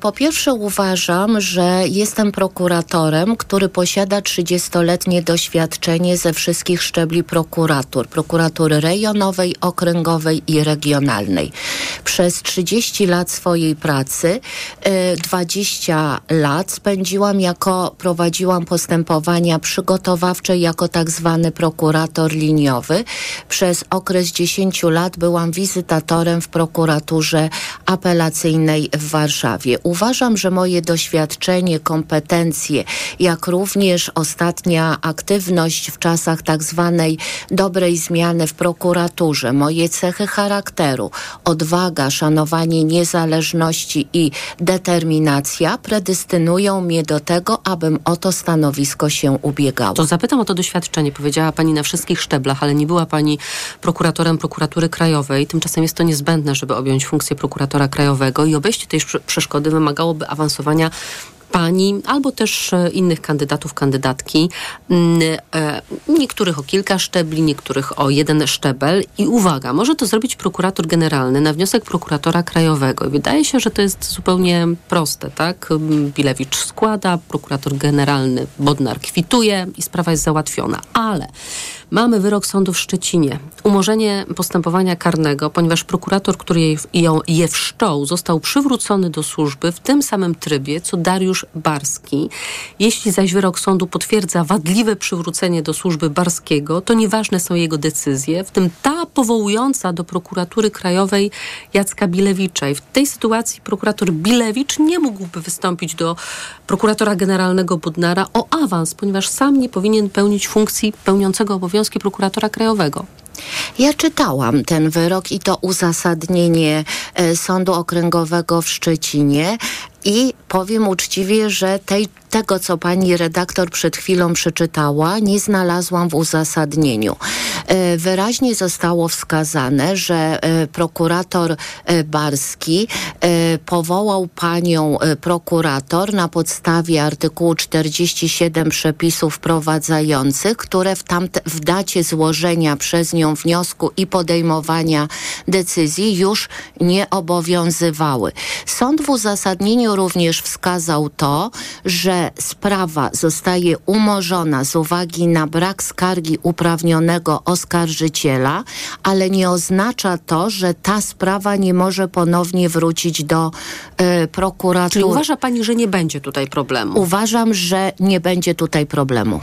Po 0.00 0.12
pierwsze 0.12 0.52
uważam, 0.52 1.40
że 1.40 1.82
jestem 1.86 2.32
prokuratorem, 2.32 3.36
który 3.36 3.68
posiada 3.68 4.20
30-letnie 4.20 5.22
doświadczenie 5.22 6.16
ze 6.16 6.32
wszystkich 6.32 6.82
szczebli 6.82 7.24
prokuratur. 7.24 8.08
Prokuratury 8.08 8.80
rejonowej, 8.80 9.56
okręgowej 9.60 10.42
i 10.46 10.64
regionalnej. 10.64 11.52
Przez 12.04 12.42
30 12.42 13.06
lat 13.06 13.30
swojej 13.30 13.76
pracy 13.76 14.40
20 15.22 16.20
y, 16.32 16.34
lat 16.34 16.70
spędziłam 16.70 17.40
jako, 17.40 17.94
prowadziłam 17.98 18.64
postępowania 18.64 19.58
przygotowawcze 19.58 20.58
jako 20.58 20.88
tak 20.88 21.10
zwany 21.10 21.52
prokurator 21.52 22.32
liniowy. 22.32 23.04
Przez 23.48 23.84
okres 23.90 24.32
10 24.32 24.82
lat 24.82 25.16
byłam 25.16 25.52
wizytatorem 25.52 26.40
w 26.40 26.48
prokuraturze 26.48 27.48
apelacyjnej 27.86 28.90
w 28.92 29.10
Warszawie. 29.10 29.78
Uważam, 29.82 30.36
że 30.36 30.50
moje 30.50 30.82
doświadczenie, 30.82 31.80
kompetencje, 31.80 32.84
jak 33.20 33.46
również 33.46 34.10
ostatnia 34.14 34.98
aktywność 35.02 35.90
w 35.90 35.98
czasach 35.98 36.42
tak 36.42 36.62
zwanej 36.62 37.18
dobrej 37.50 37.96
zmiany 37.96 38.46
w 38.46 38.54
prokuraturze, 38.54 39.52
moje 39.52 39.88
cechy 39.88 40.26
charakteru, 40.26 41.10
odwaga, 41.44 42.10
szanowanie 42.10 42.84
niezależności 42.84 44.08
i 44.12 44.30
determinacja 44.60 45.78
predystynują 45.78 46.80
mnie 46.80 47.02
do 47.02 47.20
tego, 47.20 47.60
abym 47.64 47.98
o 48.04 48.16
to 48.16 48.32
stanowisko 48.32 49.10
się 49.10 49.38
ubiegała. 49.42 49.94
To 49.94 50.04
zapytam 50.04 50.40
o 50.40 50.44
to 50.44 50.54
doświadczenie. 50.54 51.12
Powiedziała 51.12 51.52
Pani 51.52 51.72
na 51.72 51.82
wszystkich 51.82 52.20
szczeblach, 52.20 52.62
ale 52.62 52.74
nie 52.74 52.86
była 52.86 53.06
Pani 53.06 53.38
prokuratorem 53.80 54.38
prokuratury 54.38 54.88
krajowej. 54.88 55.46
Tymczasem 55.46 55.82
jest 55.82 55.96
to 55.96 56.02
niezbędne, 56.02 56.54
żeby 56.54 56.76
objąć 56.76 57.06
funkcję 57.06 57.36
prokuratora 57.36 57.88
krajowego 57.88 58.44
i 58.44 58.54
obejście 58.54 58.86
tej 58.86 59.00
przeszkody 59.26 59.70
wymagałoby 59.70 60.28
awansowania 60.28 60.90
pani 61.52 62.00
albo 62.06 62.32
też 62.32 62.72
e, 62.72 62.90
innych 62.90 63.20
kandydatów, 63.20 63.74
kandydatki. 63.74 64.50
Mm, 64.90 65.20
e, 65.54 65.82
niektórych 66.08 66.58
o 66.58 66.62
kilka 66.62 66.98
szczebli, 66.98 67.42
niektórych 67.42 67.98
o 68.00 68.10
jeden 68.10 68.46
szczebel. 68.46 69.04
I 69.18 69.26
uwaga, 69.26 69.72
może 69.72 69.94
to 69.94 70.06
zrobić 70.06 70.36
prokurator 70.36 70.86
generalny 70.86 71.40
na 71.40 71.52
wniosek 71.52 71.84
prokuratora 71.84 72.42
krajowego. 72.42 73.06
I 73.06 73.10
wydaje 73.10 73.44
się, 73.44 73.60
że 73.60 73.70
to 73.70 73.82
jest 73.82 74.04
zupełnie 74.04 74.66
proste, 74.88 75.30
tak? 75.30 75.68
Bilewicz 76.14 76.56
składa, 76.56 77.18
prokurator 77.28 77.76
generalny 77.76 78.46
Bodnar 78.58 79.00
kwituje 79.00 79.66
i 79.76 79.82
sprawa 79.82 80.10
jest 80.10 80.22
załatwiona. 80.22 80.80
Ale 80.92 81.26
Mamy 81.90 82.20
wyrok 82.20 82.46
sądu 82.46 82.72
w 82.72 82.78
Szczecinie. 82.78 83.38
Umorzenie 83.64 84.26
postępowania 84.36 84.96
karnego, 84.96 85.50
ponieważ 85.50 85.84
prokurator, 85.84 86.36
który 86.36 86.76
ją 86.94 87.20
je 87.28 87.48
wszczął, 87.48 88.06
został 88.06 88.40
przywrócony 88.40 89.10
do 89.10 89.22
służby 89.22 89.72
w 89.72 89.80
tym 89.80 90.02
samym 90.02 90.34
trybie, 90.34 90.80
co 90.80 90.96
Dariusz 90.96 91.46
Barski. 91.54 92.28
Jeśli 92.78 93.12
zaś 93.12 93.32
wyrok 93.32 93.60
sądu 93.60 93.86
potwierdza 93.86 94.44
wadliwe 94.44 94.96
przywrócenie 94.96 95.62
do 95.62 95.74
służby 95.74 96.10
Barskiego, 96.10 96.80
to 96.80 96.94
nieważne 96.94 97.40
są 97.40 97.54
jego 97.54 97.78
decyzje, 97.78 98.44
w 98.44 98.50
tym 98.50 98.70
ta 98.82 99.06
powołująca 99.06 99.92
do 99.92 100.04
prokuratury 100.04 100.70
krajowej 100.70 101.30
Jacka 101.74 102.08
Bilewicza. 102.08 102.68
I 102.68 102.74
w 102.74 102.80
tej 102.80 103.06
sytuacji 103.06 103.60
prokurator 103.60 104.12
Bilewicz 104.12 104.78
nie 104.78 104.98
mógłby 104.98 105.40
wystąpić 105.40 105.94
do 105.94 106.16
prokuratora 106.66 107.16
generalnego 107.16 107.76
Budnara 107.76 108.26
o 108.34 108.46
awans, 108.64 108.94
ponieważ 108.94 109.28
sam 109.28 109.60
nie 109.60 109.68
powinien 109.68 110.10
pełnić 110.10 110.48
funkcji 110.48 110.92
pełniącego 111.04 111.58
obowiązki 111.80 111.98
prokuratora 111.98 112.48
krajowego. 112.48 113.06
Ja 113.78 113.94
czytałam 113.94 114.64
ten 114.64 114.90
wyrok 114.90 115.32
i 115.32 115.38
to 115.38 115.56
uzasadnienie 115.60 116.84
e, 117.14 117.36
Sądu 117.36 117.72
Okręgowego 117.72 118.62
w 118.62 118.68
Szczecinie 118.68 119.58
i 120.04 120.34
powiem 120.48 120.88
uczciwie, 120.88 121.50
że 121.50 121.78
tej 121.78 122.08
tego, 122.30 122.58
co 122.58 122.78
pani 122.78 123.16
redaktor 123.16 123.70
przed 123.70 123.96
chwilą 123.96 124.32
przeczytała, 124.32 125.18
nie 125.18 125.40
znalazłam 125.40 126.08
w 126.08 126.14
uzasadnieniu. 126.14 127.16
E, 127.66 127.96
wyraźnie 127.96 128.54
zostało 128.54 129.08
wskazane, 129.08 129.96
że 129.96 130.38
e, 130.42 130.66
prokurator 130.66 131.56
e, 131.84 132.04
Barski 132.04 132.88
powołał 133.66 134.28
panią 134.28 134.98
prokurator 135.20 136.14
na 136.14 136.28
podstawie 136.28 137.04
artykułu 137.04 137.54
47 137.54 138.68
przepisów 138.68 139.34
wprowadzających, 139.34 140.56
które 140.56 140.96
w, 140.96 141.02
tamte, 141.02 141.40
w 141.46 141.60
dacie 141.60 142.04
złożenia 142.04 142.76
przez 142.76 143.12
nią 143.12 143.34
wniosku 143.34 143.90
i 143.96 144.06
podejmowania 144.06 145.08
decyzji 145.48 146.18
już 146.18 146.48
nie 146.80 147.10
obowiązywały. 147.10 148.32
Sąd 148.66 149.02
w 149.02 149.08
uzasadnieniu 149.08 149.96
również 149.96 150.42
wskazał 150.42 151.08
to, 151.08 151.50
że 151.84 152.19
sprawa 152.38 153.10
zostaje 153.12 153.78
umorzona 153.86 154.64
z 154.64 154.76
uwagi 154.76 155.26
na 155.26 155.46
brak 155.46 155.82
skargi 155.82 156.38
uprawnionego 156.42 157.42
oskarżyciela, 157.44 158.64
ale 159.02 159.30
nie 159.30 159.50
oznacza 159.50 160.18
to, 160.18 160.50
że 160.50 160.74
ta 160.74 161.00
sprawa 161.00 161.56
nie 161.56 161.74
może 161.74 162.08
ponownie 162.08 162.68
wrócić 162.68 163.24
do 163.24 163.50
y, 164.24 164.28
prokuratury. 164.28 164.90
Czyli 164.90 165.04
uważa 165.04 165.36
pani, 165.36 165.64
że 165.64 165.74
nie 165.74 165.88
będzie 165.88 166.20
tutaj 166.20 166.46
problemu? 166.46 167.00
Uważam, 167.00 167.54
że 167.54 167.92
nie 168.00 168.20
będzie 168.20 168.54
tutaj 168.54 168.86
problemu. 168.86 169.40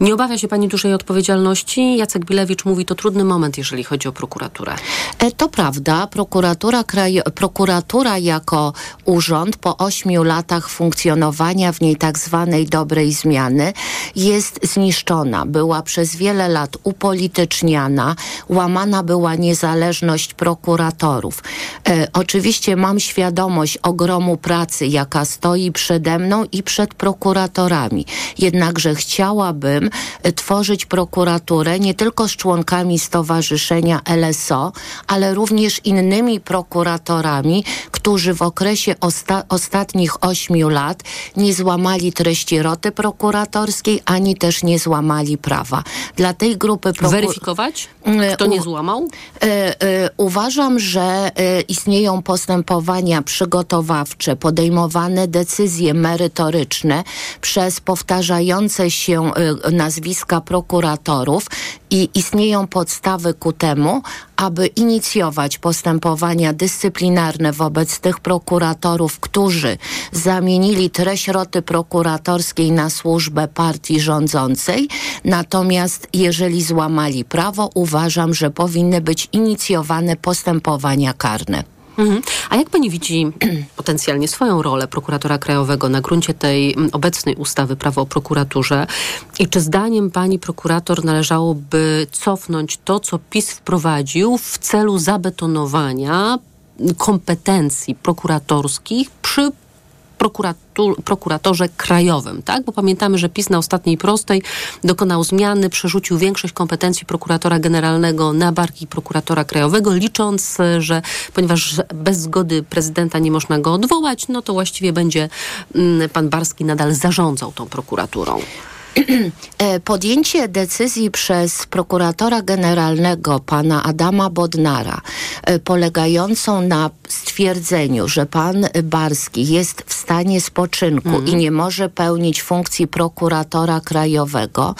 Nie 0.00 0.14
obawia 0.14 0.38
się 0.38 0.48
pani 0.48 0.68
dużej 0.68 0.94
odpowiedzialności? 0.94 1.96
Jacek 1.96 2.24
Bilewicz 2.24 2.64
mówi, 2.64 2.84
to 2.84 2.94
trudny 2.94 3.24
moment, 3.24 3.58
jeżeli 3.58 3.84
chodzi 3.84 4.08
o 4.08 4.12
prokuraturę. 4.12 4.74
E, 5.18 5.30
to 5.30 5.48
prawda. 5.48 6.06
Prokuratura, 6.06 6.84
kraj, 6.84 7.20
prokuratura 7.34 8.18
jako 8.18 8.72
urząd 9.04 9.56
po 9.56 9.76
ośmiu 9.76 10.22
latach 10.22 10.68
funkcjonowania 10.68 11.72
w 11.72 11.80
niej 11.80 11.96
tak 12.00 12.18
zwanej 12.18 12.66
dobrej 12.66 13.12
zmiany 13.12 13.72
jest 14.16 14.60
zniszczona. 14.62 15.46
Była 15.46 15.82
przez 15.82 16.16
wiele 16.16 16.48
lat 16.48 16.76
upolityczniana, 16.84 18.16
łamana 18.48 19.02
była 19.02 19.34
niezależność 19.34 20.34
prokuratorów. 20.34 21.42
E, 21.88 22.08
oczywiście 22.12 22.76
mam 22.76 23.00
świadomość 23.00 23.76
ogromu 23.76 24.36
pracy, 24.36 24.86
jaka 24.86 25.24
stoi 25.24 25.72
przede 25.72 26.18
mną 26.18 26.44
i 26.52 26.62
przed 26.62 26.94
prokuratorami. 26.94 28.06
Jednakże 28.38 28.94
chciałabym 28.94 29.90
e, 30.22 30.32
tworzyć 30.32 30.86
prokuraturę 30.86 31.80
nie 31.80 31.94
tylko 31.94 32.28
z 32.28 32.36
członkami 32.36 32.98
Stowarzyszenia 32.98 34.00
LSO, 34.16 34.72
ale 35.06 35.34
również 35.34 35.80
innymi 35.84 36.40
prokuratorami, 36.40 37.64
którzy 37.90 38.34
w 38.34 38.42
okresie 38.42 38.94
osta 39.00 39.42
ostatnich 39.48 40.24
ośmiu 40.24 40.68
lat 40.68 41.02
nie 41.36 41.54
złamali 41.54 41.89
treści 42.12 42.62
roty 42.62 42.92
prokuratorskiej, 42.92 44.02
ani 44.04 44.36
też 44.36 44.62
nie 44.62 44.78
złamali 44.78 45.38
prawa. 45.38 45.82
Dla 46.16 46.34
tej 46.34 46.56
grupy 46.56 46.92
prokur... 46.92 47.20
Weryfikować? 47.20 47.88
E, 48.04 48.34
Kto 48.34 48.46
nie 48.46 48.60
złamał? 48.60 49.08
E, 49.42 49.82
e, 49.82 50.10
uważam, 50.16 50.78
że 50.78 51.30
istnieją 51.68 52.22
postępowania 52.22 53.22
przygotowawcze, 53.22 54.36
podejmowane 54.36 55.28
decyzje 55.28 55.94
merytoryczne 55.94 57.04
przez 57.40 57.80
powtarzające 57.80 58.90
się 58.90 59.30
nazwiska 59.72 60.40
prokuratorów 60.40 61.46
i 61.90 62.08
istnieją 62.14 62.66
podstawy 62.66 63.34
ku 63.34 63.52
temu, 63.52 64.02
aby 64.36 64.66
inicjować 64.66 65.58
postępowania 65.58 66.52
dyscyplinarne 66.52 67.52
wobec 67.52 68.00
tych 68.00 68.20
prokuratorów, 68.20 69.20
którzy 69.20 69.78
zamienili 70.12 70.90
treść 70.90 71.28
roty 71.28 71.62
prokuratorskiej 71.62 72.72
na 72.72 72.90
służbę 72.90 73.48
partii 73.48 74.00
rządzącej. 74.00 74.88
Natomiast 75.24 76.08
jeżeli 76.12 76.62
złamali 76.62 77.24
prawo, 77.24 77.70
uważam, 77.74 78.34
że 78.34 78.50
powinny 78.50 79.00
być 79.00 79.28
inicjowane 79.32 80.16
postępowania 80.16 81.14
karne. 81.14 81.79
Mhm. 82.00 82.22
A 82.50 82.56
jak 82.56 82.70
pani 82.70 82.90
widzi 82.90 83.26
potencjalnie 83.76 84.28
swoją 84.28 84.62
rolę 84.62 84.88
prokuratora 84.88 85.38
krajowego 85.38 85.88
na 85.88 86.00
gruncie 86.00 86.34
tej 86.34 86.74
mm, 86.74 86.90
obecnej 86.92 87.34
ustawy 87.34 87.76
prawo 87.76 88.02
o 88.02 88.06
prokuraturze? 88.06 88.86
I 89.38 89.48
czy 89.48 89.60
zdaniem 89.60 90.10
pani 90.10 90.38
prokurator 90.38 91.04
należałoby 91.04 92.06
cofnąć 92.12 92.78
to, 92.84 93.00
co 93.00 93.18
PiS 93.30 93.50
wprowadził 93.50 94.38
w 94.38 94.58
celu 94.58 94.98
zabetonowania 94.98 96.38
kompetencji 96.98 97.94
prokuratorskich 97.94 99.10
przy 99.10 99.52
prokuratorze 101.04 101.68
krajowym, 101.68 102.42
tak? 102.42 102.64
Bo 102.64 102.72
pamiętamy, 102.72 103.18
że 103.18 103.28
PiS 103.28 103.50
na 103.50 103.58
ostatniej 103.58 103.98
prostej 103.98 104.42
dokonał 104.84 105.24
zmiany, 105.24 105.70
przerzucił 105.70 106.18
większość 106.18 106.54
kompetencji 106.54 107.06
prokuratora 107.06 107.58
generalnego 107.58 108.32
na 108.32 108.52
barki 108.52 108.86
prokuratora 108.86 109.44
krajowego, 109.44 109.94
licząc, 109.94 110.58
że 110.78 111.02
ponieważ 111.34 111.80
bez 111.94 112.18
zgody 112.18 112.62
prezydenta 112.62 113.18
nie 113.18 113.30
można 113.30 113.58
go 113.58 113.72
odwołać, 113.72 114.28
no 114.28 114.42
to 114.42 114.52
właściwie 114.52 114.92
będzie 114.92 115.28
mm, 115.74 116.08
pan 116.08 116.28
Barski 116.28 116.64
nadal 116.64 116.94
zarządzał 116.94 117.52
tą 117.52 117.66
prokuraturą. 117.66 118.40
E, 119.58 119.80
Podjęcie 119.80 120.48
decyzji 120.48 121.10
przez 121.10 121.66
prokuratora 121.66 122.42
generalnego 122.42 123.40
pana 123.40 123.82
Adama 123.82 124.30
Bodnara, 124.30 125.00
e, 125.42 125.58
polegającą 125.58 126.62
na 126.62 126.90
stwierdzeniu, 127.12 128.08
że 128.08 128.26
pan 128.26 128.66
Barski 128.84 129.46
jest 129.48 129.84
w 129.86 129.92
stanie 129.94 130.40
spoczynku 130.40 131.08
Mhm. 131.08 131.26
i 131.28 131.34
nie 131.34 131.50
może 131.50 131.88
pełnić 131.88 132.42
funkcji 132.42 132.86
prokuratora 132.86 133.80
krajowego, 133.80 134.74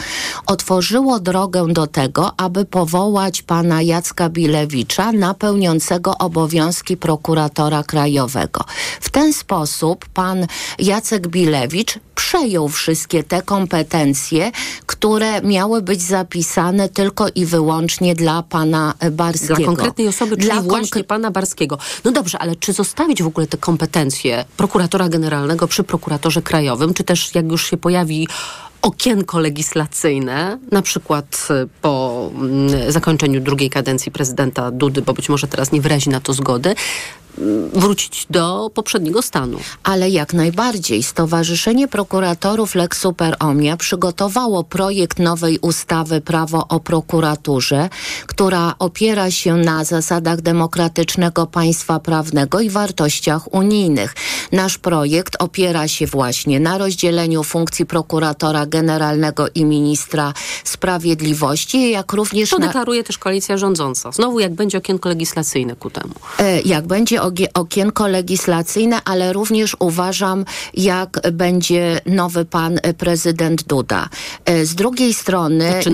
otworzyło 0.45 1.19
drogę 1.19 1.67
do 1.73 1.87
tego, 1.87 2.33
aby 2.37 2.65
powołać 2.65 3.41
pana 3.41 3.81
Jacka 3.81 4.29
Bilewicza 4.29 5.11
na 5.11 5.33
pełniącego 5.33 6.17
obowiązki 6.17 6.97
prokuratora 6.97 7.83
krajowego. 7.83 8.63
W 9.01 9.09
ten 9.09 9.33
sposób 9.33 10.05
pan 10.13 10.47
Jacek 10.79 11.27
Bilewicz 11.27 11.99
przejął 12.15 12.69
wszystkie 12.69 13.23
te 13.23 13.41
kompetencje, 13.41 14.51
które 14.85 15.41
miały 15.41 15.81
być 15.81 16.01
zapisane 16.01 16.89
tylko 16.89 17.27
i 17.35 17.45
wyłącznie 17.45 18.15
dla 18.15 18.43
pana 18.43 18.93
Barskiego. 19.11 19.55
Dla 19.55 19.65
konkretnej 19.65 20.07
osoby, 20.07 20.37
czyli 20.37 20.49
Dla 20.51 20.61
właśnie 20.61 21.03
pana 21.03 21.31
Barskiego. 21.31 21.77
No 22.03 22.11
dobrze, 22.21 22.39
ale 22.39 22.55
czy 22.55 22.73
zostawić 22.73 23.23
w 23.23 23.27
ogóle 23.27 23.47
te 23.47 23.57
kompetencje 23.57 24.45
prokuratora 24.57 25.09
generalnego 25.09 25.67
przy 25.67 25.83
prokuratorze 25.83 26.41
krajowym, 26.41 26.93
czy 26.93 27.03
też 27.03 27.35
jak 27.35 27.51
już 27.51 27.69
się 27.69 27.77
pojawi 27.77 28.27
okienko 28.81 29.39
legislacyjne, 29.39 30.59
na 30.71 30.81
przykład 30.81 31.47
y, 31.65 31.69
po 31.81 32.29
mm, 32.35 32.91
zakończeniu 32.91 33.41
drugiej 33.41 33.69
kadencji 33.69 34.11
prezydenta 34.11 34.71
Dudy, 34.71 35.01
bo 35.01 35.13
być 35.13 35.29
może 35.29 35.47
teraz 35.47 35.71
nie 35.71 35.81
wyrazi 35.81 36.09
na 36.09 36.19
to 36.19 36.33
zgody, 36.33 36.75
wrócić 37.73 38.27
do 38.29 38.71
poprzedniego 38.73 39.21
stanu. 39.21 39.57
Ale 39.83 40.09
jak 40.09 40.33
najbardziej. 40.33 41.03
Stowarzyszenie 41.03 41.87
Prokuratorów 41.87 42.75
Lex 42.75 42.99
Super 42.99 43.35
Omnia 43.39 43.77
przygotowało 43.77 44.63
projekt 44.63 45.19
nowej 45.19 45.59
ustawy 45.59 46.21
Prawo 46.21 46.67
o 46.67 46.79
prokuraturze, 46.79 47.89
która 48.27 48.75
opiera 48.79 49.31
się 49.31 49.55
na 49.55 49.83
zasadach 49.83 50.41
demokratycznego 50.41 51.47
państwa 51.47 51.99
prawnego 51.99 52.59
i 52.59 52.69
wartościach 52.69 53.53
unijnych. 53.53 54.15
Nasz 54.51 54.77
projekt 54.77 55.35
opiera 55.39 55.87
się 55.87 56.07
właśnie 56.07 56.59
na 56.59 56.77
rozdzieleniu 56.77 57.43
funkcji 57.43 57.85
prokuratora 57.85 58.65
generalnego 58.65 59.47
i 59.55 59.65
ministra 59.65 60.33
sprawiedliwości, 60.63 61.91
jak 61.91 62.13
również 62.13 62.49
To 62.49 62.57
na... 62.57 62.65
deklaruje 62.65 63.03
też 63.03 63.17
koalicja 63.17 63.57
rządząca. 63.57 64.11
Znowu 64.11 64.39
jak 64.39 64.53
będzie 64.53 64.77
okienko 64.77 65.09
legislacyjne 65.09 65.75
ku 65.75 65.89
temu. 65.89 66.13
E, 66.39 66.61
jak 66.61 66.87
będzie 66.87 67.20
okienko 67.53 68.07
legislacyjne, 68.07 69.01
ale 69.05 69.33
również 69.33 69.75
uważam, 69.79 70.45
jak 70.73 71.19
będzie 71.31 72.01
nowy 72.05 72.45
pan 72.45 72.79
e, 72.83 72.93
prezydent 72.93 73.63
Duda. 73.63 74.09
E, 74.45 74.65
Z 74.65 74.75
drugiej 74.75 75.13
strony... 75.13 75.71
Znaczy, 75.71 75.91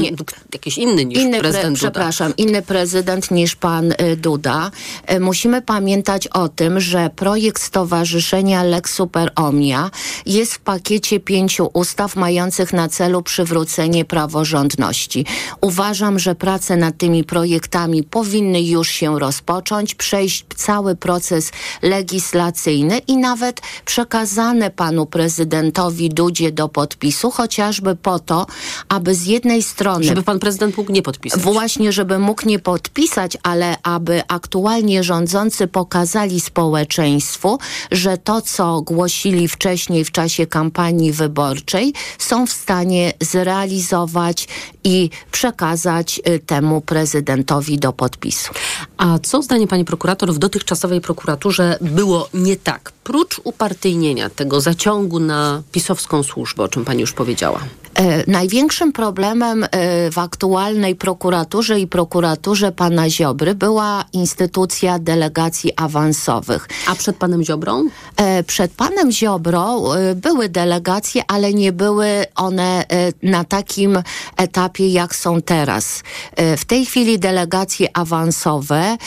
jakiś 0.54 0.78
inny 0.78 1.06
niż 1.06 1.20
inny 1.20 1.40
prezydent 1.40 1.78
Duda. 1.78 1.92
Przepraszam, 1.92 2.34
inny 2.38 2.62
prezydent 2.62 3.32
niż 3.32 3.56
pan 3.56 3.94
e, 3.98 4.16
Duda. 4.16 4.72
Musimy 5.20 5.62
pamiętać 5.62 6.28
o 6.28 6.50
tym, 6.50 6.80
że 6.80 7.10
projekt 7.16 7.62
Stowarzyszenia 7.62 8.64
Lex 8.64 8.94
Super 8.94 9.32
Omnia 9.36 9.92
jest 10.26 10.54
w 10.54 10.60
pakiecie 10.60 11.20
pięciu 11.20 11.70
ustaw 11.74 12.16
mających 12.16 12.74
na 12.74 12.90
celu 12.90 13.22
przywrócenie 13.22 14.06
praworządności. 14.06 15.26
Uważam, 15.62 16.20
że 16.20 16.36
prace 16.36 16.78
nad 16.78 16.98
tymi 16.98 17.24
projektami 17.24 18.04
powinny 18.04 18.62
już 18.64 18.90
się 18.90 19.20
rozpocząć, 19.20 19.96
przejść 19.96 20.46
cały 20.56 20.96
proces 21.18 21.52
legislacyjny 21.82 22.98
i 22.98 23.18
nawet 23.18 23.62
przekazane 23.86 24.72
panu 24.72 25.06
prezydentowi 25.06 26.10
Dudzie 26.10 26.52
do 26.52 26.70
podpisu, 26.70 27.32
chociażby 27.32 27.96
po 27.96 28.20
to, 28.20 28.46
aby 28.90 29.16
z 29.16 29.26
jednej 29.26 29.64
strony... 29.64 30.04
Żeby 30.04 30.24
pan 30.24 30.40
prezydent 30.40 30.78
mógł 30.78 30.92
nie 30.92 31.02
podpisać. 31.02 31.42
Właśnie, 31.42 31.92
żeby 31.92 32.20
mógł 32.20 32.48
nie 32.48 32.60
podpisać, 32.60 33.38
ale 33.44 33.78
aby 33.84 34.22
aktualnie 34.28 35.04
rządzący 35.04 35.68
pokazali 35.68 36.40
społeczeństwu, 36.40 37.60
że 37.92 38.18
to, 38.18 38.42
co 38.42 38.82
głosili 38.82 39.48
wcześniej 39.48 40.06
w 40.06 40.12
czasie 40.12 40.48
kampanii 40.48 41.12
wyborczej, 41.12 41.94
są 42.18 42.48
w 42.48 42.52
stanie 42.52 43.14
zrealizować 43.22 44.48
i 44.84 45.10
przekazać 45.32 46.22
y, 46.28 46.40
temu 46.40 46.82
prezydentowi 46.82 47.78
do 47.78 47.94
podpisu. 47.94 48.54
A 48.98 49.20
co 49.20 49.42
zdaniem 49.42 49.68
pani 49.68 49.86
prokurator 49.86 50.34
w 50.34 50.38
dotychczasowej 50.38 51.02
prokuraturze 51.08 51.78
było 51.82 52.30
nie 52.34 52.56
tak? 52.56 52.92
Prócz 53.04 53.42
upartyjnienia 53.44 54.30
tego 54.30 54.62
zaciągu 54.62 55.20
na 55.20 55.62
pisowską 55.72 56.24
służbę, 56.24 56.64
o 56.64 56.68
czym 56.68 56.86
pani 56.86 57.02
już 57.02 57.14
powiedziała. 57.14 57.60
E, 57.98 58.32
największym 58.32 58.92
problemem 58.92 59.64
e, 59.64 59.68
w 60.12 60.18
aktualnej 60.18 60.96
prokuraturze 60.96 61.80
i 61.80 61.88
prokuraturze 61.88 62.72
pana 62.72 63.10
Ziobry 63.10 63.56
była 63.56 64.06
instytucja 64.14 65.00
delegacji 65.00 65.72
awansowych. 65.76 66.68
A 66.88 66.96
przed 66.96 67.16
panem 67.18 67.44
Ziobrą? 67.44 67.90
E, 68.18 68.44
przed 68.44 68.72
panem 68.72 69.12
Ziobro 69.12 69.98
e, 69.98 70.16
były 70.16 70.50
delegacje, 70.50 71.22
ale 71.28 71.54
nie 71.54 71.72
były 71.72 72.26
one 72.36 72.86
na 73.24 73.44
takim 73.44 74.04
etapie, 74.38 74.88
jak 74.88 75.16
są 75.16 75.42
teraz. 75.42 76.04
W 76.58 76.66
tej 76.66 76.86
chwili 76.86 77.20
delegacje 77.20 77.98
awansowe 77.98 78.98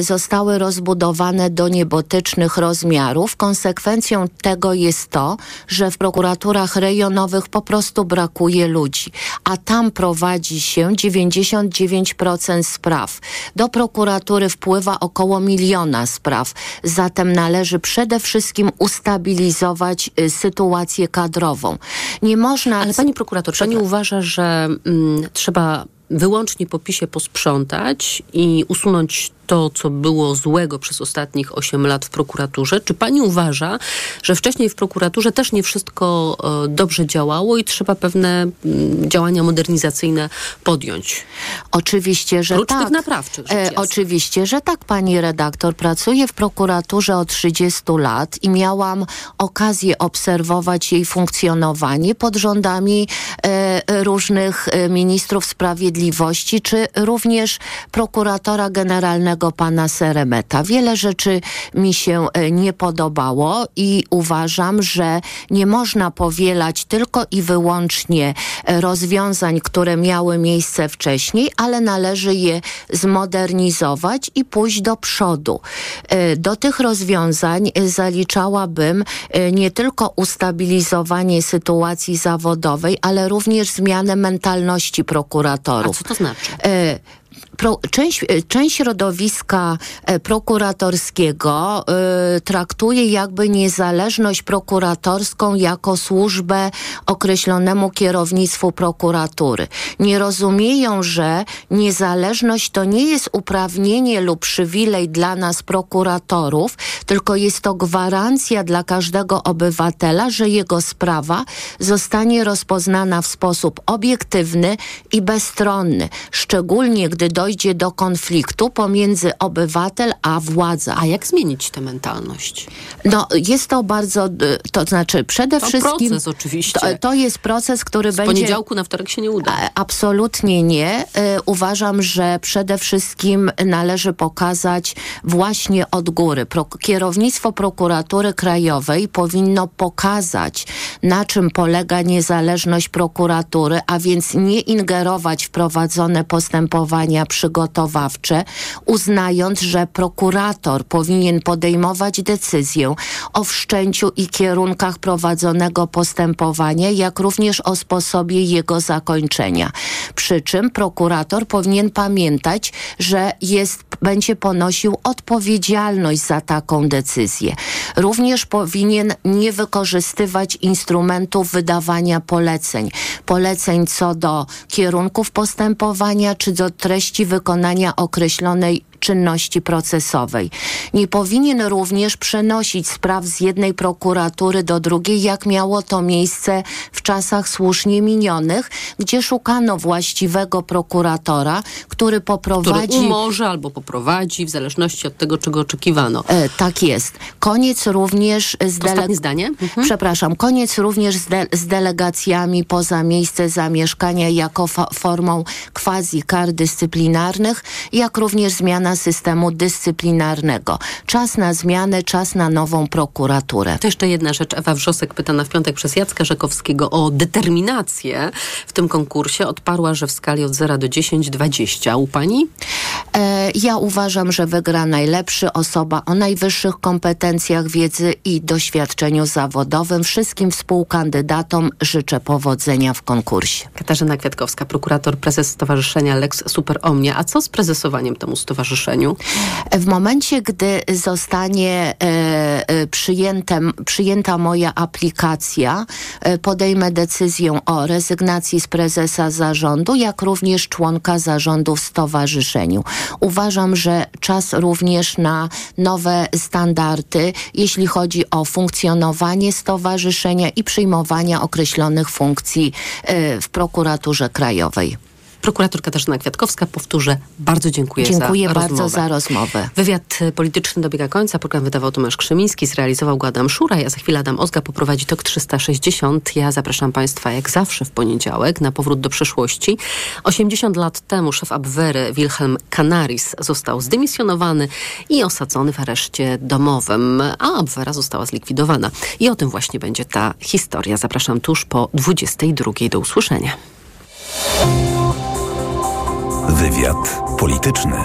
zostały 0.00 0.58
rozbudowane 0.58 1.43
do 1.50 1.68
niebotycznych 1.68 2.56
rozmiarów. 2.56 3.36
Konsekwencją 3.36 4.28
tego 4.42 4.74
jest 4.74 5.10
to, 5.10 5.36
że 5.68 5.90
w 5.90 5.98
prokuraturach 5.98 6.76
rejonowych 6.76 7.48
po 7.48 7.62
prostu 7.62 8.04
brakuje 8.04 8.68
ludzi, 8.68 9.10
a 9.44 9.56
tam 9.56 9.90
prowadzi 9.90 10.60
się 10.60 10.88
99% 10.88 12.62
spraw. 12.62 13.20
Do 13.56 13.68
prokuratury 13.68 14.48
wpływa 14.48 15.00
około 15.00 15.40
miliona 15.40 16.06
spraw, 16.06 16.52
zatem 16.84 17.32
należy 17.32 17.78
przede 17.78 18.20
wszystkim 18.20 18.70
ustabilizować 18.78 20.10
y, 20.20 20.30
sytuację 20.30 21.08
kadrową. 21.08 21.78
Nie 22.22 22.36
można... 22.36 22.78
Ale 22.78 22.94
pani 22.94 23.14
prokurator, 23.14 23.54
pani 23.58 23.76
uważa, 23.76 24.22
że 24.22 24.68
mm, 24.86 25.28
trzeba 25.32 25.84
wyłącznie 26.10 26.66
po 26.66 26.78
PiSie 26.78 27.06
posprzątać 27.06 28.22
i 28.32 28.64
usunąć 28.68 29.32
to, 29.46 29.70
co 29.70 29.90
było 29.90 30.34
złego 30.34 30.78
przez 30.78 31.00
ostatnich 31.00 31.58
8 31.58 31.86
lat 31.86 32.04
w 32.04 32.10
prokuraturze? 32.10 32.80
Czy 32.80 32.94
pani 32.94 33.20
uważa, 33.20 33.78
że 34.22 34.34
wcześniej 34.34 34.68
w 34.68 34.74
prokuraturze 34.74 35.32
też 35.32 35.52
nie 35.52 35.62
wszystko 35.62 36.36
e, 36.64 36.68
dobrze 36.68 37.06
działało 37.06 37.56
i 37.56 37.64
trzeba 37.64 37.94
pewne 37.94 38.46
działania 39.06 39.42
modernizacyjne 39.42 40.28
podjąć? 40.64 41.24
Oczywiście, 41.70 42.42
że 42.42 42.54
Prócz 42.54 42.68
tak. 42.68 42.82
tych 42.82 42.90
naprawczych, 42.90 43.44
E, 43.50 43.70
oczywiście, 43.76 44.46
że 44.46 44.60
tak, 44.60 44.84
pani 44.84 45.20
redaktor. 45.20 45.76
Pracuję 45.76 46.28
w 46.28 46.32
prokuraturze 46.32 47.16
od 47.16 47.28
30 47.28 47.82
lat 47.98 48.38
i 48.42 48.48
miałam 48.48 49.06
okazję 49.38 49.98
obserwować 49.98 50.92
jej 50.92 51.04
funkcjonowanie 51.04 52.14
pod 52.14 52.36
rządami 52.36 53.08
e, 53.46 54.04
różnych 54.04 54.68
e, 54.68 54.88
ministrów 54.88 55.44
sprawiedliwości, 55.44 56.60
czy 56.60 56.86
również 56.96 57.58
prokuratora 57.90 58.70
generalnego 58.70 59.33
pana 59.36 59.88
Seremeta. 59.88 60.62
Wiele 60.62 60.96
rzeczy 60.96 61.40
mi 61.74 61.94
się 61.94 62.26
e, 62.32 62.50
nie 62.50 62.72
podobało 62.72 63.66
i 63.76 64.04
uważam, 64.10 64.82
że 64.82 65.20
nie 65.50 65.66
można 65.66 66.10
powielać 66.10 66.84
tylko 66.84 67.24
i 67.30 67.42
wyłącznie 67.42 68.34
e, 68.64 68.80
rozwiązań, 68.80 69.60
które 69.60 69.96
miały 69.96 70.38
miejsce 70.38 70.88
wcześniej, 70.88 71.50
ale 71.56 71.80
należy 71.80 72.34
je 72.34 72.60
zmodernizować 72.90 74.30
i 74.34 74.44
pójść 74.44 74.80
do 74.80 74.96
przodu. 74.96 75.60
E, 76.08 76.36
Do 76.36 76.56
tych 76.56 76.80
rozwiązań 76.80 77.70
zaliczałabym 77.86 79.04
nie 79.52 79.70
tylko 79.70 80.12
ustabilizowanie 80.16 81.42
sytuacji 81.42 82.16
zawodowej, 82.16 82.98
ale 83.02 83.28
również 83.28 83.70
zmianę 83.70 84.16
mentalności 84.16 85.04
prokuratorów. 85.04 85.96
A 85.96 86.02
co 86.02 86.08
to 86.08 86.14
znaczy? 86.14 86.50
Pro, 87.56 87.80
część, 87.90 88.22
e, 88.22 88.42
część 88.42 88.76
środowiska 88.76 89.78
e, 90.04 90.20
prokuratorskiego 90.20 91.84
e, 91.88 92.40
traktuje 92.40 93.06
jakby 93.06 93.48
niezależność 93.48 94.42
prokuratorską 94.42 95.54
jako 95.54 95.96
służbę 95.96 96.70
określonemu 97.06 97.90
kierownictwu 97.90 98.72
prokuratury. 98.72 99.66
Nie 99.98 100.18
rozumieją, 100.18 101.02
że 101.02 101.44
niezależność 101.70 102.70
to 102.70 102.84
nie 102.84 103.04
jest 103.04 103.28
uprawnienie 103.32 104.20
lub 104.20 104.40
przywilej 104.40 105.08
dla 105.08 105.36
nas 105.36 105.62
prokuratorów, 105.62 106.76
tylko 107.06 107.36
jest 107.36 107.60
to 107.60 107.74
gwarancja 107.74 108.64
dla 108.64 108.84
każdego 108.84 109.42
obywatela, 109.42 110.30
że 110.30 110.48
jego 110.48 110.80
sprawa 110.80 111.44
zostanie 111.78 112.44
rozpoznana 112.44 113.22
w 113.22 113.26
sposób 113.26 113.80
obiektywny 113.86 114.76
i 115.12 115.22
bezstronny, 115.22 116.08
szczególnie 116.30 117.08
gdy 117.08 117.28
dojdzie 117.44 117.74
do 117.74 117.92
konfliktu 117.92 118.70
pomiędzy 118.70 119.38
obywatel 119.38 120.12
a 120.22 120.40
władza. 120.40 120.94
A 120.98 121.06
jak 121.06 121.26
zmienić 121.26 121.70
tę 121.70 121.80
mentalność? 121.80 122.66
No, 123.04 123.26
jest 123.48 123.68
to 123.68 123.82
bardzo, 123.82 124.26
y, 124.26 124.30
to 124.72 124.84
znaczy 124.84 125.24
przede 125.24 125.60
To 125.60 125.66
wszystkim... 125.66 126.08
proces 126.08 126.28
oczywiście. 126.28 126.80
To, 126.80 126.86
to 127.00 127.14
jest 127.14 127.38
proces, 127.38 127.84
który 127.84 128.12
Z 128.12 128.16
będzie... 128.16 128.32
poniedziałku 128.32 128.74
na 128.74 128.84
wtorek 128.84 129.08
się 129.08 129.22
nie 129.22 129.30
uda. 129.30 129.52
E, 129.52 129.68
Absolutnie 129.74 130.62
nie. 130.62 131.04
E, 131.14 131.38
Uważam, 131.46 132.02
że 132.02 132.38
przede 132.42 132.78
wszystkim 132.78 133.50
należy 133.66 134.12
pokazać 134.12 134.96
właśnie 135.24 135.90
od 135.90 136.10
góry. 136.10 136.46
Pro 136.46 136.64
kierownictwo 136.64 137.52
prokuratury 137.52 138.34
krajowej 138.34 139.08
powinno 139.08 139.66
pokazać, 139.66 140.66
na 141.02 141.24
czym 141.24 141.50
polega 141.50 142.02
niezależność 142.02 142.88
prokuratury, 142.88 143.80
a 143.86 143.98
więc 143.98 144.34
nie 144.34 144.60
ingerować 144.60 145.44
w 145.44 145.50
prowadzone 145.50 146.24
postępowania 146.24 147.26
przygotowawcze, 147.34 148.44
uznając, 148.86 149.60
że 149.60 149.86
prokurator 149.86 150.84
powinien 150.84 151.40
podejmować 151.40 152.22
decyzję 152.22 152.94
o 153.32 153.44
wszczęciu 153.44 154.12
i 154.16 154.26
kierunkach 154.28 154.98
prowadzonego 154.98 155.86
postępowania, 155.86 156.90
jak 156.90 157.18
również 157.18 157.60
o 157.60 157.76
sposobie 157.76 158.42
jego 158.42 158.80
zakończenia. 158.80 159.70
Przy 160.14 160.40
czym 160.40 160.70
prokurator 160.70 161.46
powinien 161.46 161.90
pamiętać, 161.90 162.72
że 162.98 163.32
jest, 163.42 163.84
będzie 164.02 164.36
ponosił 164.36 164.96
odpowiedzialność 165.04 166.20
za 166.20 166.40
taką 166.40 166.88
decyzję. 166.88 167.54
Również 167.96 168.46
powinien 168.46 169.14
nie 169.24 169.52
wykorzystywać 169.52 170.56
instrumentów 170.56 171.50
wydawania 171.50 172.20
poleceń. 172.20 172.90
Poleceń 173.26 173.86
co 173.86 174.14
do 174.14 174.46
kierunków 174.68 175.30
postępowania, 175.30 176.34
czy 176.34 176.52
do 176.52 176.70
treści 176.70 177.23
wykonania 177.24 177.96
określonej 177.96 178.84
czynności 179.04 179.60
procesowej. 179.62 180.50
Nie 180.94 181.08
powinien 181.08 181.62
również 181.62 182.16
przenosić 182.16 182.88
spraw 182.88 183.24
z 183.24 183.40
jednej 183.40 183.74
prokuratury 183.74 184.62
do 184.62 184.80
drugiej, 184.80 185.22
jak 185.22 185.46
miało 185.46 185.82
to 185.82 186.02
miejsce 186.02 186.62
w 186.92 187.02
czasach 187.02 187.48
słusznie 187.48 188.02
minionych, 188.02 188.70
gdzie 188.98 189.22
szukano 189.22 189.76
właściwego 189.76 190.62
prokuratora, 190.62 191.62
który 191.88 192.20
poprowadzi... 192.20 192.88
Który 192.88 193.06
umorzy 193.06 193.44
albo 193.46 193.70
poprowadzi, 193.70 194.46
w 194.46 194.50
zależności 194.50 195.06
od 195.06 195.16
tego, 195.16 195.38
czego 195.38 195.60
oczekiwano. 195.60 196.24
E, 196.28 196.48
tak 196.48 196.82
jest. 196.82 197.18
Koniec 197.38 197.86
również 197.86 198.56
z 198.66 198.78
dele... 198.78 198.92
Ostatnie 198.92 199.16
zdanie? 199.16 199.46
Mhm. 199.46 199.86
Przepraszam, 199.86 200.36
koniec 200.36 200.78
również 200.78 201.16
z, 201.16 201.26
de 201.26 201.46
z 201.52 201.66
delegacjami 201.66 202.64
poza 202.64 203.02
miejsce 203.02 203.48
zamieszkania 203.48 204.28
jako 204.28 204.66
formą 204.94 205.44
quasi 205.74 206.22
kar 206.22 206.52
dyscyplinarnych, 206.52 207.64
jak 207.92 208.18
również 208.18 208.52
zmiana 208.52 208.93
systemu 208.96 209.50
dyscyplinarnego. 209.50 210.78
Czas 211.06 211.36
na 211.36 211.54
zmianę, 211.54 212.02
czas 212.02 212.34
na 212.34 212.50
nową 212.50 212.86
prokuraturę. 212.86 213.78
To 213.80 213.86
jeszcze 213.86 214.08
jedna 214.08 214.32
rzecz. 214.32 214.54
Ewa 214.54 214.74
Wrzosek 214.74 215.14
pytana 215.14 215.44
w 215.44 215.48
piątek 215.48 215.76
przez 215.76 215.96
Jacka 215.96 216.24
Rzekowskiego 216.24 216.90
o 216.90 217.10
determinację 217.10 218.30
w 218.66 218.72
tym 218.72 218.88
konkursie. 218.88 219.46
Odparła, 219.46 219.94
że 219.94 220.06
w 220.06 220.12
skali 220.12 220.44
od 220.44 220.54
0 220.54 220.78
do 220.78 220.88
10, 220.88 221.30
20. 221.30 221.96
U 221.96 222.06
pani? 222.06 222.46
E, 223.16 223.50
ja 223.54 223.76
uważam, 223.76 224.32
że 224.32 224.46
wygra 224.46 224.86
najlepszy 224.86 225.52
osoba 225.52 226.02
o 226.06 226.14
najwyższych 226.14 226.80
kompetencjach 226.80 227.68
wiedzy 227.68 228.14
i 228.24 228.40
doświadczeniu 228.40 229.26
zawodowym. 229.26 230.04
Wszystkim 230.04 230.50
współkandydatom 230.50 231.70
życzę 231.80 232.20
powodzenia 232.20 232.94
w 232.94 233.02
konkursie. 233.02 233.68
Katarzyna 233.74 234.16
Kwiatkowska, 234.16 234.64
prokurator, 234.64 235.16
prezes 235.16 235.50
Stowarzyszenia 235.50 236.16
Lex 236.16 236.42
Super 236.46 236.78
Omnia. 236.82 237.16
A 237.16 237.24
co 237.24 237.40
z 237.42 237.48
prezesowaniem 237.48 238.16
temu 238.16 238.36
stowarzyszeniu? 238.36 238.83
W 239.72 239.86
momencie, 239.86 240.42
gdy 240.42 240.80
zostanie 240.92 241.94
e, 242.02 242.68
e, 242.68 242.86
przyjęte, 242.86 243.60
przyjęta 243.86 244.38
moja 244.38 244.74
aplikacja, 244.74 245.86
e, 246.20 246.38
podejmę 246.38 246.90
decyzję 246.90 247.58
o 247.66 247.86
rezygnacji 247.86 248.60
z 248.60 248.66
prezesa 248.66 249.30
zarządu, 249.30 249.94
jak 249.94 250.22
również 250.22 250.68
członka 250.68 251.18
zarządu 251.18 251.76
w 251.76 251.80
stowarzyszeniu. 251.80 252.84
Uważam, 253.20 253.76
że 253.76 254.06
czas 254.20 254.52
również 254.52 255.18
na 255.18 255.48
nowe 255.78 256.26
standardy, 256.36 257.32
jeśli 257.54 257.86
chodzi 257.86 258.30
o 258.30 258.44
funkcjonowanie 258.44 259.52
stowarzyszenia 259.52 260.48
i 260.48 260.64
przyjmowania 260.64 261.42
określonych 261.42 262.10
funkcji 262.10 262.72
w 263.40 263.48
prokuraturze 263.48 264.28
krajowej. 264.28 264.96
Prokurator 265.44 265.82
Katarzyna 265.82 266.18
Kwiatkowska, 266.18 266.66
powtórzę, 266.66 267.16
bardzo 267.38 267.70
dziękuję, 267.70 268.06
Dziękuję 268.06 268.48
za 268.48 268.54
bardzo 268.54 268.68
rozmowę. 268.68 268.90
za 268.90 269.08
rozmowę. 269.08 269.68
Wywiad 269.76 270.18
polityczny 270.34 270.82
dobiega 270.82 271.08
końca. 271.08 271.38
Program 271.38 271.64
wydawał 271.64 271.92
Tomasz 271.92 272.16
Krzymiński, 272.16 272.66
zrealizował 272.66 273.16
go 273.16 273.26
Adam 273.26 273.48
Szura. 273.50 273.76
Ja 273.76 273.88
za 273.90 273.96
chwilę 273.96 274.18
Adam 274.18 274.40
Ozga 274.40 274.60
poprowadzi 274.60 275.06
TOK 275.06 275.22
360. 275.22 276.36
Ja 276.36 276.52
zapraszam 276.52 276.92
Państwa 276.92 277.32
jak 277.32 277.50
zawsze 277.50 277.84
w 277.84 277.90
poniedziałek 277.90 278.60
na 278.60 278.72
powrót 278.72 279.00
do 279.00 279.08
przeszłości. 279.08 279.78
80 280.24 280.76
lat 280.76 281.00
temu 281.00 281.32
szef 281.32 281.52
Abwehry 281.52 282.12
Wilhelm 282.12 282.56
Canaris 282.70 283.36
został 283.38 283.80
zdymisjonowany 283.80 284.68
i 285.08 285.24
osadzony 285.24 285.72
w 285.72 285.80
areszcie 285.80 286.38
domowym, 286.40 287.22
a 287.38 287.54
Abwehra 287.58 287.92
została 287.92 288.26
zlikwidowana. 288.26 288.90
I 289.20 289.28
o 289.28 289.36
tym 289.36 289.50
właśnie 289.50 289.80
będzie 289.80 290.04
ta 290.04 290.34
historia. 290.40 290.96
Zapraszam 290.96 291.40
tuż 291.40 291.64
po 291.64 291.88
22. 291.94 292.72
Do 292.90 292.98
usłyszenia. 292.98 293.56
Wywiad 296.48 297.22
polityczny. 297.38 297.96